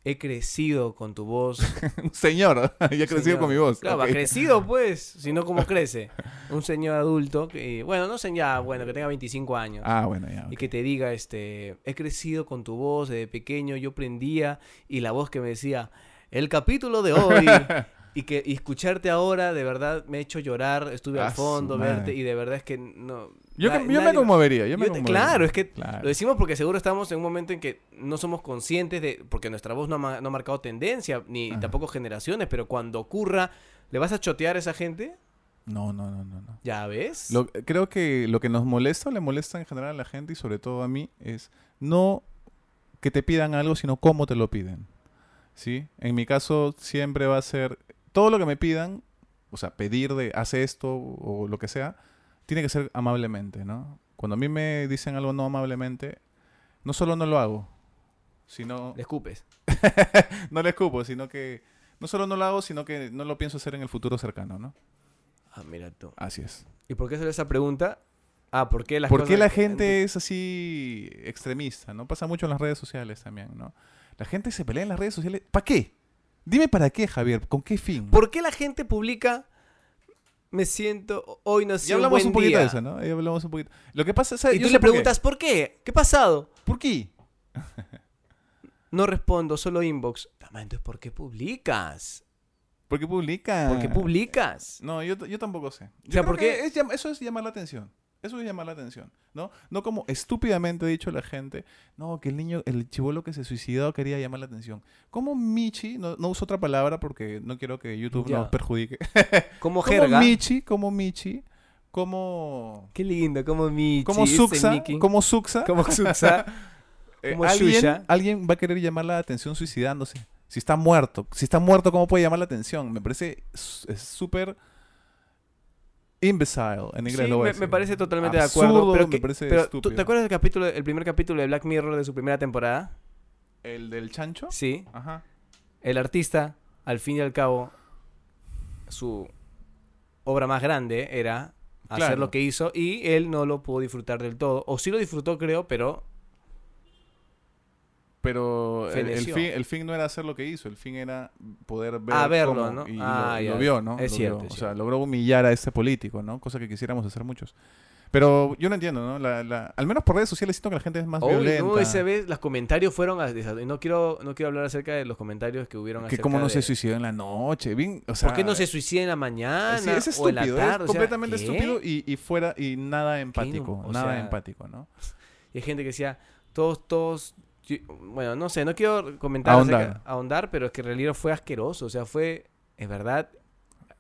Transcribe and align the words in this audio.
he 0.06 0.18
crecido 0.18 0.95
con 0.95 1.14
tu 1.14 1.26
voz. 1.26 1.60
Un 2.04 2.14
señor, 2.14 2.76
ya 2.80 3.04
he 3.04 3.08
crecido 3.08 3.39
con 3.39 3.49
mi 3.49 3.58
voz. 3.58 3.80
Claro, 3.80 4.01
ha 4.01 4.08
crecido 4.08 4.66
pues, 4.66 5.01
si 5.01 5.32
no, 5.34 5.45
¿cómo 5.45 5.66
crece? 5.66 6.10
Un 6.49 6.62
señor 6.62 6.95
adulto, 6.97 7.47
que, 7.47 7.84
bueno, 7.84 8.08
no 8.08 8.18
sé 8.18 8.34
ya, 8.34 8.60
bueno, 8.60 8.86
que 8.86 8.93
tenga 8.93 9.08
25 9.08 9.56
años. 9.56 9.84
Ah, 9.88 10.06
bueno, 10.06 10.28
ya. 10.30 10.47
Y 10.49 10.58
que 10.58 10.68
te 10.68 10.84
diga, 10.84 11.14
este, 11.14 11.78
he 11.86 11.95
crecido 11.95 12.45
con 12.45 12.64
tu 12.64 12.76
voz 12.76 13.10
desde 13.10 13.28
pequeño, 13.28 13.76
yo 13.78 13.93
prendía, 13.93 14.60
y 14.88 14.99
la 14.99 15.12
voz 15.12 15.30
que 15.30 15.39
me 15.39 15.49
decía, 15.49 15.91
el 16.32 16.49
capítulo 16.49 17.01
de 17.01 17.14
hoy, 17.14 17.45
y 18.16 18.24
que 18.24 18.43
y 18.45 18.53
escucharte 18.53 19.09
ahora, 19.09 19.53
de 19.53 19.64
verdad, 19.64 20.05
me 20.07 20.18
ha 20.20 20.22
hecho 20.22 20.39
llorar, 20.39 20.89
estuve 20.93 21.20
Ah, 21.20 21.28
al 21.28 21.32
fondo, 21.34 21.78
verte, 21.78 22.14
y 22.14 22.22
de 22.24 22.36
verdad 22.36 22.55
es 22.55 22.64
que 22.64 22.78
no... 22.78 23.30
Yo, 23.55 23.70
na- 23.70 23.80
yo 23.91 24.01
me 24.01 24.14
conmovería, 24.14 24.66
yo 24.68 24.78
me 24.78 24.88
yo 24.88 24.91
te- 24.93 24.99
conmovería. 24.99 25.22
claro, 25.26 25.45
es 25.45 25.51
que 25.51 25.70
Claro. 25.70 25.99
lo 26.03 26.07
decimos 26.07 26.36
porque 26.38 26.55
seguro 26.55 26.78
estamos 26.78 27.11
en 27.11 27.18
un 27.18 27.24
momento 27.24 27.53
en 27.53 27.59
que 27.59 27.82
no 27.97 28.18
somos 28.18 28.41
conscientes 28.41 29.01
de, 29.01 29.24
porque 29.30 29.49
nuestra 29.49 29.74
voz 29.74 29.88
no 29.89 29.95
ha, 30.07 30.22
no 30.22 30.28
ha 30.28 30.32
marcado 30.32 30.59
tendencia, 30.59 31.24
ni 31.28 31.51
Ajá. 31.51 31.59
tampoco 31.61 31.88
generaciones, 31.88 32.47
pero 32.47 32.68
cuando 32.68 32.99
ocurra, 32.99 33.51
¿le 33.91 33.99
vas 33.99 34.11
a 34.11 34.20
chotear 34.20 34.55
a 34.55 34.59
esa 34.59 34.74
gente? 34.74 35.16
No, 35.66 35.93
no, 35.93 36.09
no, 36.11 36.24
no. 36.26 36.41
no. 36.41 36.59
Ya 36.64 36.86
ves. 36.88 37.32
Lo- 37.32 37.45
creo 37.47 37.89
que 37.89 38.28
lo 38.28 38.39
que 38.39 38.49
nos 38.49 38.66
molesta 38.66 39.09
o 39.09 39.11
le 39.11 39.20
molesta 39.20 39.59
en 39.59 39.66
general 39.66 39.91
a 39.91 39.93
la 39.93 40.05
gente 40.05 40.34
y 40.34 40.36
sobre 40.36 40.59
todo 40.59 40.84
a 40.84 40.88
mí 40.88 41.09
es 41.20 41.51
no 41.80 42.24
que 43.01 43.11
te 43.11 43.22
pidan 43.24 43.53
algo, 43.55 43.76
sino 43.76 43.97
cómo 43.97 44.26
te 44.26 44.36
lo 44.36 44.49
piden. 44.49 44.88
¿Sí? 45.55 45.88
En 45.99 46.16
mi 46.16 46.26
caso 46.26 46.74
siempre 46.80 47.28
va 47.28 47.38
a 47.38 47.41
ser 47.43 47.78
todo 48.14 48.30
lo 48.30 48.39
que 48.39 48.45
me 48.45 48.55
pidan, 48.55 49.03
o 49.51 49.57
sea, 49.57 49.76
pedir 49.76 50.16
de 50.16 50.32
hace 50.34 50.64
esto 50.64 50.95
o 50.95 51.47
lo 51.47 51.59
que 51.59 51.68
sea, 51.68 51.97
tiene 52.45 52.61
que 52.61 52.70
ser 52.70 52.89
amablemente, 52.93 53.66
¿no? 53.66 53.99
Cuando 54.16 54.36
a 54.36 54.38
mí 54.38 54.47
me 54.47 54.88
dicen 54.88 55.16
algo 55.16 55.34
no 55.34 55.45
amablemente, 55.45 56.20
no 56.84 56.93
solo 56.93 57.16
no 57.16 57.26
lo 57.26 57.39
hago, 57.39 57.68
sino 58.47 58.93
Le 58.95 59.01
escupes. 59.01 59.43
no 60.51 60.61
le 60.61 60.70
escupo, 60.70 61.03
sino 61.03 61.28
que 61.28 61.64
no 61.99 62.07
solo 62.07 62.28
no 62.28 62.36
lo 62.36 62.45
hago, 62.45 62.61
sino 62.61 62.86
que 62.86 63.11
no 63.11 63.26
lo 63.26 63.38
pienso 63.38 63.57
hacer 63.57 63.76
en 63.76 63.82
el 63.82 63.89
futuro 63.89 64.18
cercano, 64.18 64.59
¿no? 64.59 64.74
Ah, 65.51 65.64
mira 65.68 65.91
tú. 65.91 66.14
Así 66.16 66.41
es. 66.41 66.66
¿Y 66.88 66.95
por 66.95 67.09
qué 67.09 67.16
hacer 67.16 67.28
esa 67.28 67.47
pregunta? 67.47 67.99
Ah, 68.51 68.70
¿por 68.70 68.84
qué 68.84 68.99
las 68.99 69.09
¿Por 69.09 69.26
qué 69.26 69.38
la 69.38 69.49
gente 69.49 70.03
es 70.03 70.16
así 70.16 71.09
extremista? 71.24 71.93
¿no? 71.93 72.07
Pasa 72.07 72.28
mucho 72.28 72.45
en 72.45 72.51
las 72.51 72.61
redes 72.61 72.78
sociales 72.78 73.24
también, 73.24 73.49
¿no? 73.55 73.74
La 74.18 74.26
gente 74.26 74.51
se 74.51 74.64
pelea 74.64 74.84
en 74.84 74.89
las 74.89 74.99
redes 74.99 75.16
sociales. 75.16 75.41
¿Para 75.49 75.66
qué? 75.66 75.95
Dime 76.46 76.68
para 76.68 76.89
qué, 76.89 77.08
Javier. 77.08 77.48
¿Con 77.48 77.62
qué 77.62 77.78
fin? 77.78 78.10
¿Por 78.10 78.32
qué 78.32 78.41
la 78.41 78.52
gente 78.52 78.86
publica 78.86 79.48
me 80.52 80.66
siento 80.66 81.41
hoy 81.44 81.66
nació 81.66 81.89
ya 81.89 81.96
hablamos 81.96 82.24
un, 82.26 82.32
poquito 82.32 82.50
día"? 82.50 82.60
de 82.60 82.66
eso, 82.66 82.82
¿no? 82.82 83.04
Ya 83.04 83.14
hablamos 83.14 83.44
un 83.44 83.52
poquito. 83.52 83.72
Lo 83.94 84.06
que 84.06 84.14
pasa, 84.14 84.38
¿sabes? 84.38 84.58
Y 84.58 84.60
tú 84.62 84.68
sé 84.68 84.74
le 84.74 84.80
preguntas, 84.80 85.20
¿por 85.20 85.38
qué? 85.38 85.82
¿Qué 85.84 85.91
ha 85.91 85.94
pasado? 85.94 86.50
¿Por 86.64 86.78
qué? 86.78 87.10
No 88.91 89.08
respondo, 89.08 89.58
solo 89.58 89.82
inbox. 89.82 90.30
Entonces, 90.54 90.80
¿por 90.80 91.00
qué 91.00 91.10
publicas? 91.10 92.24
¿Por 92.88 93.00
qué 93.00 93.08
publica? 93.08 93.68
¿Por 93.68 93.80
qué 93.80 93.89
publicas? 93.89 94.80
No, 94.84 95.02
yo, 95.02 95.16
yo 95.26 95.39
tampoco 95.39 95.72
sé. 95.72 95.89
Yo 96.04 96.12
sea, 96.12 96.24
creo 96.24 96.66
es 96.66 96.78
eso 96.78 97.10
es 97.10 97.20
llamar 97.20 97.44
la 97.44 97.50
atención. 97.50 97.91
Eso 98.24 98.39
es 98.39 98.45
llamar 98.45 98.65
la 98.65 98.71
atención, 98.71 99.11
¿no? 99.34 99.51
No 99.69 99.84
como 99.84 100.05
estúpidamente 100.07 100.86
ha 100.86 100.88
dicho 100.88 101.11
la 101.11 101.21
gente, 101.21 101.65
no, 101.97 102.21
que 102.21 102.30
el 102.30 102.38
niño, 102.38 102.63
el 102.65 102.89
chivolo 102.89 103.21
que 103.21 103.34
se 103.34 103.43
suicidó 103.43 103.91
quería 103.91 104.17
llamar 104.17 104.39
la 104.39 104.45
atención. 104.45 104.82
Como 105.09 105.36
Michi, 105.36 105.97
no, 105.97 106.15
no 106.15 106.30
uso 106.30 106.45
otra 106.45 106.57
palabra 106.57 107.01
porque 107.01 107.41
no 107.43 107.57
quiero 107.57 107.80
que 107.80 107.99
YouTube 107.99 108.30
Ya. 108.30 108.38
nos 108.38 108.47
perjudique. 108.47 108.97
Como 109.59 109.82
Como 109.82 109.82
jerga. 109.82 110.19
Michi, 110.21 110.61
como 110.61 110.89
Michi, 110.89 111.43
como... 111.91 112.89
Qué 112.93 113.03
lindo, 113.03 113.43
como 113.43 113.69
Michi. 113.69 114.05
Como 114.05 114.24
ese 114.24 114.38
Suxa, 114.38 114.84
como 114.99 115.21
Suxa, 115.21 115.63
Como 115.65 115.84
Suxa. 115.84 116.45
eh, 117.21 117.32
como 117.34 117.43
alguien, 117.43 118.03
alguien 118.07 118.47
va 118.49 118.53
a 118.53 118.57
querer 118.57 118.80
llamar 118.80 119.03
la 119.03 119.17
atención 119.17 119.53
suicidándose. 119.53 120.26
Si 120.47 120.59
está 120.59 120.76
muerto, 120.78 121.28
si 121.34 121.43
está 121.43 121.59
muerto, 121.59 121.91
¿cómo 121.91 122.07
puede 122.07 122.24
llamar 122.24 122.39
la 122.39 122.45
atención? 122.45 122.91
Me 122.91 123.01
parece 123.01 123.43
súper 123.53 124.55
imbecile 126.24 126.89
en 126.93 127.07
inglés. 127.07 127.15
Sí, 127.26 127.28
lo 127.28 127.38
voy 127.38 127.49
a 127.49 127.53
me, 127.53 127.59
me 127.59 127.67
parece 127.67 127.95
totalmente 127.97 128.39
Absurdo, 128.39 128.67
de 128.67 128.69
acuerdo. 128.80 128.93
Pero, 128.93 129.07
me 129.07 129.11
que- 129.11 129.21
parece 129.21 129.47
pero 129.47 129.61
¿tú 129.61 129.78
estúpido. 129.78 129.95
¿te 129.95 130.01
acuerdas 130.01 130.24
del 130.24 130.30
capítulo, 130.30 130.65
el 130.67 130.84
primer 130.84 131.03
capítulo 131.05 131.41
de 131.41 131.47
Black 131.47 131.65
Mirror 131.65 131.95
de 131.95 132.03
su 132.03 132.13
primera 132.13 132.38
temporada? 132.38 132.97
¿El 133.63 133.89
del 133.89 134.09
chancho? 134.11 134.47
Sí. 134.51 134.86
Ajá. 134.93 135.24
El 135.82 135.97
artista, 135.97 136.55
al 136.86 136.99
fin 136.99 137.17
y 137.17 137.21
al 137.21 137.34
cabo, 137.34 137.71
su 138.88 139.28
obra 140.24 140.47
más 140.47 140.61
grande 140.61 141.09
era 141.11 141.53
hacer 141.89 142.07
Claro. 142.07 142.17
lo 142.17 142.32
que 142.32 142.39
hizo 142.41 142.71
y 142.74 143.05
él 143.07 143.30
no 143.30 143.45
lo 143.45 143.61
pudo 143.63 143.82
disfrutar 143.82 144.21
del 144.21 144.38
todo. 144.38 144.63
O 144.67 144.78
sí 144.78 144.89
lo 144.91 144.97
disfrutó, 144.97 145.38
creo, 145.38 145.67
pero 145.67 146.03
Pero 148.24 148.89
el, 148.91 149.17
fin, 149.19 149.38
el 149.38 149.65
fin 149.65 149.86
no 149.86 149.93
era 149.93 150.05
hacer 150.05 150.24
lo 150.24 150.34
que 150.34 150.45
hizo, 150.45 150.69
el 150.69 150.78
fin 150.78 150.95
era 150.95 151.30
poder 151.65 151.99
ver 151.99 152.15
Ah, 152.17 152.28
verlo, 152.30 152.55
cómo- 152.55 152.71
¿no? 152.71 152.88
y 152.88 152.97
Ah, 152.99 153.38
lo, 153.43 153.57
vio, 153.57 153.82
¿no? 153.82 153.99
Es 153.99 154.11
Lo 154.13 154.17
cierto, 154.17 154.38
vio. 154.39 154.47
es 154.47 154.53
O 154.53 154.57
sea, 154.57 154.74
logró 154.74 154.97
humillar 154.99 155.45
a 155.45 155.51
este 155.51 155.74
político, 155.74 156.24
¿no? 156.24 156.39
Cosa 156.39 156.57
que 156.57 156.69
quisiéramos 156.69 157.05
hacer 157.05 157.26
muchos. 157.26 157.53
Pero 158.11 158.55
yo 158.59 158.69
no 158.69 158.76
entiendo, 158.76 159.01
¿no? 159.01 159.19
La, 159.19 159.43
la- 159.43 159.74
al 159.76 159.88
menos 159.88 160.03
por 160.03 160.15
redes 160.15 160.30
sociales 160.30 160.55
siento 160.55 160.69
que 160.69 160.76
la 160.76 160.82
gente 160.82 160.99
es 160.99 161.05
más 161.05 161.21
Uy, 161.21 161.30
violenta. 161.32 161.63
no, 161.63 161.80
ese 161.80 162.01
vez 162.03 162.30
los 162.30 162.39
comentarios 162.39 162.93
fueron 162.93 163.19
a- 163.19 163.30
y 163.30 163.65
no 163.65 163.80
quiero 163.82 164.19
no 164.24 164.36
quiero 164.36 164.47
hablar 164.49 164.65
acerca 164.65 164.93
de 164.93 165.03
los 165.03 165.17
comentarios 165.17 165.67
que 165.67 165.78
hubieron 165.78 166.07
que 166.07 166.17
cómo 166.19 166.39
no 166.39 166.47
se 166.47 166.61
suicidó 166.61 166.95
en 166.95 167.01
la 167.01 167.11
noche. 167.11 167.76
Bien, 167.76 168.03
o 168.07 168.15
sea, 168.15 168.30
¿Por 168.30 168.38
qué 168.38 168.43
no 168.45 168.55
se 168.55 168.67
suicida 168.67 169.01
en 169.01 169.09
la 169.09 169.15
mañana 169.17 169.80
Sí, 169.80 169.89
es 169.89 170.17
o 170.19 170.30
en 170.30 170.36
la 170.36 170.41
estúpido, 170.43 170.55
tarde? 170.57 170.86
es 170.86 170.89
O 170.89 170.93
sea, 170.93 171.01
completamente 171.01 171.36
¿qué? 171.38 171.43
estúpido 171.43 171.80
y, 171.84 172.03
y 172.05 172.15
fuera 172.15 172.53
y 172.55 172.78
nada 172.78 173.19
empático, 173.19 173.84
nada 173.91 174.11
sea, 174.13 174.19
empático, 174.21 174.67
¿no? 174.69 174.88
Y 175.53 175.57
hay 175.57 175.63
gente 175.63 175.84
que 175.84 175.88
decía, 175.88 176.17
todos, 176.53 176.88
todos, 176.88 177.36
bueno, 177.88 178.36
no 178.36 178.49
sé, 178.49 178.66
no 178.66 178.76
quiero 178.76 179.18
comentar, 179.20 179.55
Ahondar. 179.55 179.82
acerca- 179.82 180.01
ahondar, 180.05 180.51
pero 180.51 180.66
es 180.68 180.72
que 180.72 180.82
en 180.82 180.88
realidad 180.88 181.14
fue 181.14 181.32
asqueroso, 181.32 181.86
o 181.86 181.89
sea, 181.89 182.05
fue, 182.05 182.45
es 182.78 182.88
verdad, 182.89 183.30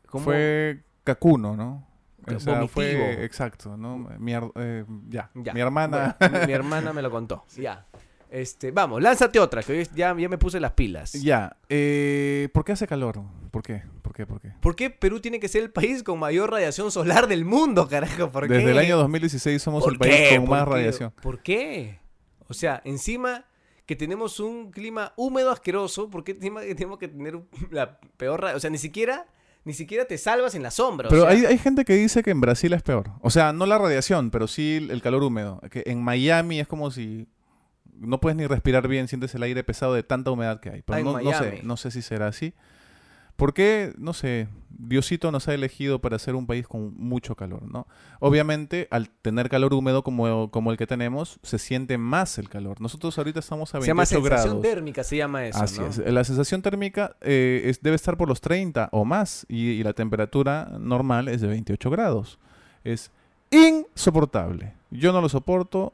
como 0.07 0.25
Fue 0.25 0.83
cacuno, 1.03 1.55
¿no? 1.55 1.87
O 2.25 2.39
sea, 2.39 2.65
fue 2.67 3.23
exacto, 3.25 3.75
¿no? 3.75 3.97
Mi, 4.17 4.33
eh, 4.55 4.85
ya. 5.09 5.29
Ya, 5.33 5.53
mi 5.53 5.59
hermana 5.59 6.15
bueno, 6.19 6.39
mi, 6.41 6.47
mi 6.47 6.53
hermana 6.53 6.93
me 6.93 7.01
lo 7.01 7.11
contó, 7.11 7.43
ya. 7.57 7.85
Este, 8.29 8.71
vamos, 8.71 8.99
lánzate 9.01 9.39
otra, 9.39 9.61
que 9.61 9.73
hoy 9.73 9.87
ya, 9.93 10.15
ya 10.17 10.27
me 10.29 10.37
puse 10.39 10.59
las 10.59 10.71
pilas. 10.71 11.13
ya, 11.13 11.55
eh, 11.69 12.49
¿por 12.53 12.63
qué 12.65 12.71
hace 12.71 12.87
calor? 12.87 13.21
¿Por 13.51 13.61
qué? 13.61 13.83
¿Por 14.01 14.13
qué? 14.13 14.25
¿Por 14.25 14.41
qué? 14.41 14.49
¿Por 14.59 14.75
qué 14.75 14.89
Perú 14.89 15.19
tiene 15.19 15.39
que 15.39 15.47
ser 15.47 15.61
el 15.63 15.69
país 15.71 16.01
con 16.01 16.17
mayor 16.17 16.49
radiación 16.49 16.89
solar 16.91 17.27
del 17.27 17.45
mundo, 17.45 17.87
carajo? 17.87 18.31
¿Por 18.31 18.47
Desde 18.47 18.63
qué? 18.65 18.71
el 18.71 18.77
año 18.79 18.97
2016 18.97 19.61
somos 19.61 19.83
¿Por 19.83 19.93
el 19.93 19.99
país 19.99 20.15
qué? 20.15 20.35
con 20.37 20.45
¿Por 20.47 20.57
más 20.57 20.63
qué? 20.65 20.71
radiación. 20.71 21.11
¿Por 21.21 21.39
qué? 21.43 21.99
O 22.47 22.53
sea, 22.55 22.81
encima 22.85 23.45
que 23.85 23.95
tenemos 23.95 24.39
un 24.39 24.71
clima 24.71 25.13
húmedo 25.15 25.51
asqueroso, 25.51 26.09
¿por 26.09 26.23
qué 26.23 26.33
tenemos 26.33 26.97
que 26.97 27.07
tener 27.07 27.39
la 27.71 27.99
peor 28.17 28.43
O 28.45 28.59
sea, 28.59 28.69
ni 28.69 28.77
siquiera, 28.77 29.25
ni 29.65 29.73
siquiera 29.73 30.05
te 30.05 30.17
salvas 30.17 30.55
en 30.55 30.63
la 30.63 30.71
sombra. 30.71 31.07
o 31.07 31.09
Pero 31.09 31.23
sea, 31.23 31.31
hay, 31.31 31.45
hay 31.45 31.57
gente 31.57 31.85
que 31.85 31.93
dice 31.95 32.23
que 32.23 32.31
en 32.31 32.41
Brasil 32.41 32.73
es 32.73 32.81
peor. 32.83 33.11
O 33.21 33.29
sea, 33.29 33.53
no 33.53 33.65
la 33.65 33.77
radiación, 33.77 34.31
pero 34.31 34.47
sí 34.47 34.87
el, 34.89 35.01
calor 35.01 35.23
húmedo. 35.23 35.61
Que 35.71 35.83
en 35.85 36.01
Miami 36.01 36.59
es 36.59 36.67
como 36.67 36.91
si 36.91 37.27
no 37.99 38.19
puedes 38.19 38.37
ni 38.37 38.47
respirar 38.47 38.87
bien, 38.87 39.07
sientes 39.07 39.35
el 39.35 39.43
aire 39.43 39.63
pesado 39.63 39.93
de 39.93 40.03
tanta 40.03 40.31
humedad 40.31 40.59
que 40.59 40.69
hay. 40.69 40.81
Pero 40.81 40.97
Ah, 40.97 41.01
no, 41.01 41.19
no 41.19 41.37
sé, 41.37 41.61
no 41.63 41.77
sé 41.77 41.91
si 41.91 42.01
será 42.01 42.27
así. 42.27 42.53
¿Por 43.35 43.53
qué? 43.53 43.93
No 43.97 44.13
sé, 44.13 44.47
Diosito 44.69 45.31
nos 45.31 45.47
ha 45.47 45.53
elegido 45.53 45.99
para 45.99 46.19
ser 46.19 46.35
un 46.35 46.45
país 46.47 46.67
con 46.67 46.93
mucho 46.97 47.35
calor, 47.35 47.63
¿no? 47.71 47.87
Obviamente, 48.19 48.87
al 48.91 49.09
tener 49.09 49.49
calor 49.49 49.73
húmedo 49.73 50.03
como, 50.03 50.49
como 50.51 50.71
el 50.71 50.77
que 50.77 50.85
tenemos, 50.87 51.39
se 51.43 51.57
siente 51.59 51.97
más 51.97 52.37
el 52.37 52.47
calor. 52.49 52.79
Nosotros 52.79 53.17
ahorita 53.17 53.39
estamos 53.39 53.73
a 53.75 53.81
se 53.81 53.87
llama 53.87 54.03
28 54.03 54.23
sensación 54.29 54.61
grados. 54.61 54.61
térmica, 54.75 55.03
se 55.03 55.17
llama 55.17 55.45
eso, 55.45 55.59
Así 55.61 55.79
¿no? 55.79 55.87
es. 55.87 55.97
La 55.97 56.23
sensación 56.23 56.61
térmica 56.61 57.15
eh, 57.21 57.63
es- 57.65 57.81
debe 57.81 57.95
estar 57.95 58.17
por 58.17 58.27
los 58.27 58.39
30 58.41 58.89
o 58.91 59.03
más 59.05 59.45
y, 59.49 59.69
y 59.71 59.83
la 59.83 59.93
temperatura 59.93 60.71
normal 60.79 61.27
es 61.27 61.41
de 61.41 61.47
28 61.47 61.89
grados. 61.89 62.39
Es 62.83 63.11
insoportable. 63.51 64.73
Yo 64.91 65.11
no 65.11 65.21
lo 65.21 65.29
soporto. 65.29 65.93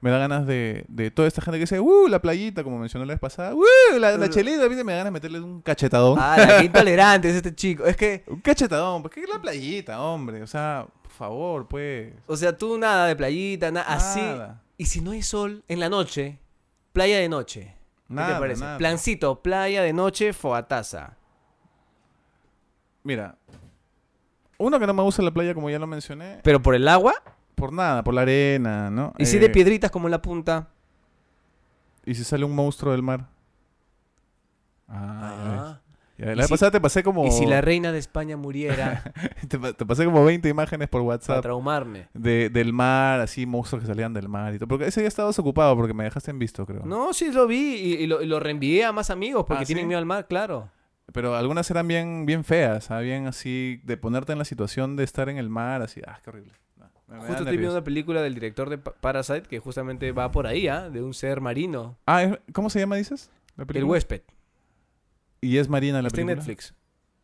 Me 0.00 0.10
da 0.10 0.18
ganas 0.18 0.46
de, 0.46 0.84
de 0.88 1.10
toda 1.10 1.26
esta 1.26 1.40
gente 1.40 1.58
que 1.58 1.62
dice, 1.62 1.80
¡uh! 1.80 2.06
La 2.08 2.20
playita, 2.20 2.62
como 2.62 2.78
mencionó 2.78 3.04
la 3.06 3.14
vez 3.14 3.20
pasada. 3.20 3.54
¡uh! 3.54 3.64
La, 3.98 4.16
la 4.16 4.28
chelita. 4.28 4.68
Me 4.68 4.92
da 4.92 4.98
ganas 4.98 5.04
de 5.06 5.10
meterles 5.10 5.42
un 5.42 5.62
cachetadón. 5.62 6.18
Ah, 6.20 6.36
la, 6.38 6.58
qué 6.58 6.64
intolerante 6.66 7.30
es 7.30 7.36
este 7.36 7.54
chico. 7.54 7.84
Es 7.84 7.96
que, 7.96 8.22
Un 8.28 8.40
cachetadón. 8.40 9.02
¿Por 9.02 9.10
qué 9.10 9.26
la 9.26 9.40
playita, 9.40 10.00
hombre? 10.00 10.42
O 10.42 10.46
sea, 10.46 10.86
por 11.02 11.10
favor, 11.10 11.66
pues. 11.66 12.12
o 12.26 12.36
sea, 12.36 12.56
tú 12.56 12.78
nada 12.78 13.06
de 13.06 13.16
playita, 13.16 13.70
nada, 13.70 13.86
así. 13.88 14.20
Y 14.76 14.84
si 14.86 15.00
no 15.00 15.12
hay 15.12 15.22
sol, 15.22 15.64
en 15.68 15.80
la 15.80 15.88
noche, 15.88 16.38
playa 16.92 17.18
de 17.18 17.28
noche. 17.28 17.74
¿Qué 18.08 18.14
te 18.14 18.38
parece? 18.38 18.60
nada. 18.60 18.78
Plancito, 18.78 19.42
playa 19.42 19.82
de 19.82 19.92
noche, 19.92 20.32
foataza. 20.32 21.16
Mira, 23.02 23.38
uno 24.58 24.78
que 24.78 24.86
no 24.86 24.94
me 24.94 25.02
gusta 25.02 25.22
la 25.22 25.30
playa, 25.30 25.54
como 25.54 25.70
ya 25.70 25.78
lo 25.78 25.86
mencioné, 25.86 26.40
Pero 26.42 26.60
por 26.60 26.74
el 26.74 26.86
agua, 26.88 27.14
por 27.56 27.72
nada, 27.72 28.04
por 28.04 28.14
la 28.14 28.20
arena, 28.22 28.88
¿no? 28.90 29.12
y 29.18 29.26
si 29.26 29.38
de 29.40 29.46
Eh, 29.46 29.50
piedritas 29.50 29.90
como 29.90 30.06
en 30.06 30.12
la 30.12 30.22
punta. 30.22 30.68
¿Y 32.04 32.14
si 32.14 32.22
sale 32.22 32.44
un 32.44 32.54
monstruo 32.54 32.92
del 32.92 33.02
mar? 33.02 33.26
Ah, 34.88 35.34
ya 35.44 35.50
ves. 35.50 35.60
Ah. 35.60 35.80
Ya, 36.18 36.32
¿Y 36.32 36.36
la 36.36 36.44
si- 36.44 36.50
pasada 36.50 36.70
te 36.70 36.80
pasé 36.80 37.02
como... 37.02 37.26
Y 37.26 37.30
si 37.30 37.44
la 37.44 37.60
reina 37.60 37.92
de 37.92 37.98
España 37.98 38.36
muriera 38.38 39.02
te, 39.48 39.58
pa- 39.58 39.72
te 39.74 39.84
pasé 39.84 40.04
como 40.06 40.24
20 40.24 40.48
imágenes 40.48 40.88
por 40.88 41.00
para 41.00 41.08
WhatsApp 41.08 41.42
traumarme. 41.42 42.08
de, 42.14 42.48
del 42.48 42.72
mar, 42.72 43.20
así, 43.20 43.44
monstruos 43.44 43.82
que 43.82 43.86
salían 43.88 44.14
del 44.14 44.26
mar 44.28 44.54
y 44.54 44.58
todo. 44.58 44.66
Porque 44.68 44.86
ese 44.86 45.00
día 45.00 45.08
estabas 45.08 45.38
ocupado 45.38 45.76
porque 45.76 45.92
me 45.92 46.04
dejaste 46.04 46.30
en 46.30 46.38
visto, 46.38 46.64
creo. 46.64 46.86
No, 46.86 47.12
sí 47.12 47.30
lo 47.32 47.46
vi 47.46 47.74
y, 47.74 47.92
y 47.96 48.06
lo, 48.06 48.22
y 48.22 48.26
lo 48.26 48.40
reenvié 48.40 48.84
a 48.86 48.92
más 48.92 49.10
amigos 49.10 49.44
porque 49.46 49.64
Ah, 49.64 49.66
tienen 49.66 49.84
¿sí? 49.84 49.88
miedo 49.88 49.98
al 49.98 50.06
mar, 50.06 50.26
claro. 50.26 50.70
Pero 51.12 51.36
algunas 51.36 51.70
eran 51.70 51.86
bien, 51.86 52.24
bien 52.24 52.44
feas, 52.44 52.90
¿ah? 52.90 53.00
bien 53.00 53.26
así, 53.26 53.80
de 53.84 53.96
ponerte 53.98 54.32
en 54.32 54.38
la 54.38 54.44
situación 54.46 54.96
de 54.96 55.04
estar 55.04 55.28
en 55.28 55.36
el 55.36 55.50
mar, 55.50 55.82
así, 55.82 56.00
ah, 56.06 56.18
qué 56.24 56.30
horrible. 56.30 56.52
Me- 57.08 57.18
Justo 57.18 57.34
estoy 57.42 57.56
viendo 57.56 57.72
una 57.76 57.84
película 57.84 58.20
del 58.22 58.34
director 58.34 58.68
de 58.68 58.78
Pa- 58.78 58.92
Parasite 58.94 59.42
que 59.42 59.58
justamente 59.60 60.10
va 60.12 60.30
por 60.32 60.46
ahí, 60.46 60.66
¿ah? 60.68 60.90
De 60.90 61.02
un 61.02 61.14
ser 61.14 61.40
marino. 61.40 61.96
Ah, 62.06 62.22
¿es- 62.24 62.38
¿cómo 62.52 62.68
se 62.70 62.80
llama, 62.80 62.96
dices? 62.96 63.30
¿La 63.56 63.64
El 63.72 63.84
huésped. 63.84 64.22
Y 65.40 65.58
es 65.58 65.68
Marina 65.68 66.02
la 66.02 66.08
Está 66.08 66.20
en 66.20 66.26
película. 66.26 66.46
Netflix. 66.46 66.74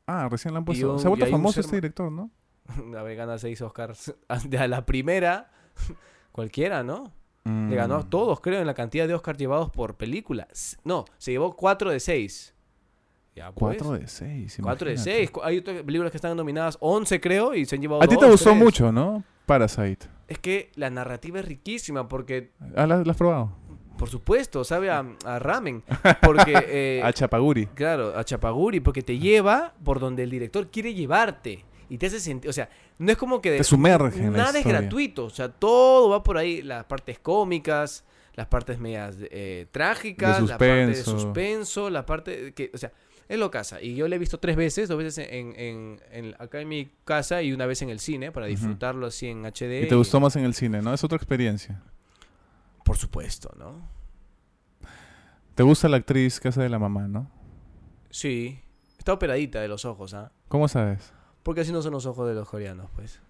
Ah, 0.06 0.28
recién 0.30 0.54
la 0.54 0.58
han 0.58 0.64
puesto. 0.64 0.92
un- 0.94 0.98
Se 1.00 1.06
ha 1.06 1.10
vuelto 1.10 1.26
famoso 1.26 1.54
ser 1.54 1.64
este 1.64 1.76
director, 1.76 2.12
¿no? 2.12 2.30
A 2.96 3.02
ver, 3.02 3.16
gana 3.16 3.38
seis 3.38 3.60
Oscars. 3.62 4.14
De 4.48 4.58
a 4.58 4.68
la 4.68 4.86
primera, 4.86 5.50
cualquiera, 6.32 6.82
¿no? 6.82 7.12
Le 7.44 7.74
ganó 7.74 7.96
a 7.96 8.00
Mm. 8.04 8.08
todos, 8.10 8.40
creo, 8.40 8.60
en 8.60 8.68
la 8.68 8.74
cantidad 8.74 9.08
de 9.08 9.14
Oscars 9.14 9.36
llevados 9.36 9.68
por 9.70 9.96
película. 9.96 10.46
No, 10.84 11.04
se 11.18 11.32
llevó 11.32 11.56
cuatro 11.56 11.90
de 11.90 11.98
seis. 11.98 12.54
Ya, 13.34 13.46
pues. 13.50 13.78
Cuatro 13.78 13.92
de 13.98 14.06
seis. 14.06 14.58
Cuatro 14.62 14.86
de 14.86 14.94
imagínate. 14.94 15.26
seis. 15.26 15.32
Hay 15.42 15.58
otras 15.58 15.82
películas 15.82 16.12
que 16.12 16.18
están 16.18 16.36
nominadas 16.36 16.76
11, 16.80 17.20
creo, 17.20 17.52
y 17.56 17.64
se 17.64 17.74
han 17.74 17.82
llevado 17.82 18.00
A 18.00 18.06
ti 18.06 18.16
te 18.16 18.30
gustó 18.30 18.54
mucho, 18.54 18.92
¿no? 18.92 19.24
Parasite. 19.58 20.06
Es 20.28 20.38
que 20.38 20.70
la 20.76 20.88
narrativa 20.90 21.40
es 21.40 21.44
riquísima 21.46 22.08
porque, 22.08 22.50
Ah, 22.76 22.86
¿la, 22.86 23.02
la 23.04 23.10
has 23.12 23.16
probado? 23.16 23.52
por 23.98 24.08
supuesto, 24.08 24.64
sabe 24.64 24.90
a, 24.90 25.04
a 25.24 25.38
ramen. 25.38 25.84
Porque, 26.22 26.54
eh, 26.66 27.02
a 27.04 27.12
Chapaguri. 27.12 27.66
claro, 27.66 28.16
a 28.18 28.24
Chapaguri, 28.24 28.80
porque 28.80 29.02
te 29.02 29.18
lleva 29.18 29.74
por 29.84 30.00
donde 30.00 30.24
el 30.24 30.30
director 30.30 30.70
quiere 30.70 30.92
llevarte. 30.94 31.64
Y 31.88 31.98
te 31.98 32.06
hace 32.06 32.18
sentir, 32.18 32.48
o 32.48 32.52
sea, 32.52 32.68
no 32.98 33.12
es 33.12 33.18
como 33.18 33.40
que... 33.42 33.50
de- 33.52 33.58
Te 33.58 33.64
sumerge 33.64 34.18
en 34.18 34.32
la 34.32 34.38
Nada 34.44 34.58
es 34.58 34.64
gratuito, 34.64 35.26
o 35.26 35.30
sea, 35.30 35.50
todo 35.50 36.08
va 36.08 36.22
por 36.22 36.36
ahí, 36.38 36.62
las 36.62 36.84
partes 36.86 37.18
cómicas, 37.18 38.04
las 38.34 38.46
partes 38.46 38.78
medias 38.80 39.16
eh, 39.20 39.66
trágicas, 39.70 40.40
la 40.42 40.56
parte 40.58 40.64
de 40.86 40.94
suspenso. 40.94 41.18
suspenso, 41.20 41.90
la 41.90 42.06
parte 42.06 42.54
que, 42.54 42.70
o 42.74 42.78
sea, 42.78 42.90
es 43.32 43.38
lo 43.38 43.50
casa. 43.50 43.80
Y 43.80 43.94
yo 43.94 44.08
la 44.08 44.16
he 44.16 44.18
visto 44.18 44.38
tres 44.38 44.56
veces, 44.56 44.88
dos 44.88 44.98
veces 44.98 45.26
en, 45.30 45.54
en- 45.58 46.00
en- 46.10 46.34
acá 46.38 46.60
en 46.60 46.68
mi 46.68 46.92
casa 47.04 47.42
y 47.42 47.52
una 47.52 47.66
vez 47.66 47.80
en 47.82 47.88
el 47.90 47.98
cine 48.00 48.30
para 48.32 48.46
disfrutarlo 48.46 49.06
así 49.06 49.26
en 49.28 49.44
HD. 49.46 49.84
Y 49.84 49.88
te 49.88 49.94
gustó 49.94 50.20
más 50.20 50.36
en 50.36 50.44
el 50.44 50.54
cine, 50.54 50.82
¿no? 50.82 50.92
Es 50.92 51.02
otra 51.04 51.16
experiencia. 51.16 51.80
Por 52.84 52.96
supuesto, 52.96 53.50
¿no? 53.58 53.88
Te 55.54 55.62
gusta 55.62 55.88
la 55.88 55.98
actriz 55.98 56.40
hace 56.44 56.60
de 56.62 56.68
la 56.68 56.78
mamá, 56.78 57.08
¿no? 57.08 57.30
Sí. 58.10 58.60
Está 58.98 59.12
operadita 59.12 59.60
de 59.60 59.68
los 59.68 59.84
ojos, 59.84 60.14
¿ah? 60.14 60.32
¿Cómo 60.48 60.68
sabes? 60.68 61.12
Porque 61.42 61.62
así 61.62 61.72
no 61.72 61.82
son 61.82 61.92
los 61.92 62.06
ojos 62.06 62.28
de 62.28 62.34
los 62.34 62.48
coreanos, 62.48 62.88
pues. 62.94 63.20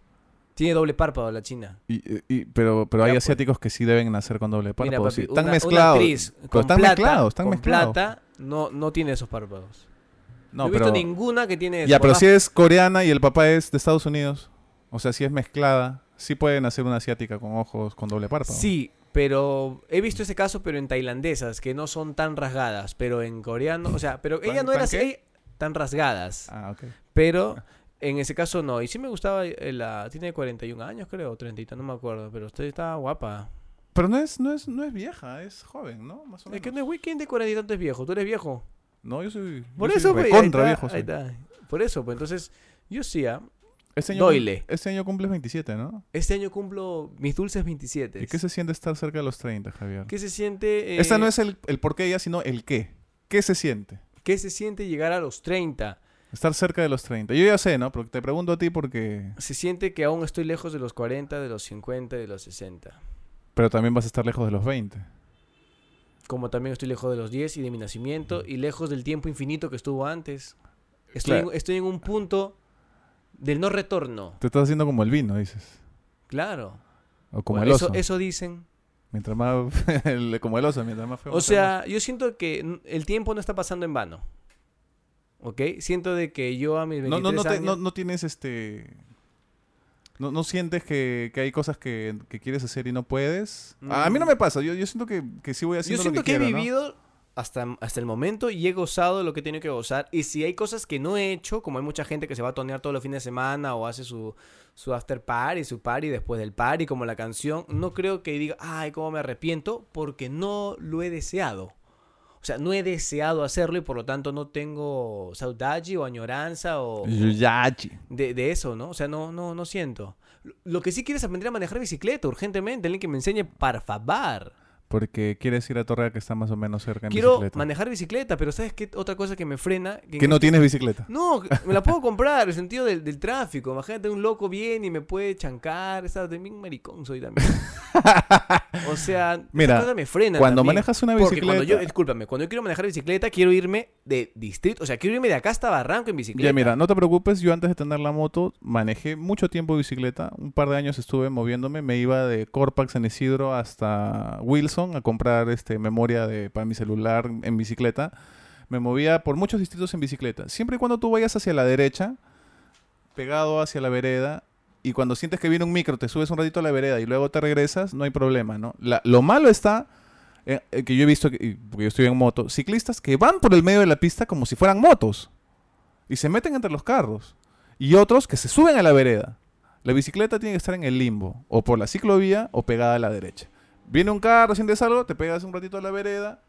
Tiene 0.55 0.75
doble 0.75 0.93
párpado 0.95 1.31
la 1.33 1.43
china. 1.43 1.79
Y, 1.89 2.03
y- 2.29 2.45
pero 2.45 2.87
pero 2.87 3.05
hay 3.05 3.13
pues. 3.13 3.25
asiáticos 3.25 3.59
que 3.59 3.71
sí 3.71 3.85
deben 3.85 4.13
nacer 4.13 4.39
con 4.39 4.51
doble 4.51 4.71
Mira, 4.71 4.75
párpado. 4.75 5.05
papi, 5.05 5.15
sí. 5.15 5.21
Están 5.23 5.35
una- 5.37 5.43
una 5.45 5.53
mezclados. 5.53 5.97
actriz 5.97 6.33
pero 6.37 6.49
con 6.51 6.61
están 6.61 6.77
plata, 6.79 6.95
mezclados, 6.95 7.29
están 7.29 7.45
con 7.47 7.51
mezclados. 7.53 7.93
plata 7.95 8.23
no, 8.39 8.71
no 8.71 8.93
tiene 8.93 9.13
esos 9.13 9.29
párpados. 9.29 9.89
No, 10.53 10.67
he 10.67 10.71
pero, 10.71 10.85
visto 10.87 10.93
ninguna 10.93 11.47
que 11.47 11.57
tiene 11.57 11.83
eso. 11.85 11.91
ya, 11.91 11.99
pero 12.01 12.15
si 12.15 12.27
es 12.27 12.49
coreana 12.51 13.05
y 13.05 13.11
el 13.11 13.21
papá 13.21 13.49
es 13.49 13.71
de 13.71 13.79
Estados 13.79 14.07
Unidos, 14.07 14.51
o 14.91 14.99
sea, 14.99 15.13
si 15.13 15.25
es 15.25 15.31
mezclada, 15.31 16.03
sí 16.17 16.35
puede 16.35 16.61
nacer 16.61 16.85
una 16.85 16.97
asiática 16.97 17.39
con 17.39 17.57
ojos 17.57 17.95
con 17.95 18.09
doble 18.09 18.29
párpado. 18.29 18.55
Sí, 18.59 18.91
pero 19.13 19.83
he 19.89 20.01
visto 20.01 20.23
ese 20.23 20.35
caso, 20.35 20.63
pero 20.63 20.79
en 20.79 20.89
tailandesas, 20.89 21.61
que 21.61 21.75
no 21.75 21.87
son 21.87 22.15
tan 22.15 22.37
rasgadas, 22.37 22.95
pero 22.95 23.23
en 23.23 23.43
coreano, 23.43 23.91
o 23.95 23.99
sea, 23.99 24.21
pero 24.23 24.43
ella 24.43 24.57
¿Tan- 24.57 24.67
no 24.67 24.73
era 24.73 24.85
así, 24.85 24.97
ella- 24.97 25.19
tan 25.59 25.75
rasgadas, 25.75 26.49
Ah, 26.51 26.71
ok. 26.73 26.85
pero 27.15 27.57
en 28.01 28.19
ese 28.19 28.35
caso 28.35 28.63
no. 28.63 28.83
Y 28.83 28.89
sí 28.89 28.99
me 28.99 29.09
gustaba, 29.09 29.47
eh, 29.47 29.73
la 29.73 30.09
tiene 30.11 30.33
41 30.33 30.83
años, 30.83 31.09
creo, 31.09 31.31
o 31.33 31.37
30, 31.37 31.77
no 31.77 31.83
me 31.83 31.93
acuerdo, 31.93 32.31
pero 32.33 32.47
usted 32.47 32.65
estaba 32.65 32.97
guapa. 32.97 33.49
Pero 33.93 34.09
no 34.09 34.19
es, 34.19 34.41
no 34.41 34.53
es, 34.55 34.67
no 34.69 34.85
es 34.85 34.93
vieja, 34.93 35.43
es 35.43 35.63
joven, 35.63 36.07
¿no? 36.09 36.25
Más 36.25 36.47
o 36.47 36.53
Es 36.53 36.61
que 36.63 36.71
menos. 36.71 36.75
no 36.75 36.85
es 36.85 36.89
weekend 36.91 37.21
de 37.21 37.27
40 37.27 37.51
y 37.53 37.55
tantos 37.55 37.75
es 37.75 37.81
viejo, 37.81 38.05
tú 38.07 38.13
eres 38.13 38.25
viejo. 38.25 38.65
No, 39.03 39.23
yo 39.23 39.31
soy. 39.31 39.65
Por 39.77 39.91
yo 39.91 39.97
eso, 39.97 40.13
soy 40.13 40.23
pues, 40.23 40.33
ahí 40.33 40.47
está, 40.47 40.65
viejo. 40.65 40.89
ahí 40.91 41.01
está. 41.01 41.35
Por 41.69 41.83
eso, 41.83 42.05
pues 42.05 42.15
entonces, 42.15 42.53
yo 42.89 43.03
sí, 43.03 43.27
ah, 43.27 43.41
Este 43.95 44.13
año, 44.13 44.25
Doyle. 44.25 44.65
Este 44.69 44.91
año 44.91 45.05
cumples 45.05 45.31
27, 45.31 45.75
¿no? 45.75 46.05
este 46.13 46.35
año 46.35 46.51
cumplo 46.51 47.13
mis 47.19 47.35
dulces 47.35 47.65
27. 47.65 48.23
¿Y 48.23 48.27
qué 48.27 48.39
se 48.39 48.49
siente 48.49 48.73
estar 48.73 48.97
cerca 48.97 49.19
de 49.19 49.25
los 49.25 49.39
30, 49.39 49.73
Javier? 49.73 50.07
¿Qué 50.07 50.19
se 50.19 50.31
siente? 50.31 51.01
Esta 51.01 51.17
eh, 51.17 51.19
no 51.19 51.27
es 51.27 51.39
el, 51.39 51.57
el 51.67 51.79
por 51.79 51.95
qué 51.95 52.09
ya, 52.09 52.19
sino 52.19 52.43
el 52.43 52.65
qué. 52.65 52.91
¿Qué 53.29 53.43
se 53.43 53.55
siente? 53.55 53.99
¿Qué 54.23 54.39
se 54.39 54.51
siente 54.51 54.87
llegar 54.87 55.13
a 55.13 55.21
los 55.21 55.43
30? 55.43 55.99
Estar 56.33 56.55
cerca 56.55 56.81
de 56.81 56.89
los 56.89 57.03
30. 57.03 57.35
Yo 57.35 57.45
ya 57.45 57.59
sé, 57.59 57.77
¿no? 57.77 57.91
Pero 57.93 58.09
te 58.09 58.23
pregunto 58.23 58.53
a 58.53 58.59
ti 58.59 58.71
porque... 58.71 59.33
Se 59.39 59.53
siente 59.53 59.93
que 59.93 60.05
aún 60.05 60.25
estoy 60.25 60.45
lejos 60.45 60.73
de 60.73 60.79
los 60.79 60.93
40, 60.93 61.41
de 61.41 61.49
los 61.49 61.63
50, 61.65 62.17
de 62.17 62.27
los 62.27 62.43
60. 62.43 62.91
Pero 63.55 63.69
también 63.69 63.93
vas 63.93 64.05
a 64.05 64.07
estar 64.07 64.25
lejos 64.25 64.47
de 64.47 64.53
los 64.53 64.65
20. 64.65 64.99
Como 66.33 66.49
también 66.49 66.73
estoy 66.73 66.89
lejos 66.89 67.11
de 67.11 67.19
los 67.19 67.31
10 67.31 67.59
y 67.59 67.61
de 67.61 67.71
mi 67.71 67.77
nacimiento 67.77 68.43
y 68.43 68.57
lejos 68.57 68.89
del 68.89 69.05
tiempo 69.05 69.29
infinito 69.29 69.69
que 69.69 69.77
estuvo 69.77 70.07
antes. 70.07 70.57
Estoy, 71.13 71.35
Claro. 71.35 71.51
en, 71.51 71.57
estoy 71.59 71.77
en 71.77 71.85
un 71.85 72.01
punto 72.01 72.57
del 73.35 73.61
no 73.61 73.69
retorno. 73.69 74.33
Te 74.39 74.47
estás 74.47 74.63
haciendo 74.63 74.87
como 74.87 75.03
el 75.03 75.11
vino, 75.11 75.37
dices. 75.37 75.79
Claro. 76.29 76.79
O 77.33 77.43
como 77.43 77.59
Bueno, 77.59 77.73
el 77.73 77.77
oso. 77.77 77.91
eso 77.93 78.17
dicen. 78.17 78.65
Mientras 79.11 79.37
más... 79.37 79.71
el- 80.07 80.41
como 80.41 80.59
el 80.59 80.65
oso, 80.65 80.83
mientras 80.87 81.07
más 81.07 81.21
feo. 81.21 81.33
O 81.33 81.35
más 81.35 81.45
sea, 81.45 81.85
yo 81.85 82.01
siento 82.01 82.39
que 82.39 82.81
el 82.87 83.05
tiempo 83.05 83.35
no 83.35 83.41
está 83.41 83.55
pasando 83.55 83.85
en 83.85 83.93
vano. 83.93 84.23
¿Ok? 85.41 85.61
Siento 85.81 86.15
de 86.15 86.33
que 86.33 86.57
yo 86.57 86.79
a 86.79 86.87
mis 86.87 87.01
hermoso. 87.05 87.21
23 87.23 87.23
no, 87.23 87.31
no, 87.31 87.45
no, 87.45 87.57
te- 87.57 87.61
no, 87.61 87.77
no 87.77 87.93
tienes 87.93 88.25
este... 88.25 88.97
No, 90.23 90.31
no 90.31 90.45
sientes 90.45 90.85
que, 90.85 91.33
que 91.35 91.41
hay 91.41 91.51
cosas 91.51 91.77
que, 91.79 92.17
que 92.29 92.39
quieres 92.39 92.63
hacer 92.63 92.87
y 92.87 92.93
no 92.93 93.03
puedes. 93.03 93.77
A, 93.91 94.05
a 94.05 94.11
mí 94.11 94.21
no 94.21 94.25
Mm. 94.25 94.29
me 94.29 94.37
pasa. 94.37 94.61
Yo, 94.61 94.73
yo 94.73 94.87
siento 94.87 95.05
que, 95.05 95.25
que 95.43 95.53
sí 95.53 95.65
voy 95.67 95.75
Yo 95.77 95.81
haciendo 95.81 96.03
siento 96.03 96.21
lo 96.21 96.25
que, 96.25 96.31
que, 96.31 96.37
he 96.37 96.39
vivido 96.39 96.95
hasta, 97.35 97.77
hasta 97.81 97.99
el 97.99 98.07
momento 98.07 98.49
y 98.49 98.65
he 98.69 98.73
gozado 98.73 99.25
lo 99.25 99.33
que 99.33 99.41
he 99.41 99.43
tenido 99.43 99.61
que 99.61 99.69
gozar. 99.69 100.07
Y 100.13 100.23
si 100.23 100.45
hay 100.45 100.55
cosas 100.55 100.87
que 100.87 101.01
no 101.01 101.17
he 101.17 101.33
hecho, 101.33 101.61
como 101.63 101.79
hay 101.81 101.85
mucha 101.85 102.05
gente 102.05 102.29
que 102.29 102.37
se 102.37 102.43
va 102.43 102.51
a 102.51 102.55
tonear 102.55 102.81
todos 102.81 102.95
los 102.95 103.03
fines 103.03 103.17
de 103.17 103.31
semana 103.31 103.75
o 103.75 103.85
hace 103.87 104.05
su, 104.05 104.37
su 104.75 104.95
after 104.95 105.25
party, 105.25 105.65
su 105.65 105.81
party 105.81 106.09
después 106.09 106.39
del 106.39 106.53
party, 106.53 106.87
como 106.87 107.05
la 107.05 107.17
canción, 107.17 107.65
no 107.69 107.93
creo 107.93 108.23
que 108.23 108.39
diga, 108.39 108.57
ay, 108.61 108.93
cómo 108.93 109.11
me 109.11 109.19
arrepiento, 109.19 109.89
porque 109.91 110.29
no 110.29 110.77
lo 110.79 111.03
he 111.03 111.11
deseado. 111.11 111.73
O 112.43 112.45
sea, 112.45 112.59
no 112.59 112.73
he 112.73 112.83
deseado 112.83 113.45
hacerlo 113.45 113.79
y 113.79 113.83
por 113.83 113.95
lo 113.97 114.05
tanto 114.05 114.33
no 114.33 114.49
tengo 114.49 115.31
saudade 115.35 115.97
o 115.97 116.05
añoranza 116.05 116.83
o 116.83 117.07
de, 118.09 118.35
de 118.35 118.51
eso, 118.51 118.75
¿no? 118.75 118.89
O 118.91 118.95
sea, 118.95 119.07
no, 119.07 119.31
no, 119.31 119.55
no 119.55 119.65
siento. 119.65 120.17
Lo- 120.43 120.55
Lo 120.65 120.81
que 120.83 120.91
sí 120.91 121.05
quiero 121.05 121.19
es 121.19 121.25
aprender 121.25 121.47
a 121.49 121.53
manejar 121.53 121.79
bicicleta 121.79 122.27
urgentemente, 122.27 122.89
alguien 122.89 122.99
que 123.01 123.07
me 123.09 123.19
enseñe, 123.19 123.45
por 123.45 123.81
favor. 123.83 124.53
Porque 124.93 125.37
quieres 125.41 125.69
ir 125.71 125.79
a 125.79 125.85
Torrea 125.85 126.11
que 126.13 126.19
está 126.19 126.35
más 126.35 126.51
o 126.51 126.57
menos 126.57 126.83
cerca 126.85 127.07
en 127.07 127.13
Quiero 127.13 127.31
bicicleta. 127.33 127.59
manejar 127.59 127.89
bicicleta, 127.89 128.37
pero 128.37 128.53
¿sabes 128.53 128.73
qué? 128.73 128.91
Otra 128.95 129.17
cosa 129.17 129.35
que 129.37 129.45
me 129.45 129.57
frena. 129.57 129.99
en 130.05 130.19
Que 130.21 130.29
no 130.29 130.37
este- 130.37 130.45
tienes 130.45 130.61
bicicleta. 130.61 131.07
No, 131.09 131.43
me 131.67 131.73
la 131.75 131.83
puedo 131.83 132.01
comprar, 132.01 132.47
el 132.49 132.55
sentido 132.55 132.85
del, 132.85 133.03
del 133.03 133.19
tráfico. 133.19 133.73
Imagínate 133.73 134.09
un 134.11 134.23
loco 134.23 134.49
bien 134.49 134.85
y 134.85 134.91
me 134.91 135.01
puede 135.01 135.35
chancar. 135.35 136.03
De 136.09 136.39
bien 136.39 136.61
maricón 136.61 137.05
soy 137.07 137.21
también. 137.21 137.49
o 138.91 138.97
sea, 138.97 139.43
Mira, 139.53 139.95
me 139.95 140.07
frena. 140.07 140.39
Cuando 140.39 140.61
también. 140.61 140.75
manejas 140.77 141.03
una 141.03 141.13
Porque 141.15 141.25
bicicleta... 141.37 141.47
cuando 141.47 141.63
yo, 141.65 141.79
discúlpame, 141.79 142.27
cuando 142.27 142.45
yo 142.45 142.49
quiero 142.49 142.63
manejar 142.63 142.87
bicicleta, 142.87 143.31
quiero 143.31 143.53
irme 143.53 143.89
de 144.05 144.33
distrito. 144.35 144.83
O 144.83 144.87
sea, 144.87 144.97
quiero 144.99 145.17
irme 145.17 145.29
de 145.29 145.35
acá 145.35 145.51
hasta 145.51 145.71
Barranco 145.71 146.11
en 146.11 146.17
bicicleta. 146.17 146.47
Ya, 146.49 146.53
mira, 146.53 146.77
no 146.77 146.87
te 146.87 146.95
preocupes, 146.95 147.41
yo 147.41 147.53
antes 147.53 147.71
de 147.71 147.75
tener 147.75 148.01
la 148.01 148.13
moto 148.13 148.53
manejé 148.61 149.17
mucho 149.17 149.49
tiempo 149.49 149.77
bicicleta, 149.77 150.33
un 150.37 150.53
par 150.53 150.69
de 150.69 150.77
años 150.77 150.99
estuve 150.99 151.31
moviéndome, 151.31 151.81
me 151.83 151.97
iba 151.97 152.27
de 152.27 152.47
Corpax 152.47 152.97
en 152.97 153.05
Isidro 153.05 153.55
hasta 153.55 154.39
Wilson 154.43 154.82
a 154.95 155.01
comprar 155.01 155.49
este 155.51 155.79
memoria 155.79 156.27
de, 156.27 156.51
para 156.51 156.65
mi 156.67 156.75
celular 156.75 157.31
en 157.43 157.57
bicicleta. 157.57 158.13
Me 158.69 158.79
movía 158.81 159.23
por 159.23 159.37
muchos 159.37 159.61
distritos 159.61 159.93
en 159.95 160.01
bicicleta. 160.01 160.49
Siempre 160.49 160.77
y 160.77 160.79
cuando 160.79 160.99
tú 160.99 161.11
vayas 161.11 161.37
hacia 161.37 161.53
la 161.53 161.65
derecha, 161.65 162.17
pegado 163.15 163.61
hacia 163.61 163.81
la 163.81 163.89
vereda, 163.89 164.45
y 164.83 164.93
cuando 164.93 165.15
sientes 165.15 165.39
que 165.39 165.49
viene 165.49 165.65
un 165.65 165.73
micro, 165.73 165.97
te 165.99 166.09
subes 166.09 166.31
un 166.31 166.39
ratito 166.39 166.61
a 166.61 166.63
la 166.63 166.73
vereda 166.73 166.99
y 167.01 167.07
luego 167.07 167.31
te 167.31 167.41
regresas, 167.41 167.95
no 167.95 168.05
hay 168.05 168.11
problema, 168.11 168.59
¿no? 168.59 168.75
Lo 169.05 169.23
malo 169.23 169.49
está, 169.49 169.87
eh, 170.45 170.61
eh, 170.73 170.83
que 170.83 170.97
yo 170.97 171.05
he 171.05 171.07
visto, 171.07 171.31
que- 171.31 171.57
porque 171.71 171.85
yo 171.85 171.89
estoy 171.89 172.07
en 172.07 172.17
moto, 172.17 172.49
ciclistas 172.49 173.01
que 173.01 173.17
van 173.17 173.39
por 173.41 173.55
el 173.55 173.63
medio 173.63 173.81
de 173.81 173.87
la 173.87 173.97
pista 173.97 174.27
como 174.27 174.45
si 174.45 174.57
fueran 174.57 174.81
motos 174.81 175.31
y 176.09 176.17
se 176.17 176.29
meten 176.29 176.55
entre 176.57 176.71
los 176.71 176.83
carros. 176.83 177.37
Y 177.79 177.95
otros 177.95 178.27
que 178.27 178.37
se 178.37 178.49
suben 178.49 178.77
a 178.77 178.83
la 178.83 178.93
vereda. 178.93 179.39
La 179.85 179.93
bicicleta 179.93 180.39
tiene 180.39 180.53
que 180.55 180.59
estar 180.59 180.75
en 180.75 180.85
el 180.85 180.99
limbo, 180.99 181.45
o 181.49 181.63
por 181.63 181.79
la 181.79 181.87
ciclovía 181.87 182.49
o 182.53 182.65
pegada 182.65 182.95
a 182.97 182.99
la 182.99 183.11
derecha. 183.11 183.49
Viene 183.93 184.11
un 184.11 184.21
carro, 184.21 184.55
sientes 184.55 184.81
algo, 184.81 185.05
te 185.05 185.15
pegas 185.15 185.45
un 185.45 185.53
ratito 185.53 185.77
a 185.77 185.83
la 185.83 185.91
vereda 185.91 186.41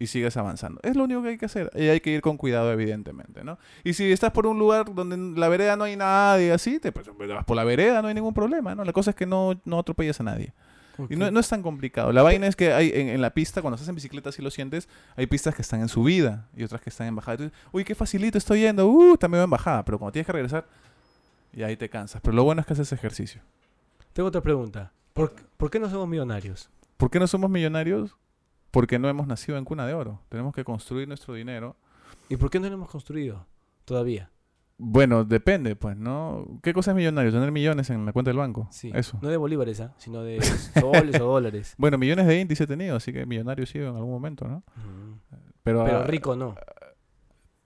y 0.00 0.08
sigues 0.08 0.36
avanzando. 0.36 0.80
Es 0.82 0.96
lo 0.96 1.04
único 1.04 1.22
que 1.22 1.28
hay 1.28 1.38
que 1.38 1.46
hacer. 1.46 1.70
Y 1.76 1.86
hay 1.86 2.00
que 2.00 2.10
ir 2.10 2.20
con 2.20 2.36
cuidado, 2.36 2.72
evidentemente, 2.72 3.44
¿no? 3.44 3.56
Y 3.84 3.92
si 3.92 4.10
estás 4.10 4.32
por 4.32 4.48
un 4.48 4.58
lugar 4.58 4.92
donde 4.92 5.14
en 5.14 5.38
la 5.38 5.48
vereda 5.48 5.76
no 5.76 5.84
hay 5.84 5.94
nadie, 5.94 6.50
así, 6.50 6.80
te 6.80 6.90
pues, 6.90 7.06
vas 7.06 7.44
por 7.44 7.56
la 7.56 7.62
vereda, 7.62 8.02
no 8.02 8.08
hay 8.08 8.14
ningún 8.14 8.34
problema, 8.34 8.74
¿no? 8.74 8.84
La 8.84 8.92
cosa 8.92 9.10
es 9.10 9.16
que 9.16 9.26
no, 9.26 9.60
no 9.64 9.78
atropellas 9.78 10.18
a 10.18 10.24
nadie. 10.24 10.52
Y 11.08 11.14
no, 11.14 11.38
es 11.38 11.48
tan 11.48 11.62
complicado. 11.62 12.10
La 12.12 12.24
vaina 12.24 12.48
es 12.48 12.56
que 12.56 12.72
hay 12.72 12.90
en, 12.92 13.10
en 13.10 13.20
la 13.20 13.30
pista, 13.30 13.62
cuando 13.62 13.76
estás 13.76 13.88
en 13.88 13.94
bicicleta, 13.94 14.32
si 14.32 14.42
lo 14.42 14.50
sientes, 14.50 14.88
hay 15.14 15.28
pistas 15.28 15.54
que 15.54 15.62
están 15.62 15.80
en 15.80 15.88
subida 15.88 16.48
y 16.56 16.64
otras 16.64 16.80
que 16.80 16.90
están 16.90 17.06
en 17.06 17.14
bajada. 17.14 17.34
Entonces, 17.34 17.58
uy, 17.70 17.84
qué 17.84 17.94
facilito 17.94 18.36
estoy 18.36 18.62
yendo, 18.62 18.88
uh, 18.88 19.16
también 19.16 19.44
en 19.44 19.50
bajada. 19.50 19.84
Pero 19.84 20.00
cuando 20.00 20.10
tienes 20.10 20.26
que 20.26 20.32
regresar, 20.32 20.66
y 21.52 21.62
ahí 21.62 21.76
te 21.76 21.88
cansas. 21.88 22.20
Pero 22.20 22.34
lo 22.34 22.42
bueno 22.42 22.60
es 22.60 22.66
que 22.66 22.72
haces 22.72 22.90
ejercicio. 22.90 23.40
Tengo 24.12 24.28
otra 24.28 24.40
pregunta. 24.40 24.90
¿Por, 25.12 25.32
por 25.56 25.70
qué 25.70 25.78
no 25.78 25.88
somos 25.88 26.08
millonarios? 26.08 26.68
¿Por 26.98 27.10
qué 27.10 27.20
no 27.20 27.28
somos 27.28 27.48
millonarios? 27.48 28.16
Porque 28.72 28.98
no 28.98 29.08
hemos 29.08 29.26
nacido 29.26 29.56
en 29.56 29.64
cuna 29.64 29.86
de 29.86 29.94
oro. 29.94 30.20
Tenemos 30.28 30.52
que 30.52 30.64
construir 30.64 31.06
nuestro 31.08 31.32
dinero. 31.32 31.76
¿Y 32.28 32.36
por 32.36 32.50
qué 32.50 32.58
no 32.58 32.68
lo 32.68 32.74
hemos 32.74 32.90
construido 32.90 33.46
todavía? 33.84 34.30
Bueno, 34.76 35.24
depende, 35.24 35.76
pues, 35.76 35.96
¿no? 35.96 36.60
¿Qué 36.62 36.72
cosa 36.72 36.90
es 36.90 36.96
millonario? 36.96 37.32
Tener 37.32 37.52
millones 37.52 37.88
en 37.90 38.04
la 38.04 38.12
cuenta 38.12 38.30
del 38.30 38.38
banco. 38.38 38.68
Sí. 38.72 38.90
Eso. 38.94 39.18
No 39.22 39.28
de 39.28 39.36
bolívares, 39.36 39.80
¿ah? 39.80 39.94
sino 39.96 40.22
de 40.22 40.42
soles 40.42 41.20
o 41.20 41.24
dólares. 41.24 41.74
Bueno, 41.78 41.98
millones 41.98 42.26
de 42.26 42.40
índice 42.40 42.64
he 42.64 42.66
tenido, 42.66 42.96
así 42.96 43.12
que 43.12 43.26
millonario 43.26 43.62
he 43.62 43.66
sido 43.66 43.90
en 43.90 43.96
algún 43.96 44.10
momento, 44.10 44.46
¿no? 44.46 44.64
Pero, 45.62 45.84
Pero 45.84 45.98
ah, 45.98 46.04
rico 46.04 46.34
no. 46.34 46.56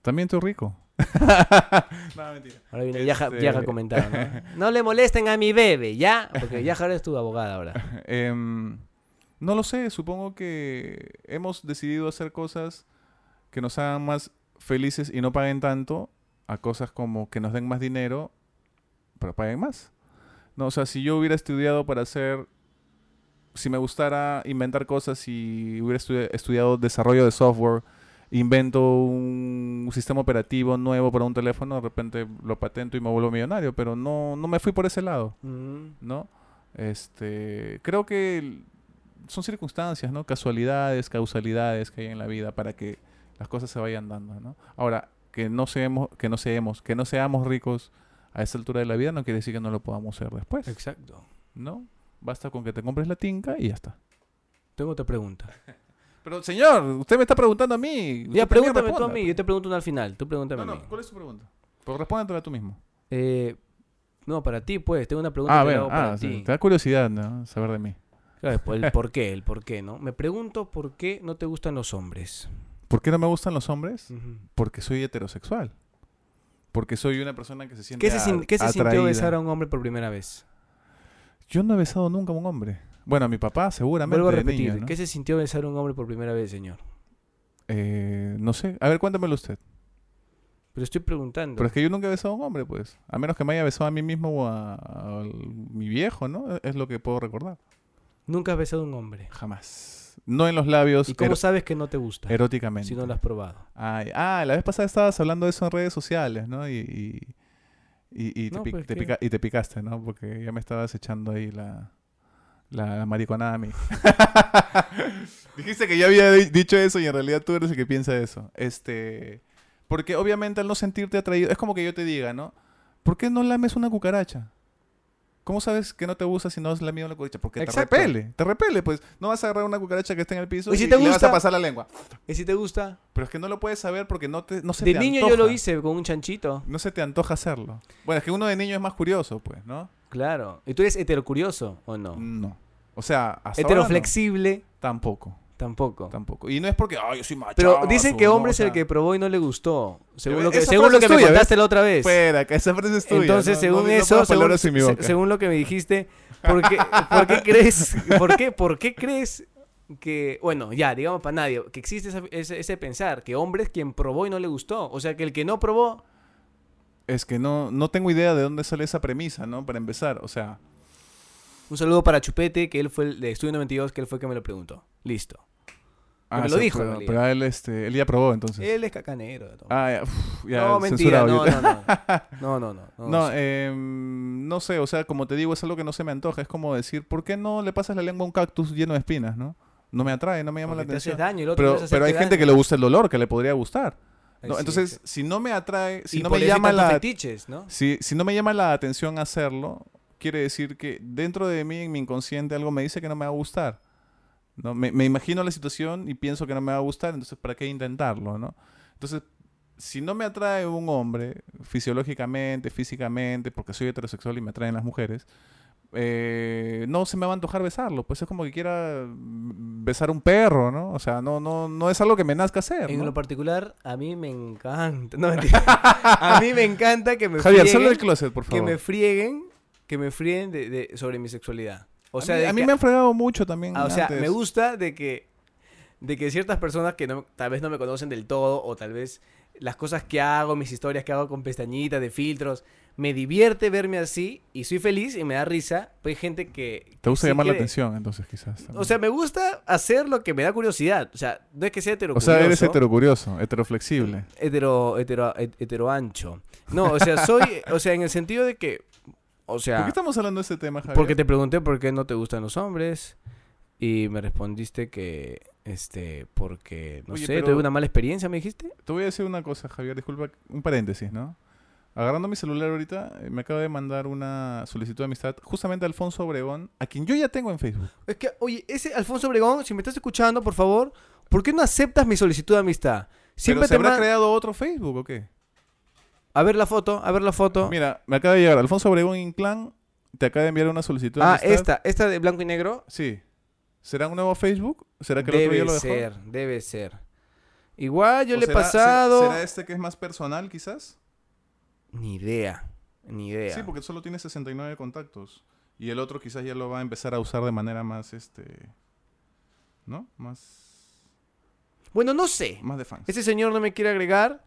También 0.03 0.27
estoy 0.27 0.41
rico. 0.41 0.75
no, 2.15 2.33
mentira. 2.33 2.55
Ahora 2.71 2.83
viene 2.83 3.03
Yaja, 3.03 3.25
Este- 3.25 3.41
Yaja 3.41 3.59
a 3.59 3.63
comentar, 3.63 4.11
¿no? 4.11 4.41
No 4.57 4.71
le 4.71 4.83
molesten 4.83 5.27
a 5.27 5.37
mi 5.37 5.53
bebé, 5.53 5.97
¿ya? 5.97 6.29
Porque 6.39 6.63
Yaja 6.63 6.83
ahora 6.83 6.95
es 6.95 7.01
tu 7.01 7.17
abogada 7.17 7.55
ahora. 7.55 8.03
Em, 8.05 8.77
no 9.43 9.55
lo 9.55 9.63
sé, 9.63 9.89
supongo 9.89 10.35
que 10.35 11.11
hemos 11.25 11.65
decidido 11.65 12.07
hacer 12.07 12.31
cosas 12.31 12.85
que 13.51 13.61
nos 13.61 13.77
hagan 13.77 14.05
más 14.05 14.31
felices 14.57 15.11
y 15.13 15.21
no 15.21 15.31
paguen 15.31 15.59
tanto 15.59 16.09
a 16.47 16.57
cosas 16.57 16.91
como 16.91 17.29
que 17.29 17.39
nos 17.39 17.53
den 17.53 17.67
más 17.67 17.79
dinero, 17.79 18.31
pero 19.19 19.33
paguen 19.33 19.59
más. 19.59 19.91
No, 20.55 20.67
o 20.67 20.71
sea, 20.71 20.85
si 20.85 21.03
yo 21.03 21.17
hubiera 21.17 21.35
estudiado 21.35 21.85
para 21.85 22.01
hacer, 22.01 22.47
si 23.55 23.69
me 23.69 23.77
gustara 23.77 24.41
inventar 24.45 24.85
cosas 24.85 25.27
y 25.27 25.81
hubiera 25.81 25.99
estu- 25.99 26.29
estudiado 26.31 26.77
desarrollo 26.77 27.25
de 27.25 27.31
software, 27.31 27.83
invento 28.31 28.81
un 29.03 29.89
sistema 29.93 30.21
operativo 30.21 30.75
nuevo 30.77 31.11
para 31.11 31.25
un 31.25 31.33
teléfono, 31.33 31.75
de 31.75 31.81
repente 31.81 32.27
lo 32.43 32.57
patento 32.59 32.97
y 32.97 33.01
me 33.01 33.09
vuelvo 33.09 33.29
millonario, 33.31 33.73
pero 33.73 33.95
no, 33.95 34.35
no 34.35 34.47
me 34.47 34.59
fui 34.59 34.71
por 34.71 34.85
ese 34.85 35.01
lado. 35.01 35.35
Mm. 35.41 35.87
¿no? 36.01 36.27
Este, 36.75 37.79
creo 37.83 38.05
que 38.05 38.61
son 39.27 39.43
circunstancias, 39.43 40.11
¿no? 40.11 40.23
Casualidades, 40.25 41.09
causalidades 41.09 41.91
que 41.91 42.01
hay 42.01 42.07
en 42.07 42.19
la 42.19 42.27
vida 42.27 42.51
para 42.53 42.73
que 42.73 42.99
las 43.39 43.47
cosas 43.47 43.69
se 43.69 43.79
vayan 43.79 44.09
dando, 44.09 44.39
¿no? 44.39 44.55
Ahora, 44.75 45.09
que 45.31 45.49
no 45.49 45.65
seamos, 45.67 46.09
que 46.17 46.29
no 46.29 46.37
seamos, 46.37 46.81
que 46.81 46.95
no 46.95 47.05
seamos 47.05 47.47
ricos 47.47 47.91
a 48.33 48.43
esta 48.43 48.57
altura 48.57 48.79
de 48.79 48.85
la 48.87 48.95
vida 48.95 49.11
no 49.11 49.23
quiere 49.23 49.37
decir 49.37 49.53
que 49.53 49.59
no 49.59 49.69
lo 49.71 49.79
podamos 49.81 50.15
ser 50.15 50.29
después, 50.31 50.67
Exacto. 50.67 51.23
¿no? 51.55 51.85
Basta 52.21 52.49
con 52.49 52.63
que 52.63 52.73
te 52.73 52.81
compres 52.81 53.07
la 53.07 53.15
tinca 53.15 53.55
y 53.59 53.67
ya 53.69 53.73
está. 53.75 53.95
Tengo 54.75 54.91
otra 54.91 55.05
pregunta. 55.05 55.49
Pero 56.23 56.41
señor, 56.41 56.83
usted 56.83 57.17
me 57.17 57.23
está 57.23 57.35
preguntando 57.35 57.75
a 57.75 57.77
mí. 57.77 58.25
Ya, 58.29 58.45
pregúntame 58.47 58.91
tú 58.93 59.03
a 59.03 59.07
mí. 59.07 59.13
pues. 59.13 59.27
Yo 59.27 59.35
te 59.35 59.43
pregunto 59.43 59.67
una 59.69 59.75
al 59.75 59.81
final. 59.81 60.15
Tú 60.15 60.27
pregúntame 60.27 60.65
No, 60.65 60.71
a 60.71 60.75
mí. 60.75 60.81
no, 60.81 60.89
¿cuál 60.89 61.01
es 61.01 61.07
tu 61.09 61.15
pregunta? 61.15 61.45
Pues 61.83 61.97
respóndetela 61.97 62.41
tú 62.41 62.49
mismo. 62.49 62.77
Eh, 63.11 63.55
no, 64.25 64.41
para 64.41 64.61
ti, 64.65 64.79
pues. 64.79 65.05
Tengo 65.07 65.19
una 65.19 65.31
pregunta 65.31 65.59
Ah, 65.61 65.65
que 65.65 65.75
hago 65.75 65.89
para 65.89 66.13
ah, 66.13 66.17
ti. 66.17 66.41
te 66.43 66.51
da 66.51 66.57
curiosidad, 66.57 67.09
¿no? 67.09 67.45
Saber 67.45 67.71
de 67.71 67.79
mí. 67.79 67.95
Claro, 68.43 68.73
el 68.73 68.91
por 68.91 69.11
qué, 69.11 69.31
el 69.31 69.41
por 69.43 69.63
qué, 69.63 69.81
¿no? 69.81 69.99
Me 69.99 70.11
pregunto 70.11 70.69
por 70.69 70.97
qué 70.97 71.21
no 71.23 71.37
te 71.37 71.45
gustan 71.45 71.75
los 71.75 71.93
hombres. 71.93 72.49
¿Por 72.89 73.01
qué 73.01 73.09
no 73.09 73.17
me 73.17 73.25
gustan 73.27 73.53
los 73.53 73.69
hombres? 73.69 74.13
Porque 74.53 74.81
soy 74.81 75.01
heterosexual. 75.01 75.71
Porque 76.73 76.97
soy 76.97 77.21
una 77.21 77.33
persona 77.33 77.67
que 77.69 77.75
se 77.77 77.83
siente 77.83 78.05
¿Qué 78.05 78.11
se, 78.11 78.19
sin- 78.19 78.43
qué 78.43 78.57
se 78.57 78.67
sintió 78.69 79.03
besar 79.05 79.33
a 79.33 79.39
un 79.39 79.47
hombre 79.47 79.67
por 79.69 79.79
primera 79.79 80.09
vez? 80.09 80.45
Yo 81.47 81.63
no 81.63 81.75
he 81.75 81.77
besado 81.77 82.09
nunca 82.09 82.33
a 82.33 82.35
un 82.35 82.45
hombre. 82.45 82.79
Bueno, 83.05 83.25
a 83.25 83.29
mi 83.29 83.37
papá 83.37 83.71
seguramente 83.71 84.21
Vuelvo 84.21 84.29
a 84.35 84.39
repetir. 84.39 84.69
niño, 84.71 84.81
¿no? 84.81 84.85
¿Qué 84.87 84.95
se 84.97 85.07
sintió 85.07 85.37
besar 85.37 85.63
a 85.63 85.67
un 85.69 85.77
hombre 85.77 85.93
por 85.93 86.05
primera 86.05 86.33
vez, 86.33 86.51
señor? 86.51 86.79
Eh, 87.69 88.35
no 88.39 88.51
sé. 88.51 88.77
A 88.81 88.89
ver, 88.89 88.99
cuéntamelo 88.99 89.35
usted. 89.35 89.57
Pero 90.73 90.83
estoy 90.83 91.01
preguntando. 91.01 91.55
Pero 91.55 91.67
es 91.67 91.73
que 91.73 91.81
yo 91.81 91.89
nunca 91.89 92.07
he 92.07 92.09
besado 92.09 92.33
a 92.33 92.37
un 92.37 92.43
hombre, 92.43 92.65
pues. 92.65 92.97
A 93.07 93.17
menos 93.19 93.37
que 93.37 93.43
me 93.45 93.53
haya 93.53 93.63
besado 93.63 93.87
a 93.87 93.91
mí 93.91 94.01
mismo 94.01 94.29
o 94.43 94.47
a, 94.47 94.73
a 94.75 95.23
mi 95.71 95.87
viejo, 95.87 96.27
¿no? 96.27 96.57
Es 96.63 96.75
lo 96.75 96.87
que 96.87 96.99
puedo 96.99 97.19
recordar. 97.21 97.57
Nunca 98.25 98.53
has 98.53 98.57
besado 98.57 98.83
a 98.83 98.85
un 98.85 98.93
hombre. 98.93 99.27
Jamás. 99.31 100.15
No 100.25 100.47
en 100.47 100.55
los 100.55 100.67
labios, 100.67 101.09
¿Y 101.09 101.15
cómo 101.15 101.35
sabes 101.35 101.63
que 101.63 101.75
no 101.75 101.87
te 101.89 101.97
gusta? 101.97 102.29
eróticamente. 102.29 102.87
Si 102.87 102.95
no 102.95 103.05
lo 103.05 103.13
has 103.13 103.19
probado. 103.19 103.67
Ay, 103.75 104.09
ah, 104.15 104.43
la 104.47 104.55
vez 104.55 104.63
pasada 104.63 104.85
estabas 104.85 105.19
hablando 105.19 105.45
de 105.45 105.49
eso 105.49 105.65
en 105.65 105.71
redes 105.71 105.91
sociales, 105.93 106.47
¿no? 106.47 106.69
Y, 106.69 106.75
y, 106.77 107.35
y- 108.11 108.45
y 108.45 108.49
te, 108.49 108.57
No, 108.57 108.63
pic- 108.63 108.71
pues, 108.71 108.85
te 108.87 108.93
¿qué? 108.95 108.99
pica- 109.01 109.17
y 109.19 109.29
te 109.29 109.39
picaste, 109.39 109.81
¿no? 109.81 110.01
Porque 110.03 110.43
ya 110.43 110.51
me 110.53 110.59
estabas 110.61 110.93
echando 110.95 111.31
ahí 111.33 111.51
la, 111.51 111.91
la 112.69 113.05
mariconada 113.05 113.55
a 113.55 113.57
mí. 113.57 113.69
Dijiste 115.57 115.87
que 115.87 115.97
yo 115.97 116.07
había 116.07 116.31
di- 116.31 116.45
dicho 116.49 116.77
eso 116.77 116.99
y 116.99 117.05
en 117.07 117.13
realidad 117.13 117.41
tú 117.43 117.53
eres 117.55 117.69
el 117.71 117.75
que 117.75 117.85
piensa 117.85 118.15
eso. 118.17 118.51
Este, 118.55 119.41
porque 119.87 120.15
obviamente 120.15 120.61
al 120.61 120.67
no 120.67 120.75
sentirte 120.75 121.17
atraído, 121.17 121.51
es 121.51 121.57
como 121.57 121.73
que 121.75 121.83
yo 121.83 121.93
te 121.93 122.03
diga, 122.05 122.33
¿no? 122.33 122.53
¿Por 123.03 123.17
qué 123.17 123.29
no 123.29 123.43
lames 123.43 123.75
una 123.75 123.89
cucaracha? 123.89 124.51
¿Cómo 125.43 125.59
sabes 125.59 125.93
que 125.93 126.07
no 126.07 126.15
te 126.15 126.23
gusta 126.23 126.49
si 126.49 126.61
no 126.61 126.69
has 126.69 126.81
lamido 126.81 127.05
una 127.05 127.15
cucaracha? 127.15 127.39
Porque 127.39 127.61
Exacto. 127.61 127.89
te 127.95 128.01
repele, 128.01 128.31
te 128.35 128.43
repele, 128.45 128.81
pues. 128.81 129.01
No 129.19 129.27
vas 129.27 129.43
a 129.43 129.47
agarrar 129.47 129.65
una 129.65 129.77
cucaracha 129.77 130.15
que 130.15 130.21
esté 130.21 130.35
en 130.35 130.41
el 130.41 130.47
piso 130.47 130.73
¿Y 130.73 130.77
si 130.77 130.87
te 130.87 130.95
y 130.95 130.99
le 130.99 131.05
vas 131.05 131.15
gusta? 131.15 131.27
a 131.27 131.31
pasar 131.31 131.51
la 131.51 131.59
lengua. 131.59 131.87
¿Y 132.27 132.33
si 132.35 132.45
te 132.45 132.53
gusta? 132.53 132.97
Pero 133.11 133.25
es 133.25 133.29
que 133.29 133.39
no 133.39 133.49
lo 133.49 133.59
puedes 133.59 133.77
saber 133.79 134.07
porque 134.07 134.27
no, 134.29 134.45
te, 134.45 134.61
no 134.61 134.71
se 134.73 134.85
De 134.85 134.93
te 134.93 134.99
niño 134.99 135.17
antoja. 135.17 135.31
yo 135.31 135.37
lo 135.45 135.49
hice 135.51 135.81
con 135.81 135.97
un 135.97 136.03
chanchito. 136.03 136.63
No 136.65 136.79
se 136.79 136.91
te 136.91 137.01
antoja 137.01 137.33
hacerlo. 137.33 137.81
Bueno, 138.05 138.19
es 138.19 138.23
que 138.23 138.31
uno 138.31 138.45
de 138.45 138.55
niño 138.55 138.75
es 138.75 138.81
más 138.81 138.93
curioso, 138.93 139.39
pues, 139.39 139.65
¿no? 139.65 139.89
Claro. 140.09 140.61
¿Y 140.65 140.73
tú 140.75 140.81
eres 140.83 140.95
heterocurioso 140.95 141.77
o 141.85 141.97
no? 141.97 142.15
No. 142.17 142.55
O 142.95 143.01
sea, 143.01 143.31
hasta 143.43 143.61
ahora 143.63 143.75
no. 143.75 143.81
Heteroflexible 143.81 144.63
Tampoco, 144.79 145.35
tampoco. 145.65 146.09
tampoco. 146.09 146.49
Y 146.49 146.59
no 146.59 146.67
es 146.67 146.75
porque, 146.75 146.97
ay, 147.01 147.19
yo 147.19 147.23
soy 147.23 147.37
macho. 147.37 147.53
Pero 147.55 147.81
dicen 147.87 148.17
que 148.17 148.27
hombre 148.27 148.51
es 148.51 148.59
el 148.59 148.71
que 148.71 148.85
probó 148.85 149.15
y 149.15 149.19
no 149.19 149.29
le 149.29 149.37
gustó. 149.37 149.99
Según 150.15 150.43
lo 150.43 150.51
que, 150.51 150.61
según 150.61 150.91
lo 150.91 150.99
que 150.99 151.07
me 151.09 151.21
contaste 151.21 151.55
la 151.55 151.63
otra 151.63 151.81
vez. 151.81 152.03
Fuera, 152.03 152.45
que 152.45 152.55
esa 152.55 152.75
frase 152.75 152.97
es 152.97 153.05
tuya. 153.05 153.21
Entonces, 153.21 153.55
no- 153.55 153.61
según 153.61 153.83
no- 153.83 153.89
eso, 153.89 154.25
según, 154.25 154.57
se- 155.01 155.13
lo 155.29 155.39
que 155.39 155.47
me 155.47 155.55
dijiste, 155.55 156.07
¿por 156.41 156.61
qué, 156.67 156.77
por 157.09 157.27
qué 157.27 157.41
crees, 157.43 157.95
por 158.17 158.35
qué, 158.35 158.51
por 158.51 158.77
qué 158.77 158.93
crees 158.93 159.45
que, 159.99 160.39
bueno, 160.41 160.73
ya, 160.73 160.95
digamos 160.95 161.21
para 161.21 161.33
nadie, 161.35 161.63
que 161.71 161.79
existe 161.79 162.09
esa- 162.09 162.23
ese, 162.31 162.59
ese 162.59 162.77
pensar, 162.77 163.23
que 163.23 163.35
hombre 163.35 163.63
es 163.63 163.69
quien 163.69 163.93
probó 163.93 164.25
y 164.27 164.29
no 164.29 164.39
le 164.39 164.47
gustó? 164.47 164.89
O 164.91 164.99
sea, 164.99 165.15
que 165.15 165.23
el 165.23 165.33
que 165.33 165.45
no 165.45 165.59
probó, 165.59 166.03
Es 167.07 167.25
que 167.25 167.37
no, 167.39 167.69
no 167.71 167.89
tengo 167.89 168.09
idea 168.11 168.33
de 168.33 168.41
dónde 168.43 168.63
sale 168.63 168.83
esa 168.85 169.01
premisa, 169.01 169.45
¿no? 169.45 169.65
Para 169.65 169.77
empezar, 169.77 170.19
o 170.23 170.27
sea... 170.27 170.57
un 171.69 171.77
saludo 171.77 172.01
para 172.03 172.21
Chupete, 172.21 172.69
que 172.69 172.79
él 172.79 172.89
fue 172.89 173.05
el 173.05 173.19
de 173.19 173.31
Estudio 173.31 173.51
92, 173.53 173.91
que 173.91 173.99
él 174.01 174.07
fue 174.07 174.15
el 174.17 174.19
que 174.21 174.27
me 174.27 174.35
lo 174.35 174.41
preguntó. 174.41 174.85
Listo. 175.03 175.37
Me 176.41 176.49
lo 176.49 176.57
dijo, 176.57 176.79
Pero, 176.79 176.99
pero 177.05 177.25
él, 177.27 177.43
este, 177.43 177.87
él 177.87 177.93
ya 177.93 178.05
probó, 178.05 178.33
entonces. 178.33 178.67
Él 178.67 178.83
es 178.83 178.91
cacanero. 178.91 179.49
de 179.49 179.57
todo. 179.57 179.67
Ah, 179.69 179.91
ya, 179.91 180.03
uf, 180.03 180.45
ya, 180.49 180.61
no, 180.67 180.79
mentira, 180.79 181.23
no, 181.25 181.45
no, 181.45 181.61
no. 181.61 181.83
No, 182.41 182.59
no, 182.59 182.73
no. 182.73 182.81
No, 182.97 183.07
No, 183.07 183.31
em, 183.31 184.47
no 184.47 184.59
sé, 184.59 184.79
o 184.79 184.87
sea, 184.87 185.03
como 185.03 185.27
te 185.27 185.35
digo, 185.35 185.53
es 185.53 185.63
algo 185.63 185.75
que 185.75 185.83
no 185.83 185.93
se 185.93 186.03
me 186.03 186.11
antoja. 186.11 186.41
Es 186.41 186.47
como 186.47 186.75
decir, 186.75 187.07
¿por 187.07 187.23
qué 187.23 187.37
no 187.37 187.61
le 187.61 187.73
pasas 187.73 187.95
la 187.95 188.01
lengua 188.01 188.23
a 188.23 188.27
un 188.27 188.31
cactus 188.31 188.71
lleno 188.71 188.93
de 188.93 188.99
espinas, 188.99 189.37
no? 189.37 189.55
No 189.91 190.03
me 190.03 190.11
atrae, 190.11 190.43
no 190.43 190.51
me 190.51 190.61
llama 190.61 190.73
Porque 190.73 190.85
la 190.85 190.87
te 190.87 190.93
atención. 190.93 191.17
daño, 191.17 191.43
el 191.43 191.49
otro 191.49 191.63
Pero, 191.63 191.79
no 191.81 191.87
pero 191.89 192.05
hay 192.05 192.11
hacerte 192.11 192.19
gente 192.23 192.37
que 192.37 192.41
daño. 192.45 192.51
le 192.53 192.57
gusta 192.57 192.75
el 192.75 192.81
dolor, 192.81 193.09
que 193.09 193.17
le 193.17 193.27
podría 193.27 193.53
gustar. 193.53 193.95
¿no? 194.41 194.57
Entonces, 194.59 194.91
sí. 195.03 195.21
si 195.21 195.23
no 195.23 195.39
me 195.39 195.51
atrae, 195.53 196.01
si 196.05 196.19
Y 196.19 196.23
no 196.23 196.29
me 196.29 196.39
llama 196.45 196.71
la 196.73 196.89
fetiches, 196.89 197.47
¿no? 197.47 197.65
si, 197.69 197.97
si 198.01 198.15
no 198.15 198.23
me 198.23 198.33
llama 198.33 198.53
la 198.53 198.73
atención 198.73 199.19
hacerlo, 199.19 199.85
quiere 200.17 200.39
decir 200.39 200.77
que 200.77 200.97
dentro 201.01 201.47
de 201.47 201.63
mí, 201.63 201.77
en 201.81 201.91
mi 201.91 201.99
inconsciente, 201.99 202.55
algo 202.55 202.71
me 202.71 202.81
dice 202.81 202.99
que 203.01 203.07
no 203.07 203.15
me 203.15 203.25
va 203.25 203.29
a 203.29 203.33
gustar. 203.35 203.79
¿No? 204.55 204.73
Me, 204.73 204.91
me 204.91 205.05
imagino 205.05 205.43
la 205.43 205.51
situación 205.51 206.07
y 206.09 206.13
pienso 206.13 206.45
que 206.47 206.53
no 206.53 206.61
me 206.61 206.71
va 206.71 206.77
a 206.77 206.81
gustar, 206.81 207.13
entonces 207.13 207.37
¿para 207.37 207.55
qué 207.55 207.65
intentarlo? 207.67 208.37
¿no? 208.37 208.55
Entonces, 208.93 209.23
si 209.77 210.01
no 210.01 210.13
me 210.15 210.25
atrae 210.25 210.65
un 210.67 210.87
hombre 210.89 211.43
fisiológicamente, 211.61 212.69
físicamente, 212.69 213.51
porque 213.51 213.73
soy 213.73 213.87
heterosexual 213.87 214.37
y 214.37 214.41
me 214.41 214.51
atraen 214.51 214.75
las 214.75 214.83
mujeres, 214.83 215.25
eh, 215.95 216.85
no 216.89 217.05
se 217.05 217.17
me 217.17 217.25
va 217.25 217.33
a 217.33 217.35
antojar 217.35 217.61
besarlo. 217.61 218.03
Pues 218.03 218.21
es 218.21 218.27
como 218.27 218.43
que 218.43 218.51
quiera 218.51 219.05
besar 219.07 220.09
un 220.09 220.21
perro, 220.21 220.71
¿no? 220.71 220.91
O 220.91 220.99
sea, 220.99 221.21
no, 221.21 221.39
no, 221.39 221.67
no 221.67 221.89
es 221.89 222.01
algo 222.01 222.15
que 222.15 222.23
me 222.23 222.33
nazca 222.35 222.59
hacer. 222.59 222.89
En 222.89 222.99
¿no? 222.99 223.05
lo 223.05 223.13
particular, 223.13 223.75
a 223.83 223.95
mí 223.97 224.15
me 224.15 224.29
encanta. 224.29 225.17
No, 225.17 225.29
mentira. 225.29 225.63
a 225.67 226.39
mí 226.41 226.53
me 226.53 226.63
encanta 226.63 227.17
que 227.17 227.29
me 227.29 227.39
Javier, 227.39 227.67
frieguen, 227.67 227.89
del 227.89 227.97
closet, 227.97 228.33
por 228.33 228.43
que 228.45 228.51
favor. 228.51 228.65
me 228.65 228.77
frieguen, 228.77 229.43
que 229.87 229.97
me 229.97 230.09
frieguen 230.11 230.51
de, 230.51 230.69
de- 230.69 230.97
sobre 230.97 231.19
mi 231.19 231.29
sexualidad. 231.29 231.87
O 232.15 232.21
sea, 232.21 232.35
a 232.35 232.37
mí, 232.37 232.41
de 232.43 232.47
a 232.49 232.53
mí 232.53 232.61
que- 232.61 232.65
me 232.67 232.71
han 232.73 232.79
fregado 232.79 233.13
mucho 233.13 233.45
también. 233.45 233.75
ah, 233.75 233.85
o 233.85 233.89
sea, 233.89 234.05
antes. 234.05 234.21
me 234.21 234.29
gusta 234.29 234.77
de 234.77 234.93
que 234.95 235.27
de 235.99 236.17
que 236.17 236.29
ciertas 236.31 236.57
personas 236.57 236.95
que 236.95 237.07
no, 237.07 237.25
tal 237.37 237.49
vez 237.49 237.61
no 237.61 237.69
me 237.69 237.77
conocen 237.77 238.09
del 238.09 238.25
todo 238.25 238.61
o 238.63 238.75
tal 238.75 238.91
vez 238.91 239.21
las 239.59 239.75
cosas 239.77 240.03
que 240.03 240.19
hago, 240.19 240.55
mis 240.55 240.71
historias 240.71 241.05
que 241.05 241.13
hago 241.13 241.29
con 241.29 241.43
pestañitas, 241.43 242.01
de 242.01 242.09
filtros, 242.09 242.65
me 242.97 243.13
divierte 243.13 243.69
verme 243.69 243.99
así 243.99 244.41
y 244.51 244.65
soy 244.65 244.79
feliz 244.79 245.15
y 245.15 245.23
me 245.23 245.35
da 245.35 245.45
risa. 245.45 245.91
Pues 246.01 246.15
hay 246.17 246.19
gente 246.21 246.47
que... 246.49 246.97
Te 246.99 247.09
gusta 247.09 247.27
sí 247.27 247.31
llamar 247.31 247.45
la 247.45 247.53
atención, 247.53 247.95
entonces, 247.95 248.25
quizás. 248.27 248.57
también. 248.57 248.77
O 248.77 248.83
sea, 248.83 248.97
me 248.97 249.07
gusta 249.07 249.61
hacer 249.65 250.09
lo 250.09 250.23
que 250.23 250.33
me 250.33 250.43
da 250.43 250.51
curiosidad. 250.51 251.09
O 251.13 251.17
sea, 251.17 251.39
no 251.53 251.65
es 251.67 251.71
que 251.71 251.81
sea 251.81 251.93
hetero 251.93 252.15
O 252.15 252.19
sea, 252.21 252.39
eres 252.41 252.61
heterocurioso, 252.61 253.39
heteroflexible. 253.39 254.25
hetero, 254.37 254.97
hetero, 254.99 255.33
het- 255.35 255.55
heteroancho. 255.59 256.41
No, 256.71 256.91
o 256.91 256.99
sea, 256.99 257.25
soy, 257.25 257.43
o 257.71 257.79
sea, 257.79 257.93
en 257.93 258.01
el 258.01 258.09
sentido 258.09 258.43
de 258.45 258.55
que, 258.55 258.81
o 259.45 259.53
¿Por 259.53 259.63
qué 259.63 259.87
estamos 259.87 260.17
hablando 260.17 260.39
de 260.39 260.43
este 260.43 260.57
tema, 260.57 260.81
Javier? 260.81 260.95
porque 260.95 261.15
te 261.15 261.25
pregunté 261.25 261.61
por 261.61 261.79
qué 261.79 261.91
no 261.91 262.05
te 262.05 262.13
gustan 262.13 262.41
los 262.41 262.57
hombres 262.57 263.17
y 263.79 264.07
me 264.09 264.21
respondiste 264.21 264.89
que, 264.89 265.41
este, 265.65 266.27
porque, 266.33 267.03
no 267.07 267.15
Oye, 267.15 267.25
sé, 267.25 267.41
tuve 267.41 267.55
una 267.55 267.69
mala 267.69 267.85
experiencia, 267.85 268.29
me 268.29 268.37
dijiste. 268.37 268.71
Te 268.83 268.93
voy 268.93 269.03
a 269.03 269.05
decir 269.05 269.25
una 269.25 269.43
cosa, 269.43 269.67
Javier, 269.67 269.95
disculpa, 269.95 270.29
un 270.49 270.61
paréntesis, 270.61 271.11
¿no? 271.11 271.35
Agarrando 271.95 272.27
mi 272.27 272.35
celular 272.35 272.69
ahorita, 272.71 273.19
eh, 273.21 273.29
me 273.29 273.41
acaba 273.41 273.59
de 273.59 273.69
mandar 273.69 274.07
una 274.07 274.63
solicitud 274.65 274.99
de 274.99 275.05
amistad 275.05 275.35
justamente 275.43 275.85
a 275.85 275.87
Alfonso 275.87 276.25
Obregón, 276.25 276.71
a 276.79 276.87
quien 276.87 277.05
yo 277.05 277.13
ya 277.13 277.29
tengo 277.29 277.51
en 277.51 277.59
Facebook. 277.59 277.89
Es 278.07 278.15
que, 278.15 278.31
oye, 278.39 278.65
ese 278.67 278.93
Alfonso 278.95 279.27
Obregón, 279.27 279.63
si 279.63 279.73
me 279.73 279.81
estás 279.81 279.95
escuchando, 279.95 280.41
por 280.41 280.53
favor, 280.53 280.91
¿por 281.29 281.43
qué 281.43 281.53
no 281.53 281.61
aceptas 281.61 282.07
mi 282.07 282.17
solicitud 282.17 282.55
de 282.55 282.61
amistad? 282.61 283.07
Siempre 283.35 283.67
¿Pero 283.67 283.67
se 283.67 283.73
te 283.73 283.87
habrá 283.87 283.97
creado 283.97 284.31
otro 284.31 284.53
Facebook 284.53 284.97
o 284.97 285.03
qué? 285.03 285.27
A 286.33 286.43
ver 286.43 286.55
la 286.55 286.65
foto, 286.65 287.01
a 287.03 287.11
ver 287.11 287.21
la 287.21 287.31
foto. 287.31 287.69
Mira, 287.69 288.03
me 288.07 288.15
acaba 288.15 288.33
de 288.35 288.41
llegar 288.41 288.57
Alfonso 288.57 288.89
Obregón 288.89 289.17
Inclán, 289.17 289.73
te 290.17 290.27
acaba 290.27 290.43
de 290.43 290.49
enviar 290.49 290.67
una 290.67 290.81
solicitud 290.81 291.21
de 291.21 291.27
ah, 291.27 291.39
esta, 291.41 291.81
esta 291.83 292.07
de 292.07 292.19
blanco 292.19 292.41
y 292.41 292.45
negro. 292.45 292.83
Sí. 292.87 293.19
¿Será 293.81 294.07
un 294.07 294.15
nuevo 294.15 294.33
Facebook? 294.33 294.87
¿Será 294.99 295.23
que 295.23 295.31
el 295.31 295.37
otro 295.37 295.45
ya 295.45 295.51
Debe 295.51 295.65
lo 295.65 295.73
dejó? 295.73 295.81
ser, 295.81 296.15
debe 296.25 296.61
ser. 296.61 296.99
Igual 297.77 298.27
yo 298.27 298.37
¿O 298.37 298.39
le 298.39 298.45
he 298.45 298.49
pasado. 298.49 299.19
¿será, 299.19 299.31
será 299.33 299.43
este 299.43 299.65
que 299.65 299.73
es 299.73 299.79
más 299.79 299.95
personal, 299.95 300.49
quizás? 300.49 300.97
Ni 301.91 302.15
idea, 302.15 302.71
ni 303.03 303.29
idea. 303.29 303.53
Sí, 303.53 303.61
porque 303.63 303.81
solo 303.81 304.01
tiene 304.01 304.17
69 304.17 304.75
contactos. 304.77 305.43
Y 305.77 305.89
el 305.89 305.99
otro 305.99 306.19
quizás 306.19 306.43
ya 306.43 306.55
lo 306.55 306.69
va 306.69 306.79
a 306.79 306.81
empezar 306.81 307.13
a 307.13 307.19
usar 307.19 307.43
de 307.43 307.51
manera 307.51 307.83
más, 307.83 308.13
este... 308.13 308.69
¿No? 309.85 310.07
Más... 310.17 310.97
Bueno, 311.93 312.13
no 312.13 312.27
sé. 312.27 312.59
Más 312.61 312.77
de 312.77 312.85
fans. 312.85 313.07
Ese 313.07 313.21
señor 313.21 313.51
no 313.51 313.59
me 313.59 313.73
quiere 313.73 313.89
agregar. 313.89 314.43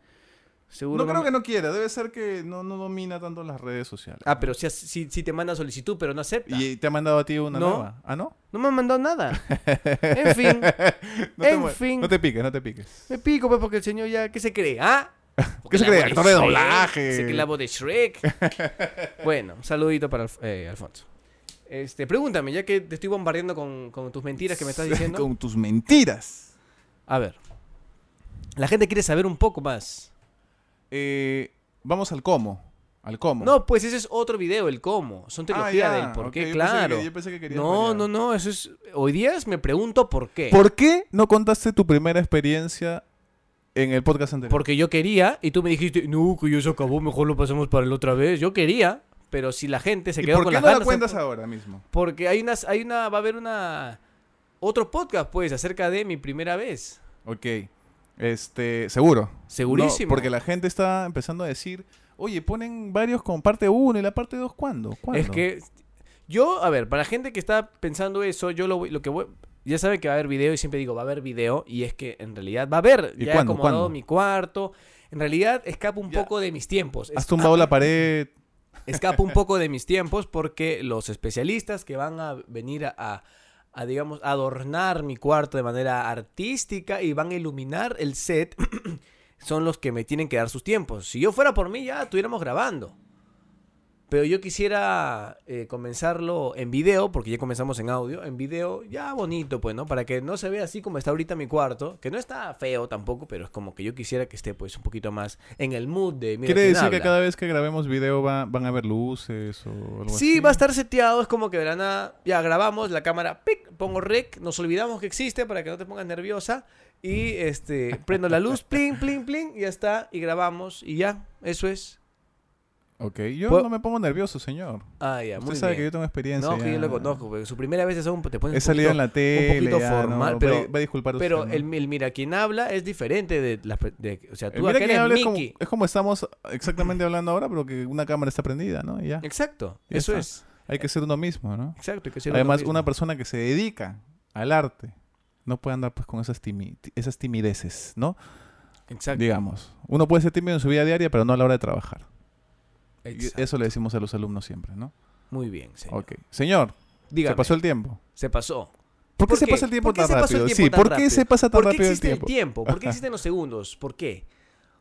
Seguro 0.68 1.04
No 1.04 1.10
creo 1.10 1.22
que 1.24 1.30
no 1.30 1.42
quiera, 1.42 1.72
debe 1.72 1.88
ser 1.88 2.10
que 2.10 2.42
no, 2.44 2.62
no 2.62 2.76
domina 2.76 3.20
tanto 3.20 3.42
las 3.44 3.60
redes 3.60 3.86
sociales. 3.86 4.20
Ah, 4.26 4.38
pero 4.40 4.52
si, 4.52 4.68
si, 4.68 5.08
si 5.10 5.22
te 5.22 5.32
manda 5.32 5.54
solicitud, 5.54 5.96
pero 5.98 6.12
no 6.12 6.20
acepta. 6.20 6.54
¿Y 6.60 6.76
te 6.76 6.86
ha 6.88 6.90
mandado 6.90 7.18
a 7.18 7.24
ti 7.24 7.38
una 7.38 7.58
No. 7.58 7.68
nueva? 7.70 8.00
¿Ah, 8.04 8.16
no? 8.16 8.36
No 8.52 8.58
me 8.58 8.68
han 8.68 8.74
mandado 8.74 8.98
nada. 9.00 9.40
en 10.02 10.34
fin, 10.34 10.60
No 11.36 11.44
te, 11.44 11.50
En 11.50 11.68
fin. 11.70 12.00
no 12.00 12.08
te 12.08 12.18
piques, 12.18 12.42
no 12.42 12.50
te 12.52 12.60
piques. 12.60 13.06
me 13.08 13.18
pico 13.18 13.48
pues 13.48 13.60
porque 13.60 13.76
el 13.78 13.82
señor 13.84 14.08
ya, 14.08 14.30
¿qué 14.30 14.40
se 14.40 14.52
cree? 14.52 14.78
¿Ah? 14.80 15.10
¿Qué 15.70 15.78
se 15.78 15.84
cree? 15.86 16.02
Actor 16.02 16.24
de 16.26 16.32
doblaje. 16.32 17.16
Se 17.16 17.22
cree 17.22 17.34
la 17.34 17.44
voz 17.44 17.58
de 17.58 17.66
Shrek. 17.68 19.22
bueno, 19.24 19.54
un 19.54 19.64
saludito 19.64 20.10
para 20.10 20.26
eh, 20.42 20.66
Alfonso. 20.68 21.04
Este, 21.68 22.06
pregúntame, 22.06 22.52
ya 22.52 22.64
que 22.64 22.80
te 22.80 22.94
estoy 22.94 23.08
bombardeando 23.08 23.54
con, 23.54 23.90
con 23.90 24.10
tus 24.12 24.22
mentiras 24.24 24.58
que 24.58 24.64
me 24.64 24.70
estás 24.72 24.88
diciendo. 24.88 25.18
Con 25.18 25.36
tus 25.36 25.56
mentiras. 25.56 26.54
A 27.06 27.18
ver. 27.18 27.36
La 28.56 28.68
gente 28.68 28.88
quiere 28.88 29.02
saber 29.02 29.26
un 29.26 29.36
poco 29.36 29.60
más. 29.60 30.12
Eh, 30.90 31.52
vamos 31.82 32.12
al 32.12 32.22
cómo. 32.22 32.64
Al 33.02 33.18
cómo. 33.20 33.44
No, 33.44 33.66
pues 33.66 33.84
ese 33.84 33.96
es 33.96 34.08
otro 34.10 34.36
video, 34.36 34.66
el 34.68 34.80
cómo. 34.80 35.24
Son 35.28 35.44
Ah, 35.44 35.46
teología 35.46 35.72
ya. 35.84 35.92
del 35.92 36.12
por 36.12 36.30
qué, 36.32 36.40
yo 36.40 36.44
pensé 36.46 36.52
claro. 36.54 36.98
que- 36.98 37.04
yo 37.04 37.12
pensé 37.12 37.38
que 37.40 37.50
No, 37.50 37.78
variar. 37.78 37.96
no, 37.96 38.08
no, 38.08 38.34
eso 38.34 38.50
es... 38.50 38.70
Hoy 38.94 39.12
día 39.12 39.36
es- 39.36 39.46
me 39.46 39.58
pregunto 39.58 40.08
por 40.10 40.30
qué. 40.30 40.48
¿Por 40.50 40.74
qué 40.74 41.04
no 41.12 41.28
contaste 41.28 41.72
tu 41.72 41.86
primera 41.86 42.18
experiencia 42.18 43.04
en 43.76 43.92
el 43.92 44.02
podcast 44.02 44.32
anterior? 44.32 44.50
Porque 44.50 44.76
yo 44.76 44.90
quería 44.90 45.38
y 45.40 45.52
tú 45.52 45.62
me 45.62 45.70
dijiste, 45.70 46.08
no, 46.08 46.36
que 46.40 46.50
ya 46.50 46.60
se 46.60 46.68
acabó, 46.68 47.00
mejor 47.00 47.28
lo 47.28 47.36
pasamos 47.36 47.68
para 47.68 47.86
la 47.86 47.94
otra 47.94 48.14
vez. 48.14 48.40
Yo 48.40 48.52
quería, 48.52 49.02
pero 49.30 49.52
si 49.52 49.68
la 49.68 49.78
gente 49.78 50.12
se 50.12 50.22
¿Y 50.22 50.24
quedó 50.24 50.38
por 50.38 50.44
con 50.46 50.54
qué 50.54 50.60
las 50.60 50.72
no 50.72 50.78
la 50.80 50.84
cuentas 50.84 51.14
ahora 51.14 51.46
mismo? 51.46 51.82
Porque 51.92 52.26
hay 52.26 52.40
unas, 52.40 52.64
hay 52.64 52.82
una, 52.82 53.08
va 53.08 53.18
a 53.18 53.20
haber 53.20 53.36
una... 53.36 54.00
Otro 54.58 54.90
podcast, 54.90 55.30
pues, 55.30 55.52
acerca 55.52 55.90
de 55.90 56.04
mi 56.04 56.16
primera 56.16 56.56
vez. 56.56 57.00
Ok. 57.24 57.46
Este, 58.18 58.88
seguro. 58.90 59.30
Segurísimo. 59.46 60.08
No, 60.08 60.14
porque 60.14 60.30
la 60.30 60.40
gente 60.40 60.66
está 60.66 61.04
empezando 61.04 61.44
a 61.44 61.46
decir, 61.46 61.84
oye, 62.16 62.40
ponen 62.42 62.92
varios 62.92 63.22
con 63.22 63.42
parte 63.42 63.68
1 63.68 63.98
y 63.98 64.02
la 64.02 64.12
parte 64.14 64.36
2, 64.36 64.54
¿cuándo? 64.54 64.96
¿Cuándo? 65.00 65.20
Es 65.20 65.30
que 65.30 65.58
yo, 66.28 66.62
a 66.62 66.70
ver, 66.70 66.88
para 66.88 67.02
la 67.02 67.08
gente 67.08 67.32
que 67.32 67.40
está 67.40 67.70
pensando 67.80 68.22
eso, 68.22 68.50
yo 68.50 68.66
lo, 68.66 68.78
voy- 68.78 68.90
lo 68.90 69.02
que 69.02 69.10
voy... 69.10 69.26
Ya 69.64 69.78
saben 69.78 70.00
que 70.00 70.06
va 70.06 70.14
a 70.14 70.16
haber 70.16 70.28
video 70.28 70.52
y 70.52 70.56
siempre 70.58 70.78
digo, 70.78 70.94
va 70.94 71.02
a 71.02 71.04
haber 71.04 71.20
video. 71.22 71.64
Y 71.66 71.82
es 71.82 71.92
que 71.92 72.16
en 72.20 72.36
realidad 72.36 72.68
va 72.72 72.76
a 72.76 72.78
haber. 72.78 73.14
¿Y 73.18 73.24
Ya 73.24 73.34
he 73.34 73.38
acomodado 73.38 73.78
¿Cuándo? 73.78 73.88
mi 73.88 74.02
cuarto. 74.04 74.72
En 75.10 75.18
realidad 75.18 75.60
escapa 75.64 75.98
un 76.00 76.10
Ya. 76.12 76.22
poco 76.22 76.38
de 76.38 76.52
mis 76.52 76.68
tiempos. 76.68 77.10
Has 77.16 77.26
tumbado 77.26 77.56
la 77.56 77.68
pared. 77.68 78.28
escapa 78.86 79.20
un 79.24 79.32
poco 79.32 79.58
de 79.58 79.68
mis 79.68 79.84
tiempos 79.84 80.28
porque 80.28 80.84
los 80.84 81.08
especialistas 81.08 81.84
que 81.84 81.96
van 81.96 82.20
a 82.20 82.34
venir 82.46 82.86
a, 82.86 82.94
a- 82.96 83.24
a, 83.76 83.84
digamos, 83.84 84.20
adornar 84.22 85.02
mi 85.02 85.16
cuarto 85.16 85.58
de 85.58 85.62
manera 85.62 86.10
artística 86.10 87.02
y 87.02 87.12
van 87.12 87.30
a 87.30 87.34
iluminar 87.34 87.94
el 87.98 88.14
set 88.14 88.56
son 89.38 89.66
los 89.66 89.76
que 89.76 89.92
me 89.92 90.02
tienen 90.02 90.28
que 90.28 90.38
dar 90.38 90.48
sus 90.48 90.64
tiempos. 90.64 91.08
Si 91.08 91.20
yo 91.20 91.30
fuera 91.30 91.52
por 91.52 91.68
mí 91.68 91.84
ya 91.84 92.02
estuviéramos 92.02 92.40
grabando. 92.40 92.96
Pero 94.08 94.22
yo 94.22 94.40
quisiera 94.40 95.38
eh, 95.46 95.66
comenzarlo 95.68 96.54
en 96.56 96.70
video, 96.70 97.10
porque 97.10 97.30
ya 97.30 97.38
comenzamos 97.38 97.80
en 97.80 97.90
audio, 97.90 98.22
en 98.22 98.36
video 98.36 98.84
ya 98.84 99.12
bonito, 99.14 99.60
pues, 99.60 99.74
¿no? 99.74 99.86
Para 99.86 100.04
que 100.06 100.20
no 100.22 100.36
se 100.36 100.48
vea 100.48 100.62
así 100.62 100.80
como 100.80 100.98
está 100.98 101.10
ahorita 101.10 101.34
mi 101.34 101.48
cuarto, 101.48 101.98
que 102.00 102.10
no 102.12 102.16
está 102.18 102.54
feo 102.54 102.88
tampoco, 102.88 103.26
pero 103.26 103.44
es 103.44 103.50
como 103.50 103.74
que 103.74 103.82
yo 103.82 103.94
quisiera 103.96 104.26
que 104.26 104.36
esté 104.36 104.54
pues 104.54 104.76
un 104.76 104.84
poquito 104.84 105.10
más 105.10 105.40
en 105.58 105.72
el 105.72 105.88
mood 105.88 106.14
de... 106.14 106.38
Mira 106.38 106.54
¿Quiere 106.54 106.68
decir 106.68 106.88
que 106.90 107.00
cada 107.00 107.18
vez 107.18 107.34
que 107.34 107.48
grabemos 107.48 107.88
video 107.88 108.22
va- 108.22 108.44
van 108.44 108.64
a 108.64 108.68
haber 108.68 108.86
luces 108.86 109.66
o 109.66 109.70
algo 109.70 110.04
así? 110.06 110.34
Sí, 110.34 110.40
va 110.40 110.50
a 110.50 110.52
estar 110.52 110.72
seteado, 110.72 111.20
es 111.20 111.26
como 111.26 111.50
que 111.50 111.64
nada, 111.64 112.14
ya 112.24 112.40
grabamos 112.42 112.92
la 112.92 113.02
cámara, 113.02 113.42
pic, 113.44 113.72
pongo 113.76 114.00
rec, 114.00 114.38
nos 114.38 114.58
olvidamos 114.60 115.00
que 115.00 115.06
existe 115.06 115.46
para 115.46 115.64
que 115.64 115.70
no 115.70 115.78
te 115.78 115.84
pongas 115.84 116.06
nerviosa 116.06 116.64
y 117.02 117.32
este 117.32 118.00
prendo 118.06 118.28
la 118.28 118.38
luz, 118.38 118.62
plin, 118.68 119.00
plin, 119.00 119.26
plin, 119.26 119.52
y 119.56 119.62
ya 119.62 119.68
está, 119.68 120.08
y 120.12 120.20
grabamos 120.20 120.84
y 120.84 120.96
ya, 120.96 121.24
eso 121.42 121.66
es. 121.66 121.98
Ok, 122.98 123.20
yo 123.36 123.50
no 123.50 123.68
me 123.68 123.78
pongo 123.78 123.98
nervioso, 123.98 124.38
señor. 124.38 124.80
Ah, 125.00 125.22
ya, 125.22 125.38
Usted 125.38 125.46
muy 125.50 125.56
sabe 125.56 125.72
bien. 125.72 125.80
que 125.80 125.84
yo 125.84 125.90
tengo 125.90 126.04
experiencia. 126.04 126.50
No, 126.50 126.56
que 126.56 126.72
yo 126.72 126.78
lo 126.78 126.88
conozco, 126.88 127.28
porque 127.28 127.44
su 127.44 127.54
primera 127.54 127.84
vez 127.84 127.98
es 127.98 128.06
un, 128.06 128.22
te 128.22 128.38
pones 128.40 128.54
He 128.54 128.56
un 128.56 128.60
salido 128.62 128.88
poquito- 128.88 128.90
en 128.92 128.96
la 128.96 129.12
tele. 129.12 129.54
poquito 129.60 129.78
ya, 129.80 129.90
no, 129.90 130.00
formal, 130.08 130.36
pero- 130.40 130.72
va 130.72 130.78
a 130.78 130.80
disculpar 130.80 131.14
usted, 131.16 131.24
Pero 131.26 131.44
¿no? 131.44 131.52
el, 131.52 131.74
el 131.74 131.88
mira 131.88 132.10
quien 132.12 132.32
habla 132.32 132.70
es 132.70 132.84
diferente 132.86 133.40
de 133.42 133.60
las 133.64 133.78
de, 133.98 134.26
o 134.32 134.36
sea, 134.36 134.48
El 134.48 134.54
tú 134.54 134.60
mira 134.60 134.70
acá 134.76 134.84
eres 134.84 134.98
habla 134.98 135.14
es 135.14 135.22
como, 135.24 135.36
Mickey. 135.36 135.54
es 135.58 135.68
como 135.68 135.84
estamos 135.84 136.26
exactamente 136.50 137.04
hablando 137.04 137.32
ahora, 137.32 137.48
pero 137.50 137.66
que 137.66 137.84
una 137.84 138.06
cámara 138.06 138.30
está 138.30 138.42
prendida, 138.42 138.82
¿no? 138.82 139.02
Y 139.04 139.08
ya. 139.08 139.20
Exacto, 139.22 139.78
Ya 139.90 139.98
eso 139.98 140.12
está. 140.12 140.20
es. 140.20 140.46
Hay 140.68 140.78
que 140.78 140.88
ser 140.88 141.02
uno 141.02 141.18
mismo, 141.18 141.54
¿no? 141.56 141.74
Exacto, 141.76 142.08
hay 142.08 142.12
que 142.14 142.20
ser 142.20 142.34
Además, 142.34 142.62
una 142.62 142.82
persona 142.84 143.14
que 143.16 143.26
se 143.26 143.36
dedica 143.36 144.00
al 144.32 144.52
arte 144.52 144.94
no 145.44 145.60
puede 145.60 145.74
andar 145.74 145.92
pues 145.92 146.06
con 146.06 146.18
esas, 146.20 146.42
timi- 146.42 146.76
esas 146.94 147.18
timideces, 147.18 147.92
¿no? 147.94 148.16
Exacto. 148.88 149.20
Digamos. 149.22 149.74
Uno 149.86 150.08
puede 150.08 150.22
ser 150.22 150.32
tímido 150.32 150.54
en 150.54 150.60
su 150.60 150.68
vida 150.68 150.84
diaria, 150.86 151.10
pero 151.10 151.24
no 151.26 151.34
a 151.34 151.36
la 151.36 151.44
hora 151.44 151.52
de 151.54 151.58
trabajar. 151.58 152.06
Exacto. 153.10 153.42
eso 153.42 153.58
le 153.58 153.64
decimos 153.64 153.94
a 153.94 154.00
los 154.00 154.12
alumnos 154.14 154.44
siempre, 154.44 154.74
¿no? 154.76 154.92
Muy 155.30 155.50
bien, 155.50 155.70
señor. 155.74 156.00
Ok. 156.02 156.12
Señor, 156.30 156.74
Dígame, 157.10 157.32
se 157.32 157.36
pasó 157.36 157.54
el 157.54 157.62
tiempo. 157.62 158.00
se 158.14 158.30
pasó. 158.30 158.70
¿Por 159.16 159.28
qué 159.28 159.32
¿Por 159.32 159.38
se 159.38 159.46
qué? 159.46 159.50
pasa 159.52 159.64
el 159.64 159.70
tiempo 159.70 159.88
¿Por 159.88 159.94
qué 159.94 160.00
tan 160.12 160.20
rápido? 160.20 160.48
sí, 160.48 160.70
¿por 160.70 160.96
qué 160.96 161.10
se 161.10 161.24
pasa 161.24 161.48
tan 161.48 161.62
¿Por 161.62 161.64
qué 161.64 161.68
rápido 161.72 161.84
el 161.86 161.92
existe 161.92 162.08
tiempo? 162.08 162.26
el 162.26 162.32
tiempo? 162.32 162.64
¿Por 162.64 162.78
qué 162.78 162.86
existen 162.88 163.12
los 163.12 163.20
segundos? 163.20 163.76
¿Por 163.76 163.94
qué? 163.96 164.26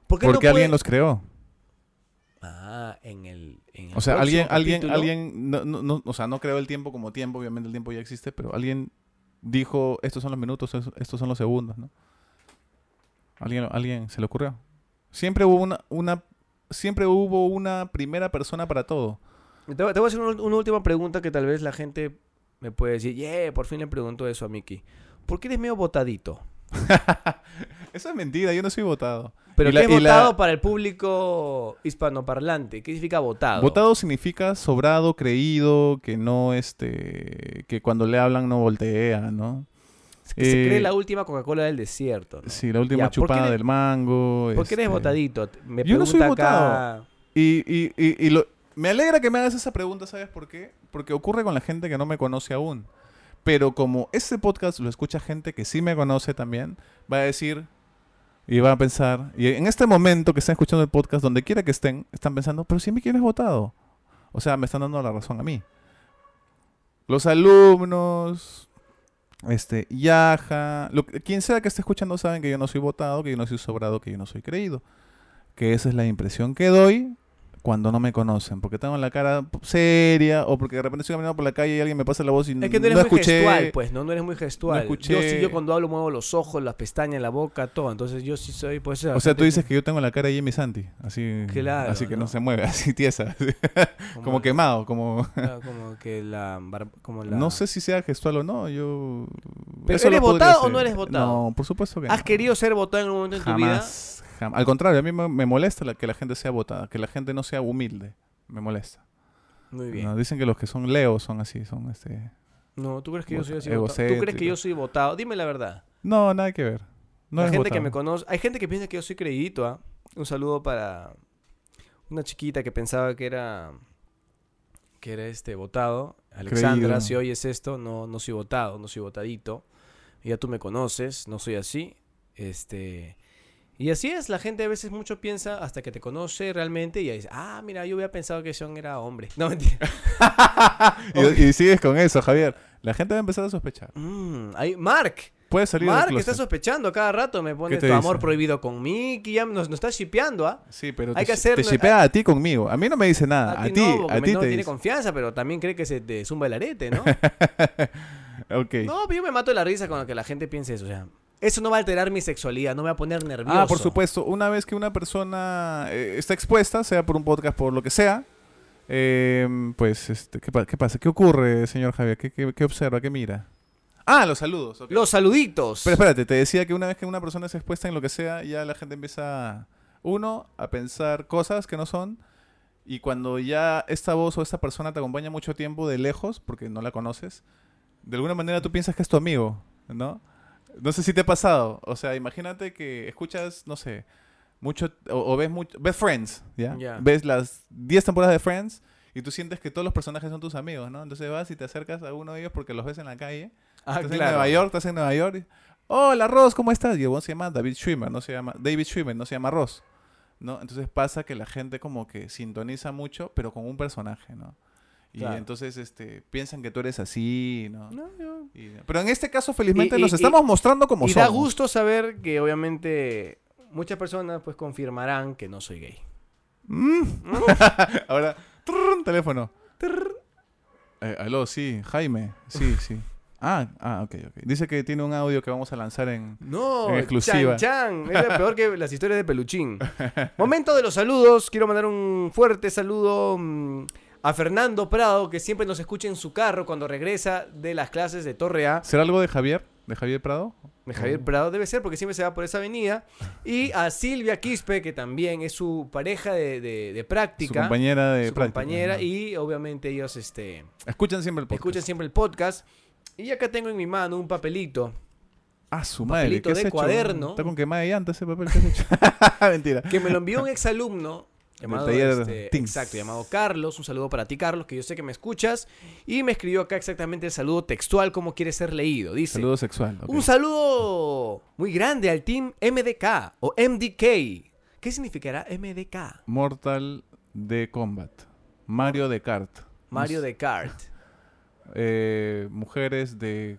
¿Por 0.08 0.20
qué 0.20 0.26
Porque 0.28 0.48
no 0.48 0.52
alguien 0.52 0.72
los 0.72 0.84
creó. 0.84 1.22
Ah, 2.42 3.00
en 3.02 3.26
el, 3.26 3.60
en 3.74 3.90
el 3.92 3.98
O 3.98 4.02
sea, 4.02 4.20
alguien, 4.22 4.46
alguien, 4.52 4.90
alguien, 4.92 5.50
no, 5.50 5.66
no, 5.66 5.82
no, 5.82 6.02
o 6.06 6.14
sea, 6.14 6.28
no 6.28 6.40
creó 6.40 6.58
el 6.60 6.68
tiempo 6.68 6.92
como 6.92 7.12
tiempo, 7.12 7.40
obviamente 7.40 7.68
el 7.68 7.74
tiempo 7.74 7.92
ya 7.92 8.00
existe, 8.00 8.32
pero 8.32 8.54
alguien 8.54 8.92
dijo, 9.42 9.98
estos 10.04 10.22
son 10.22 10.32
los 10.32 10.40
minutos, 10.40 10.74
es- 10.76 10.92
estos 10.98 11.20
son 11.20 11.30
los 11.30 11.38
segundos, 11.40 11.78
¿no? 11.78 11.90
Alguien, 13.40 13.68
alguien 13.72 14.10
se 14.10 14.22
le 14.22 14.26
ocurrió. 14.26 14.56
Siempre 15.12 15.44
hubo 15.46 15.56
una, 15.56 15.80
una, 15.90 16.24
siempre 16.76 17.06
hubo 17.08 17.48
una 17.48 17.90
primera 17.92 18.32
persona 18.32 18.68
para 18.68 18.86
todo. 18.86 19.20
Te, 19.66 19.84
voy 19.84 19.94
te 19.94 20.00
voy 20.00 20.08
a 20.08 20.10
hacer 20.10 20.20
una, 20.20 20.42
una 20.42 20.56
última 20.58 20.84
pregunta 20.84 21.22
que 21.22 21.32
tal 21.32 21.46
vez 21.46 21.62
la 21.62 21.72
gente 21.72 22.18
me 22.60 22.72
puede 22.72 22.94
decir, 22.94 23.16
yeah, 23.16 23.52
por 23.54 23.66
fin 23.66 23.80
le 23.80 23.88
pregunto 23.88 24.28
eso 24.28 24.46
a 24.46 24.50
Mickey. 24.50 24.84
¿Por 25.26 25.40
qué 25.40 25.48
eres 25.48 25.60
medio 25.60 25.76
botadito? 25.76 26.40
Eso 27.94 28.10
es 28.10 28.16
mentira, 28.16 28.54
yo 28.54 28.62
no 28.62 28.70
soy 28.70 28.84
votado. 28.84 29.34
Pero 29.56 29.72
¿qué 29.72 29.80
es 29.80 29.90
y 29.90 30.00
la- 30.02 30.14
votado 30.16 30.38
para 30.38 30.52
el 30.52 30.60
público 30.60 31.78
hispanoparlante? 31.84 32.84
¿Qué 32.84 32.92
significa 32.92 33.20
votado? 33.20 33.62
Votado 33.62 33.96
significa 33.96 34.54
sobrado, 34.56 35.16
creído, 35.16 36.00
que 36.04 36.18
no, 36.18 36.54
este, 36.54 37.64
que 37.68 37.82
cuando 37.82 38.06
le 38.06 38.20
hablan 38.20 38.50
no 38.50 38.60
voltea, 38.60 39.32
¿no? 39.32 39.66
Es 40.26 40.34
que 40.34 40.44
se 40.46 40.64
eh, 40.64 40.68
cree 40.68 40.80
la 40.82 40.94
última 40.94 41.24
Coca-Cola 41.24 41.64
del 41.64 41.78
desierto. 41.78 42.42
¿no? 42.44 42.50
Sí, 42.50 42.74
la 42.74 42.80
última 42.82 43.04
Ya, 43.04 43.06
¿por 43.06 43.12
qué 43.12 43.16
chupada 43.22 43.40
eres- 43.42 43.52
del 43.52 43.64
mango. 43.64 44.52
¿Por 44.56 44.68
qué 44.68 44.74
eres 44.74 44.86
este, 44.86 44.88
botadito? 44.94 45.50
Me 45.66 45.84
Yo 45.84 45.98
no 45.98 46.06
soy 46.06 46.20
acá- 46.20 46.28
votado. 46.30 47.08
Y, 47.36 47.64
y, 47.68 47.94
y, 47.98 48.26
y 48.26 48.30
lo- 48.32 48.48
me 48.76 48.90
alegra 48.90 49.20
que 49.20 49.30
me 49.30 49.40
hagas 49.40 49.54
esa 49.54 49.72
pregunta, 49.72 50.08
¿sabes 50.08 50.28
por 50.28 50.48
qué? 50.48 50.72
Porque 50.92 51.14
ocurre 51.14 51.44
con 51.44 51.54
la 51.54 51.62
gente 51.62 51.88
que 51.90 51.98
no 51.98 52.06
me 52.06 52.18
conoce 52.18 52.54
aún. 52.54 52.86
Pero 53.44 53.74
como 53.74 54.10
este 54.12 54.38
podcast 54.40 54.80
lo 54.80 54.90
escucha 54.90 55.20
gente 55.20 55.54
que 55.54 55.64
sí 55.66 55.82
me 55.82 55.96
conoce 55.96 56.34
también, 56.34 56.78
va 57.12 57.18
a 57.18 57.22
decir 57.22 57.66
y 58.48 58.60
va 58.60 58.72
a 58.72 58.78
pensar, 58.78 59.32
y 59.38 59.48
en 59.48 59.68
este 59.68 59.86
momento 59.88 60.34
que 60.34 60.40
están 60.40 60.54
escuchando 60.54 60.84
el 60.84 60.90
podcast, 60.90 61.22
donde 61.24 61.44
quiera 61.44 61.64
que 61.64 61.72
estén, 61.72 62.06
están 62.12 62.34
pensando, 62.36 62.64
pero 62.64 62.80
si 62.80 62.92
me 62.92 63.02
quieres 63.02 63.22
votado. 63.22 63.74
O 64.32 64.42
sea, 64.42 64.58
me 64.58 64.66
están 64.66 64.82
dando 64.82 65.02
la 65.02 65.12
razón 65.12 65.40
a 65.40 65.44
mí. 65.44 65.62
Los 67.08 67.26
alumnos, 67.28 68.68
este, 69.50 69.88
Yaja, 69.90 70.90
lo, 70.92 71.06
quien 71.06 71.42
sea 71.42 71.62
que 71.62 71.68
esté 71.68 71.82
escuchando 71.82 72.18
saben 72.18 72.42
que 72.42 72.50
yo 72.50 72.58
no 72.58 72.68
soy 72.68 72.82
votado, 72.82 73.24
que 73.24 73.32
yo 73.32 73.38
no 73.38 73.48
soy 73.48 73.58
sobrado, 73.58 74.02
que 74.02 74.12
yo 74.12 74.18
no 74.18 74.26
soy 74.26 74.42
creído. 74.42 74.82
Que 75.56 75.74
esa 75.74 75.90
es 75.90 75.96
la 75.96 76.06
impresión 76.06 76.56
que 76.56 76.68
doy 76.68 77.16
cuando 77.66 77.92
no 77.92 78.00
me 78.00 78.14
conocen, 78.14 78.62
porque 78.62 78.78
tengo 78.78 78.96
la 78.96 79.10
cara 79.10 79.44
seria 79.64 80.46
o 80.46 80.56
porque 80.56 80.76
de 80.76 80.84
repente 80.84 81.02
estoy 81.02 81.16
caminando 81.16 81.36
por 81.36 81.44
la 81.44 81.52
calle 81.52 81.78
y 81.78 81.80
alguien 81.80 81.98
me 81.98 82.06
pasa 82.06 82.24
la 82.24 82.30
voz 82.30 82.48
y 82.48 82.52
Es 82.52 82.70
que 82.70 82.80
no 82.80 82.86
eres 82.86 82.98
muy 82.98 83.06
escuché. 83.06 83.40
gestual, 83.40 83.72
pues, 83.74 83.92
¿no? 83.92 84.04
No 84.04 84.12
eres 84.12 84.24
muy 84.24 84.36
gestual. 84.36 84.82
escuché. 84.84 85.14
Yo 85.14 85.22
sí, 85.24 85.42
yo 85.42 85.50
cuando 85.50 85.74
hablo 85.74 85.88
muevo 85.90 86.12
los 86.12 86.36
ojos, 86.36 86.62
las 86.62 86.76
pestañas, 86.76 87.24
la 87.24 87.30
boca, 87.30 87.66
todo. 87.66 87.92
Entonces 87.92 88.22
yo 88.22 88.38
sí 88.38 88.52
soy, 88.52 88.80
pues... 88.80 89.04
O 89.06 89.20
sea, 89.20 89.36
tú 89.36 89.46
dices 89.46 89.66
que 89.66 89.74
yo 89.74 89.84
tengo 89.84 90.00
la 90.00 90.12
cara 90.12 90.28
de 90.28 90.36
Jimmy 90.36 90.52
Santi, 90.52 90.86
así, 91.02 91.48
Claro, 91.52 91.92
así 91.92 92.06
que 92.06 92.16
no. 92.16 92.26
¿no? 92.26 92.28
se 92.28 92.40
mueve, 92.40 92.62
así 92.66 92.94
tiesa, 92.94 93.36
como 94.24 94.44
quemado, 94.44 94.86
como... 94.86 95.28
Claro, 95.34 95.60
como 95.66 95.98
que 95.98 96.22
la... 96.22 96.62
Como 97.02 97.24
la... 97.24 97.36
No 97.36 97.50
sé 97.50 97.66
si 97.66 97.82
sea 97.82 98.04
gestual 98.04 98.38
o 98.38 98.44
no, 98.44 98.70
yo... 98.70 99.26
¿Pero 99.88 100.08
eres 100.08 100.22
votado 100.22 100.62
o 100.62 100.70
no 100.70 100.80
eres 100.80 100.96
votado? 100.96 101.48
No, 101.48 101.54
por 101.56 101.66
supuesto 101.66 102.00
que 102.00 102.10
¿Has 102.10 102.20
no. 102.20 102.26
querido 102.26 102.54
ser 102.54 102.76
votado 102.76 103.02
en 103.02 103.08
algún 103.08 103.24
momento 103.24 103.38
en 103.38 103.44
tu 103.44 103.56
vida? 103.56 103.84
Al 104.40 104.66
contrario, 104.66 105.00
a 105.00 105.02
mí 105.02 105.12
me, 105.12 105.28
me 105.28 105.46
molesta 105.46 105.86
la- 105.86 105.96
que 105.96 106.08
la 106.08 106.14
gente 106.14 106.36
sea 106.36 106.52
votada, 106.52 106.88
que 106.88 106.98
la 107.00 107.08
gente 107.08 107.34
no 107.34 107.44
sea 107.44 107.62
humilde, 107.62 108.14
me 108.48 108.62
molesta. 108.62 109.04
Muy 109.72 109.92
bien. 109.92 110.06
No, 110.06 110.16
dicen 110.16 110.38
que 110.38 110.46
los 110.46 110.58
que 110.58 110.68
son 110.68 110.92
leos 110.92 111.24
son 111.24 111.42
así, 111.42 111.66
son 111.66 111.90
este... 111.90 112.32
No, 112.76 113.02
¿tú 113.02 113.12
crees 113.12 113.26
que 113.26 113.36
yo 113.36 113.44
soy 113.44 113.58
así 113.58 113.70
Vota- 113.70 113.80
votado? 113.94 114.08
¿Tú 114.16 114.20
crees 114.20 114.38
que 114.38 114.46
yo 114.46 114.56
soy 114.56 114.74
votado? 114.74 115.16
Dime 115.16 115.36
la 115.36 115.46
verdad. 115.46 115.84
No, 116.04 116.34
nada 116.34 116.52
que 116.52 116.64
ver. 116.64 116.82
No 117.30 117.42
la 117.42 117.50
gente 117.50 117.64
que 117.70 117.80
votado. 117.80 117.82
me 117.84 117.92
conoce... 117.92 118.26
Hay 118.28 118.38
gente 118.38 118.60
que 118.60 118.68
piensa 118.68 118.88
que 118.88 118.98
yo 118.98 119.02
soy 119.02 119.16
creidito, 119.16 119.66
¿ah? 119.66 119.80
Un 120.16 120.26
saludo 120.26 120.62
para 120.62 121.14
una 122.10 122.24
chiquita 122.24 122.64
que 122.64 122.72
pensaba 122.72 123.16
que 123.16 123.26
era... 123.26 123.72
Que 125.00 125.14
era 125.14 125.26
este 125.28 125.56
votado. 125.56 126.16
Alexandra, 126.32 126.88
Creído. 126.88 127.02
si 127.02 127.16
oyes 127.16 127.46
esto, 127.46 127.78
no, 127.78 128.08
no 128.08 128.20
soy 128.20 128.34
votado, 128.34 128.78
no 128.80 128.88
soy 128.88 129.02
votadito. 129.02 129.66
Ya 130.24 130.38
tú 130.38 130.48
me 130.48 130.60
conoces, 130.60 131.28
no 131.28 131.40
soy 131.40 131.56
así. 131.56 131.96
Este... 132.36 133.18
Y 133.78 133.90
así 133.90 134.10
es, 134.10 134.30
la 134.30 134.40
gente 134.40 134.64
a 134.64 134.68
veces 134.70 134.90
mucho 134.92 135.20
piensa 135.20 135.58
hasta 135.58 135.82
que 135.82 135.92
te 135.92 136.00
conoce 136.00 136.54
realmente 136.54 137.02
y 137.02 137.10
ahí 137.10 137.18
dice, 137.18 137.30
ah, 137.32 137.62
mira, 137.64 137.86
yo 137.86 137.96
hubiera 137.98 138.10
pensado 138.12 138.42
que 138.42 138.54
Sean 138.54 138.78
era 138.78 139.00
hombre. 139.00 139.30
No, 139.38 139.50
mentira. 139.50 139.78
Y, 141.14 141.44
y 141.46 141.54
sigues 141.54 141.82
con 141.82 141.98
eso, 141.98 142.22
Javier. 142.22 142.56
La 142.82 142.94
gente 142.94 143.14
va 143.14 143.18
a 143.18 143.22
empezar 143.22 143.44
a 143.44 143.50
sospechar. 143.50 143.92
Mm, 143.96 144.52
ahí, 144.56 144.76
Mark, 144.78 145.16
Puede 145.50 145.68
salir 145.68 145.88
Mark 145.88 146.16
está 146.18 146.34
sospechando 146.34 146.90
a 146.90 146.92
cada 146.92 147.12
rato, 147.12 147.42
me 147.44 147.56
pone 147.56 147.78
tu 147.78 147.92
amor 147.94 148.20
prohibido 148.20 148.60
con 148.60 148.82
Mickey, 148.82 149.34
ya 149.34 149.46
nos, 149.46 149.70
nos 149.70 149.76
está 149.78 149.90
shipeando, 149.90 150.48
¿ah? 150.48 150.64
Sí, 150.70 150.92
pero 150.92 151.12
Hay 151.16 151.24
te, 151.24 151.28
que 151.28 151.32
hacer- 151.34 151.56
te 151.56 151.64
shipea 151.64 152.02
a 152.02 152.10
ti 152.10 152.24
conmigo. 152.24 152.70
A 152.70 152.76
mí 152.78 152.90
no 152.90 152.98
me 152.98 153.06
dice 153.08 153.28
nada. 153.28 153.62
A, 153.62 153.66
ti, 153.70 153.80
no, 153.80 154.08
a 154.10 154.20
ti 154.22 154.34
no 154.34 154.40
te 154.40 154.48
tiene 154.48 154.58
dice. 154.58 154.64
confianza, 154.64 155.14
pero 155.14 155.34
también 155.34 155.60
cree 155.60 155.76
que 155.76 155.86
se 155.86 156.02
te 156.02 156.26
zumba 156.26 156.48
el 156.48 156.54
arete, 156.54 156.90
¿no? 156.90 157.04
Ok. 158.50 158.74
no, 158.86 159.04
pero 159.08 159.18
yo 159.18 159.24
me 159.24 159.32
mato 159.32 159.52
de 159.52 159.56
la 159.56 159.64
risa 159.64 159.88
con 159.88 160.06
que 160.06 160.14
la 160.14 160.24
gente 160.24 160.48
piense 160.48 160.74
eso, 160.76 160.86
o 160.86 160.88
sea, 160.88 161.08
eso 161.46 161.62
no 161.62 161.70
va 161.70 161.78
a 161.78 161.80
alterar 161.80 162.12
mi 162.12 162.22
sexualidad, 162.22 162.76
no 162.76 162.82
me 162.84 162.88
va 162.88 162.94
a 162.94 162.96
poner 162.96 163.24
nervioso. 163.26 163.60
Ah, 163.60 163.68
por 163.68 163.78
supuesto. 163.80 164.24
Una 164.26 164.50
vez 164.50 164.66
que 164.66 164.76
una 164.76 164.92
persona 164.94 165.88
eh, 165.90 166.16
está 166.18 166.34
expuesta, 166.34 166.84
sea 166.84 167.06
por 167.06 167.16
un 167.16 167.24
podcast, 167.24 167.58
por 167.58 167.72
lo 167.74 167.82
que 167.82 167.90
sea, 167.90 168.24
eh, 168.88 169.48
pues, 169.78 170.10
este, 170.10 170.40
¿qué, 170.40 170.52
pa- 170.52 170.66
qué 170.66 170.78
pasa? 170.78 171.00
¿Qué 171.00 171.10
ocurre, 171.10 171.66
señor 171.68 171.94
Javier? 171.94 172.18
¿Qué, 172.18 172.32
qué- 172.32 172.54
qué 172.54 172.64
observa? 172.66 173.02
¿Qué 173.02 173.10
mira? 173.10 173.48
Ah, 174.06 174.26
los 174.26 174.38
saludos. 174.40 174.84
Los 174.90 175.10
saluditos. 175.10 175.82
Pero 175.84 175.94
espérate, 175.96 176.26
te 176.26 176.36
decía 176.36 176.66
que 176.68 176.74
una 176.76 176.88
vez 176.88 176.98
que 176.98 177.06
una 177.08 177.20
persona 177.20 177.48
es 177.48 177.56
expuesta 177.56 177.88
en 177.88 177.96
lo 177.96 178.02
que 178.02 178.10
sea, 178.10 178.44
ya 178.44 178.64
la 178.64 178.76
gente 178.76 178.94
empieza, 178.94 179.68
uno, 180.04 180.48
a 180.58 180.70
pensar 180.70 181.26
cosas 181.28 181.66
que 181.66 181.76
no 181.78 181.88
son. 181.88 182.20
Y 182.86 183.00
cuando 183.00 183.40
ya 183.40 183.84
esta 183.88 184.14
voz 184.14 184.38
o 184.38 184.44
esta 184.44 184.60
persona 184.60 184.94
te 184.94 185.00
acompaña 185.00 185.32
mucho 185.32 185.56
tiempo 185.56 185.88
de 185.90 185.98
lejos, 185.98 186.40
porque 186.40 186.70
no 186.70 186.84
la 186.84 186.92
conoces, 186.92 187.44
de 188.04 188.18
alguna 188.18 188.36
manera 188.36 188.62
tú 188.62 188.72
piensas 188.72 188.96
que 188.96 189.02
es 189.02 189.08
tu 189.10 189.18
amigo, 189.18 189.60
¿no? 189.88 190.22
No 190.82 190.92
sé 190.92 191.04
si 191.04 191.14
te 191.14 191.22
ha 191.22 191.26
pasado. 191.26 191.80
O 191.84 191.96
sea, 191.96 192.16
imagínate 192.16 192.74
que 192.74 193.08
escuchas, 193.08 193.64
no 193.66 193.76
sé, 193.76 194.06
mucho, 194.60 194.92
o, 195.10 195.34
o 195.34 195.38
ves 195.38 195.50
mucho, 195.50 195.78
ves 195.80 195.96
Friends, 195.96 196.44
¿ya? 196.58 196.76
Ya. 196.78 197.00
Ves 197.02 197.24
las 197.26 197.66
10 197.70 198.06
temporadas 198.06 198.34
de 198.34 198.40
Friends 198.40 198.82
y 199.14 199.22
tú 199.22 199.32
sientes 199.32 199.60
que 199.60 199.72
todos 199.72 199.86
los 199.86 199.94
personajes 199.94 200.30
son 200.30 200.42
tus 200.42 200.56
amigos, 200.56 200.92
¿no? 200.92 201.02
Entonces 201.02 201.30
vas 201.30 201.50
y 201.50 201.56
te 201.56 201.64
acercas 201.64 202.04
a 202.04 202.14
uno 202.14 202.34
de 202.34 202.42
ellos 202.42 202.52
porque 202.52 202.74
los 202.74 202.86
ves 202.86 202.98
en 202.98 203.06
la 203.06 203.16
calle 203.16 203.52
ah, 203.86 204.02
estás 204.02 204.12
en 204.12 204.18
Nueva 204.18 204.50
York, 204.50 204.66
estás 204.68 204.86
en 204.86 204.96
Nueva 204.96 205.16
York. 205.16 205.36
y, 205.38 205.46
Hola, 205.88 206.28
Ross, 206.28 206.56
¿cómo 206.56 206.72
estás? 206.72 206.98
Y 206.98 207.04
el 207.04 207.22
se 207.22 207.32
llama 207.32 207.50
David 207.50 207.76
Schwimmer, 207.76 208.12
no 208.12 208.20
se 208.20 208.34
llama 208.34 208.54
David 208.58 208.86
Schwimmer, 208.86 209.16
no 209.16 209.26
se 209.26 209.36
llama 209.36 209.52
Ross. 209.52 209.84
¿No? 210.40 210.60
Entonces 210.60 210.90
pasa 210.90 211.24
que 211.24 211.34
la 211.34 211.46
gente 211.46 211.80
como 211.80 212.08
que 212.08 212.28
sintoniza 212.28 212.92
mucho, 212.92 213.32
pero 213.36 213.54
con 213.54 213.66
un 213.66 213.78
personaje, 213.78 214.36
¿no? 214.36 214.56
Y 215.16 215.20
Claro. 215.20 215.38
entonces 215.38 215.78
este 215.78 216.22
piensan 216.30 216.62
que 216.62 216.72
tú 216.72 216.82
eres 216.82 217.00
así, 217.00 217.70
¿no? 217.72 217.90
No, 217.92 218.10
Y- 218.54 218.72
pero 218.86 219.00
en 219.00 219.08
este 219.08 219.30
caso 219.30 219.54
felizmente 219.54 219.96
Y- 219.96 220.00
y- 220.00 220.02
nos 220.02 220.12
y- 220.12 220.16
estamos 220.16 220.44
mostrando 220.44 220.90
como 220.90 221.06
Y 221.08 221.12
somos. 221.12 221.26
da 221.26 221.32
gusto 221.34 221.70
saber 221.70 222.18
que 222.22 222.42
obviamente 222.42 223.40
muchas 223.72 223.98
personas 223.98 224.42
pues 224.44 224.58
confirmarán 224.58 225.36
que 225.36 225.48
no 225.48 225.62
soy 225.62 225.80
gay. 225.80 225.98
Mm. 226.68 227.04
Ahora, 228.10 228.36
trrr, 228.66 229.04
teléfono. 229.06 229.50
Eh, 231.02 231.16
aló, 231.20 231.46
sí, 231.46 231.82
Jaime. 231.86 232.34
Sí, 232.48 232.76
sí. 232.80 232.98
Ah, 233.40 233.68
ah, 233.80 234.02
ok, 234.04 234.16
ok. 234.28 234.34
Dice 234.44 234.68
que 234.68 234.84
tiene 234.84 235.04
un 235.04 235.14
audio 235.14 235.42
que 235.42 235.52
vamos 235.52 235.72
a 235.72 235.76
lanzar 235.76 236.10
en, 236.10 236.38
No, 236.40 236.90
En 236.90 236.96
exclusiva. 236.96 237.56
Chan, 237.58 238.06
Chan. 238.12 238.16
Es 238.16 238.38
peor 238.38 238.56
que 238.56 238.76
las 238.76 238.92
historias 238.92 239.18
de 239.18 239.24
Peluchín. 239.24 239.78
Momento 240.38 240.76
de 240.76 240.82
los 240.82 240.94
saludos. 240.96 241.50
Quiero 241.52 241.68
mandar 241.68 241.86
un 241.86 242.32
fuerte 242.34 242.70
saludo 242.72 243.38
mm, 243.38 243.86
a 244.28 244.34
Fernando 244.34 244.90
Prado, 244.90 245.30
que 245.30 245.40
siempre 245.40 245.68
nos 245.68 245.80
escucha 245.80 246.08
en 246.08 246.16
su 246.16 246.34
carro 246.34 246.66
cuando 246.66 246.88
regresa 246.88 247.46
de 247.54 247.74
las 247.76 247.90
clases 247.92 248.26
de 248.26 248.34
Torre 248.34 248.66
A. 248.68 248.84
¿Será 248.84 249.04
algo 249.04 249.22
de 249.22 249.28
Javier? 249.28 249.66
¿De 249.86 249.96
Javier 249.96 250.20
Prado? 250.22 250.56
De 250.88 250.94
Javier 250.96 251.24
Prado 251.24 251.52
debe 251.52 251.68
ser, 251.68 251.84
porque 251.84 251.96
siempre 251.96 252.16
se 252.16 252.24
va 252.24 252.34
por 252.34 252.44
esa 252.44 252.58
avenida. 252.58 253.06
Y 253.44 253.72
a 253.74 253.92
Silvia 253.92 254.40
Quispe, 254.40 254.82
que 254.82 254.94
también 254.94 255.44
es 255.44 255.52
su 255.54 255.90
pareja 255.92 256.34
de, 256.34 256.60
de- 256.60 256.92
de 256.94 257.02
Su 257.02 257.08
práctica. 257.08 257.60
compañera 257.62 258.14
de 258.14 258.30
su 258.30 258.34
práctica, 258.34 258.62
compañera. 258.62 259.00
Y 259.02 259.36
obviamente 259.36 259.90
ellos 259.90 260.16
este, 260.16 260.66
Escuchan 260.88 261.22
siempre 261.22 261.42
el 261.44 261.48
podcast. 261.48 261.60
escuchan 261.62 261.82
siempre 261.84 262.06
el 262.06 262.12
podcast. 262.12 262.68
Y 263.18 263.30
acá 263.32 263.50
tengo 263.50 263.70
en 263.70 263.78
mi 263.78 263.86
mano 263.86 264.18
un 264.18 264.28
papelito 264.28 264.92
Ah, 265.70 265.84
su 265.84 266.02
un 266.04 266.10
madre. 266.10 266.24
papelito 266.26 266.48
¿qué 266.48 266.52
has 266.52 266.58
de 266.58 266.62
hecho? 266.64 266.72
cuaderno. 266.72 267.30
Está 267.30 267.44
con 267.44 267.56
quemada 267.56 267.84
de 267.84 267.90
llanta 267.90 268.12
ese 268.12 268.26
papel 268.26 268.48
que 268.52 268.58
has 268.58 268.66
hecho. 268.66 268.84
Mentira. 269.42 269.82
que 269.84 270.00
me 270.00 270.10
lo 270.10 270.18
envió 270.18 270.42
un 270.42 270.48
exalumno 270.48 271.28
llamado, 271.60 271.86
taller 271.86 272.22
este, 272.22 272.58
exacto, 272.58 272.98
llamado 272.98 273.26
Carlos. 273.30 273.78
Un 273.78 273.86
saludo 273.86 274.10
para 274.10 274.26
ti, 274.26 274.38
Carlos, 274.38 274.66
que 274.66 274.76
yo 274.76 274.84
sé 274.84 274.96
que 274.96 275.04
me 275.04 275.12
escuchas. 275.12 275.68
Y 276.06 276.24
me 276.24 276.32
escribió 276.32 276.62
acá 276.62 276.76
exactamente 276.76 277.26
el 277.28 277.32
saludo 277.32 277.64
textual, 277.64 278.12
como 278.12 278.36
quiere 278.36 278.52
ser 278.52 278.74
leído. 278.74 279.14
Dice: 279.14 279.34
Saludo 279.34 279.58
sexual. 279.58 280.00
Un 280.08 280.22
saludo 280.22 281.42
muy 281.58 281.72
grande 281.74 282.10
al 282.10 282.24
team 282.24 282.54
MDK 282.62 283.34
o 283.40 283.54
MDK. 283.58 284.52
¿Qué 284.80 284.92
significará 284.92 285.48
MDK? 285.50 286.24
Mortal 286.28 287.04
de 287.34 287.72
Combat. 287.72 288.12
Mario 288.68 289.10
de 289.10 289.22
Kart. 289.22 289.50
Mario 289.90 290.22
sé. 290.22 290.28
de 290.28 290.38
Kart. 290.38 290.82
Eh, 291.74 292.48
mujeres 292.52 293.18
de, 293.18 293.58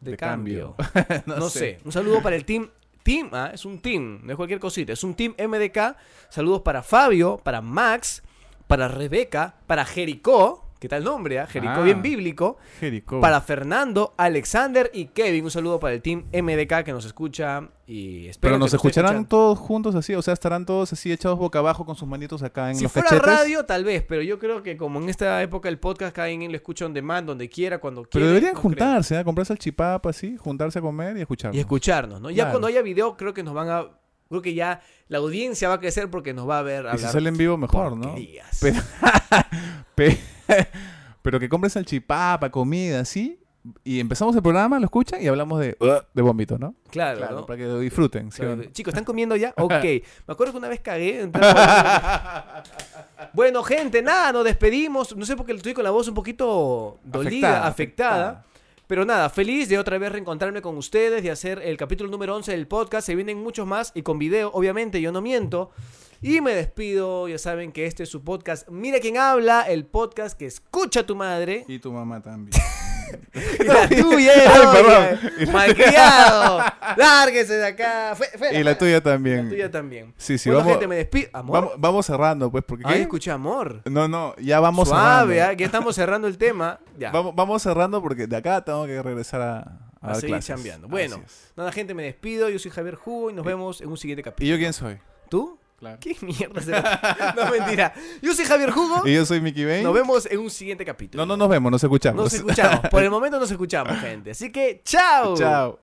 De, 0.00 0.12
de 0.12 0.16
cambio. 0.16 0.76
cambio. 0.76 1.22
no, 1.26 1.50
sé. 1.50 1.80
Un 1.84 1.90
saludo 1.90 2.22
para 2.22 2.36
el 2.36 2.44
team. 2.44 2.70
Team, 3.08 3.30
ah, 3.32 3.50
es 3.54 3.64
un 3.64 3.78
team, 3.78 4.20
no 4.22 4.32
es 4.32 4.36
cualquier 4.36 4.60
cosita, 4.60 4.92
es 4.92 5.02
un 5.02 5.14
team 5.14 5.34
MDK. 5.38 5.96
Saludos 6.28 6.60
para 6.60 6.82
Fabio, 6.82 7.40
para 7.42 7.62
Max, 7.62 8.22
para 8.66 8.86
Rebeca, 8.86 9.54
para 9.66 9.86
Jericó, 9.86 10.67
¿qué 10.78 10.88
tal 10.88 11.04
nombre? 11.04 11.38
ah? 11.40 11.46
Jericó 11.46 11.72
Ah. 11.76 11.82
bien 11.82 12.02
bíblico. 12.02 12.56
Jericó. 12.80 13.20
Para 13.20 13.40
Fernando, 13.40 14.14
Alexander 14.16 14.90
y 14.94 15.06
Kevin. 15.06 15.44
Un 15.44 15.50
saludo 15.50 15.80
para 15.80 15.94
el 15.94 16.02
team 16.02 16.24
MDK 16.32 16.84
que 16.84 16.92
nos 16.92 17.04
escucha 17.04 17.68
y 17.86 18.26
espero 18.28 18.52
Pero 18.52 18.58
nos 18.58 18.74
escucharán 18.74 19.26
todos 19.26 19.58
juntos 19.58 19.94
así, 19.94 20.14
o 20.14 20.20
sea, 20.22 20.34
estarán 20.34 20.66
todos 20.66 20.92
así 20.92 21.10
echados 21.10 21.38
boca 21.38 21.58
abajo 21.58 21.86
con 21.86 21.96
sus 21.96 22.06
manitos 22.06 22.42
acá 22.42 22.68
en 22.70 22.76
Si 22.76 22.82
los 22.82 22.92
fuera 22.92 23.08
cachetes. 23.08 23.26
radio, 23.26 23.64
tal 23.64 23.82
vez, 23.84 24.04
pero 24.06 24.20
yo 24.22 24.38
creo 24.38 24.62
que 24.62 24.76
como 24.76 25.00
en 25.00 25.08
esta 25.08 25.42
época 25.42 25.68
el 25.70 25.78
podcast 25.78 26.14
cada 26.14 26.28
quien 26.28 26.50
lo 26.50 26.56
escucha 26.56 26.84
on 26.84 26.92
demand, 26.92 27.26
donde 27.26 27.48
quiera, 27.48 27.78
cuando 27.78 28.02
quiera. 28.02 28.12
Pero 28.12 28.26
deberían 28.26 28.54
no 28.54 28.60
juntarse, 28.60 29.18
¿eh? 29.18 29.24
comprarse 29.24 29.54
el 29.54 29.58
chipapa 29.58 30.10
así, 30.10 30.36
juntarse 30.36 30.78
a 30.78 30.82
comer 30.82 31.16
y 31.16 31.20
escuchar. 31.22 31.54
Y 31.54 31.60
escucharnos, 31.60 32.20
¿no? 32.20 32.28
Ya 32.30 32.36
Claro. 32.44 32.50
cuando 32.52 32.68
haya 32.68 32.82
video, 32.82 33.16
creo 33.16 33.32
que 33.32 33.42
nos 33.42 33.54
van 33.54 33.68
a. 33.70 33.86
Creo 34.28 34.42
que 34.42 34.54
ya 34.54 34.80
la 35.08 35.18
audiencia 35.18 35.68
va 35.68 35.74
a 35.76 35.80
crecer 35.80 36.10
porque 36.10 36.34
nos 36.34 36.48
va 36.48 36.58
a 36.58 36.62
ver 36.62 36.86
Y 36.94 36.98
si 36.98 37.04
sale 37.06 37.28
en 37.30 37.36
vivo 37.38 37.56
mejor, 37.56 37.96
¿no? 37.96 38.14
Pero, 38.60 38.80
Pe- 39.94 40.18
pero 41.22 41.40
que 41.40 41.48
compres 41.48 41.76
el 41.76 41.86
chipapa, 41.86 42.50
comida, 42.50 43.00
así. 43.00 43.40
Y 43.84 44.00
empezamos 44.00 44.34
el 44.36 44.40
programa, 44.42 44.78
lo 44.78 44.84
escuchan 44.86 45.20
y 45.20 45.26
hablamos 45.26 45.60
de, 45.60 45.76
de 46.14 46.22
vómito, 46.22 46.58
¿no? 46.58 46.74
Claro, 46.90 47.18
Claro, 47.18 47.36
¿no? 47.40 47.46
para 47.46 47.56
que 47.58 47.64
lo 47.64 47.80
disfruten. 47.80 48.30
¿sí 48.32 48.40
no? 48.42 48.62
Chicos, 48.66 48.92
¿están 48.92 49.04
comiendo 49.04 49.34
ya? 49.36 49.52
Ok. 49.58 49.72
Me 49.82 50.02
acuerdo 50.32 50.52
que 50.52 50.58
una 50.58 50.68
vez 50.68 50.80
cagué. 50.80 51.28
bueno, 53.32 53.62
gente, 53.62 54.02
nada, 54.02 54.32
nos 54.32 54.44
despedimos. 54.44 55.14
No 55.16 55.24
sé 55.26 55.36
por 55.36 55.44
qué 55.46 55.52
estoy 55.52 55.74
con 55.74 55.84
la 55.84 55.90
voz 55.90 56.08
un 56.08 56.14
poquito 56.14 56.98
dolida, 57.02 57.66
Afectada, 57.66 57.66
afectada. 57.66 58.28
afectada. 58.28 58.44
Pero 58.88 59.04
nada, 59.04 59.28
feliz 59.28 59.68
de 59.68 59.78
otra 59.78 59.98
vez 59.98 60.10
reencontrarme 60.10 60.62
con 60.62 60.78
ustedes, 60.78 61.22
de 61.22 61.30
hacer 61.30 61.60
el 61.62 61.76
capítulo 61.76 62.10
número 62.10 62.34
11 62.34 62.52
del 62.52 62.66
podcast. 62.66 63.06
Se 63.06 63.14
vienen 63.14 63.38
muchos 63.38 63.66
más 63.66 63.92
y 63.94 64.00
con 64.00 64.18
video, 64.18 64.50
obviamente, 64.54 65.02
yo 65.02 65.12
no 65.12 65.20
miento. 65.20 65.70
Y 66.22 66.40
me 66.40 66.54
despido, 66.54 67.28
ya 67.28 67.36
saben 67.36 67.70
que 67.70 67.84
este 67.84 68.04
es 68.04 68.08
su 68.08 68.24
podcast. 68.24 68.66
Mira 68.70 68.98
quién 68.98 69.18
habla, 69.18 69.60
el 69.60 69.84
podcast 69.84 70.38
que 70.38 70.46
escucha 70.46 71.04
tu 71.04 71.14
madre. 71.14 71.66
Y 71.68 71.78
tu 71.78 71.92
mamá 71.92 72.22
también. 72.22 72.60
Y 73.60 73.64
la 73.64 73.88
tuya, 73.88 74.32
Ay, 74.36 74.60
oye, 74.60 74.82
perdón. 74.82 75.52
malcriado. 75.52 76.60
Lárguese 76.96 77.54
de 77.54 77.66
acá. 77.66 78.14
Fue- 78.16 78.28
y 78.52 78.62
la 78.62 78.76
tuya 78.76 78.94
La 78.94 79.00
también. 79.00 79.48
tuya 79.48 79.70
también. 79.70 80.14
Sí, 80.16 80.38
sí, 80.38 80.48
bueno, 80.48 80.60
vamos- 80.60 80.72
gente, 80.72 80.88
me 80.88 80.96
despido. 80.96 81.28
Amor. 81.32 81.54
Vamos, 81.54 81.72
vamos 81.78 82.06
cerrando, 82.06 82.50
pues, 82.50 82.64
porque... 82.66 82.84
Ay, 82.86 82.94
¿qué? 82.96 83.02
escuché 83.02 83.30
amor. 83.30 83.82
No, 83.84 84.08
no, 84.08 84.34
ya 84.38 84.60
vamos 84.60 84.88
Suave, 84.88 85.34
cerrando. 85.34 85.52
¿ah? 85.52 85.56
que 85.56 85.60
ya 85.60 85.66
estamos 85.66 85.94
cerrando 85.94 86.28
el 86.28 86.38
tema. 86.38 86.80
Ya. 86.98 87.10
Vamos, 87.10 87.34
vamos 87.34 87.62
cerrando 87.62 88.02
porque 88.02 88.26
de 88.26 88.36
acá 88.36 88.64
tengo 88.64 88.86
que 88.86 89.00
regresar 89.02 89.40
a, 89.40 89.58
a 90.00 90.10
a 90.12 90.14
seguir 90.16 90.38
chambeando. 90.40 90.88
Bueno, 90.88 91.20
nada, 91.56 91.70
gente, 91.72 91.94
me 91.94 92.02
despido. 92.04 92.48
Yo 92.48 92.58
soy 92.58 92.70
Javier 92.70 92.94
Jugo 92.96 93.30
y 93.30 93.34
nos 93.34 93.44
vemos 93.44 93.80
en 93.80 93.88
un 93.88 93.96
siguiente 93.96 94.20
¿Y 94.20 94.24
capítulo. 94.24 94.50
yo 94.50 94.58
quién 94.58 94.72
soy? 94.72 94.98
¿Tú? 95.28 95.57
Claro. 95.78 95.98
¿Qué 96.00 96.16
mierda 96.20 96.60
será? 96.60 97.34
No, 97.36 97.50
mentira. 97.50 97.94
Yo 98.20 98.34
soy 98.34 98.44
Javier 98.44 98.70
Jugo. 98.70 99.06
Y 99.06 99.14
yo 99.14 99.24
soy 99.24 99.40
Mickey 99.40 99.64
Bane. 99.64 99.82
Nos 99.82 99.94
vemos 99.94 100.26
en 100.26 100.40
un 100.40 100.50
siguiente 100.50 100.84
capítulo. 100.84 101.24
No, 101.24 101.34
no 101.34 101.36
nos 101.36 101.48
vemos, 101.48 101.70
nos 101.70 101.82
escuchamos. 101.82 102.24
Nos 102.24 102.34
escuchamos. 102.34 102.80
Por 102.90 103.02
el 103.02 103.10
momento 103.10 103.38
nos 103.38 103.50
escuchamos, 103.50 103.96
gente. 104.00 104.32
Así 104.32 104.50
que, 104.50 104.82
chao. 104.84 105.36
Chao. 105.36 105.78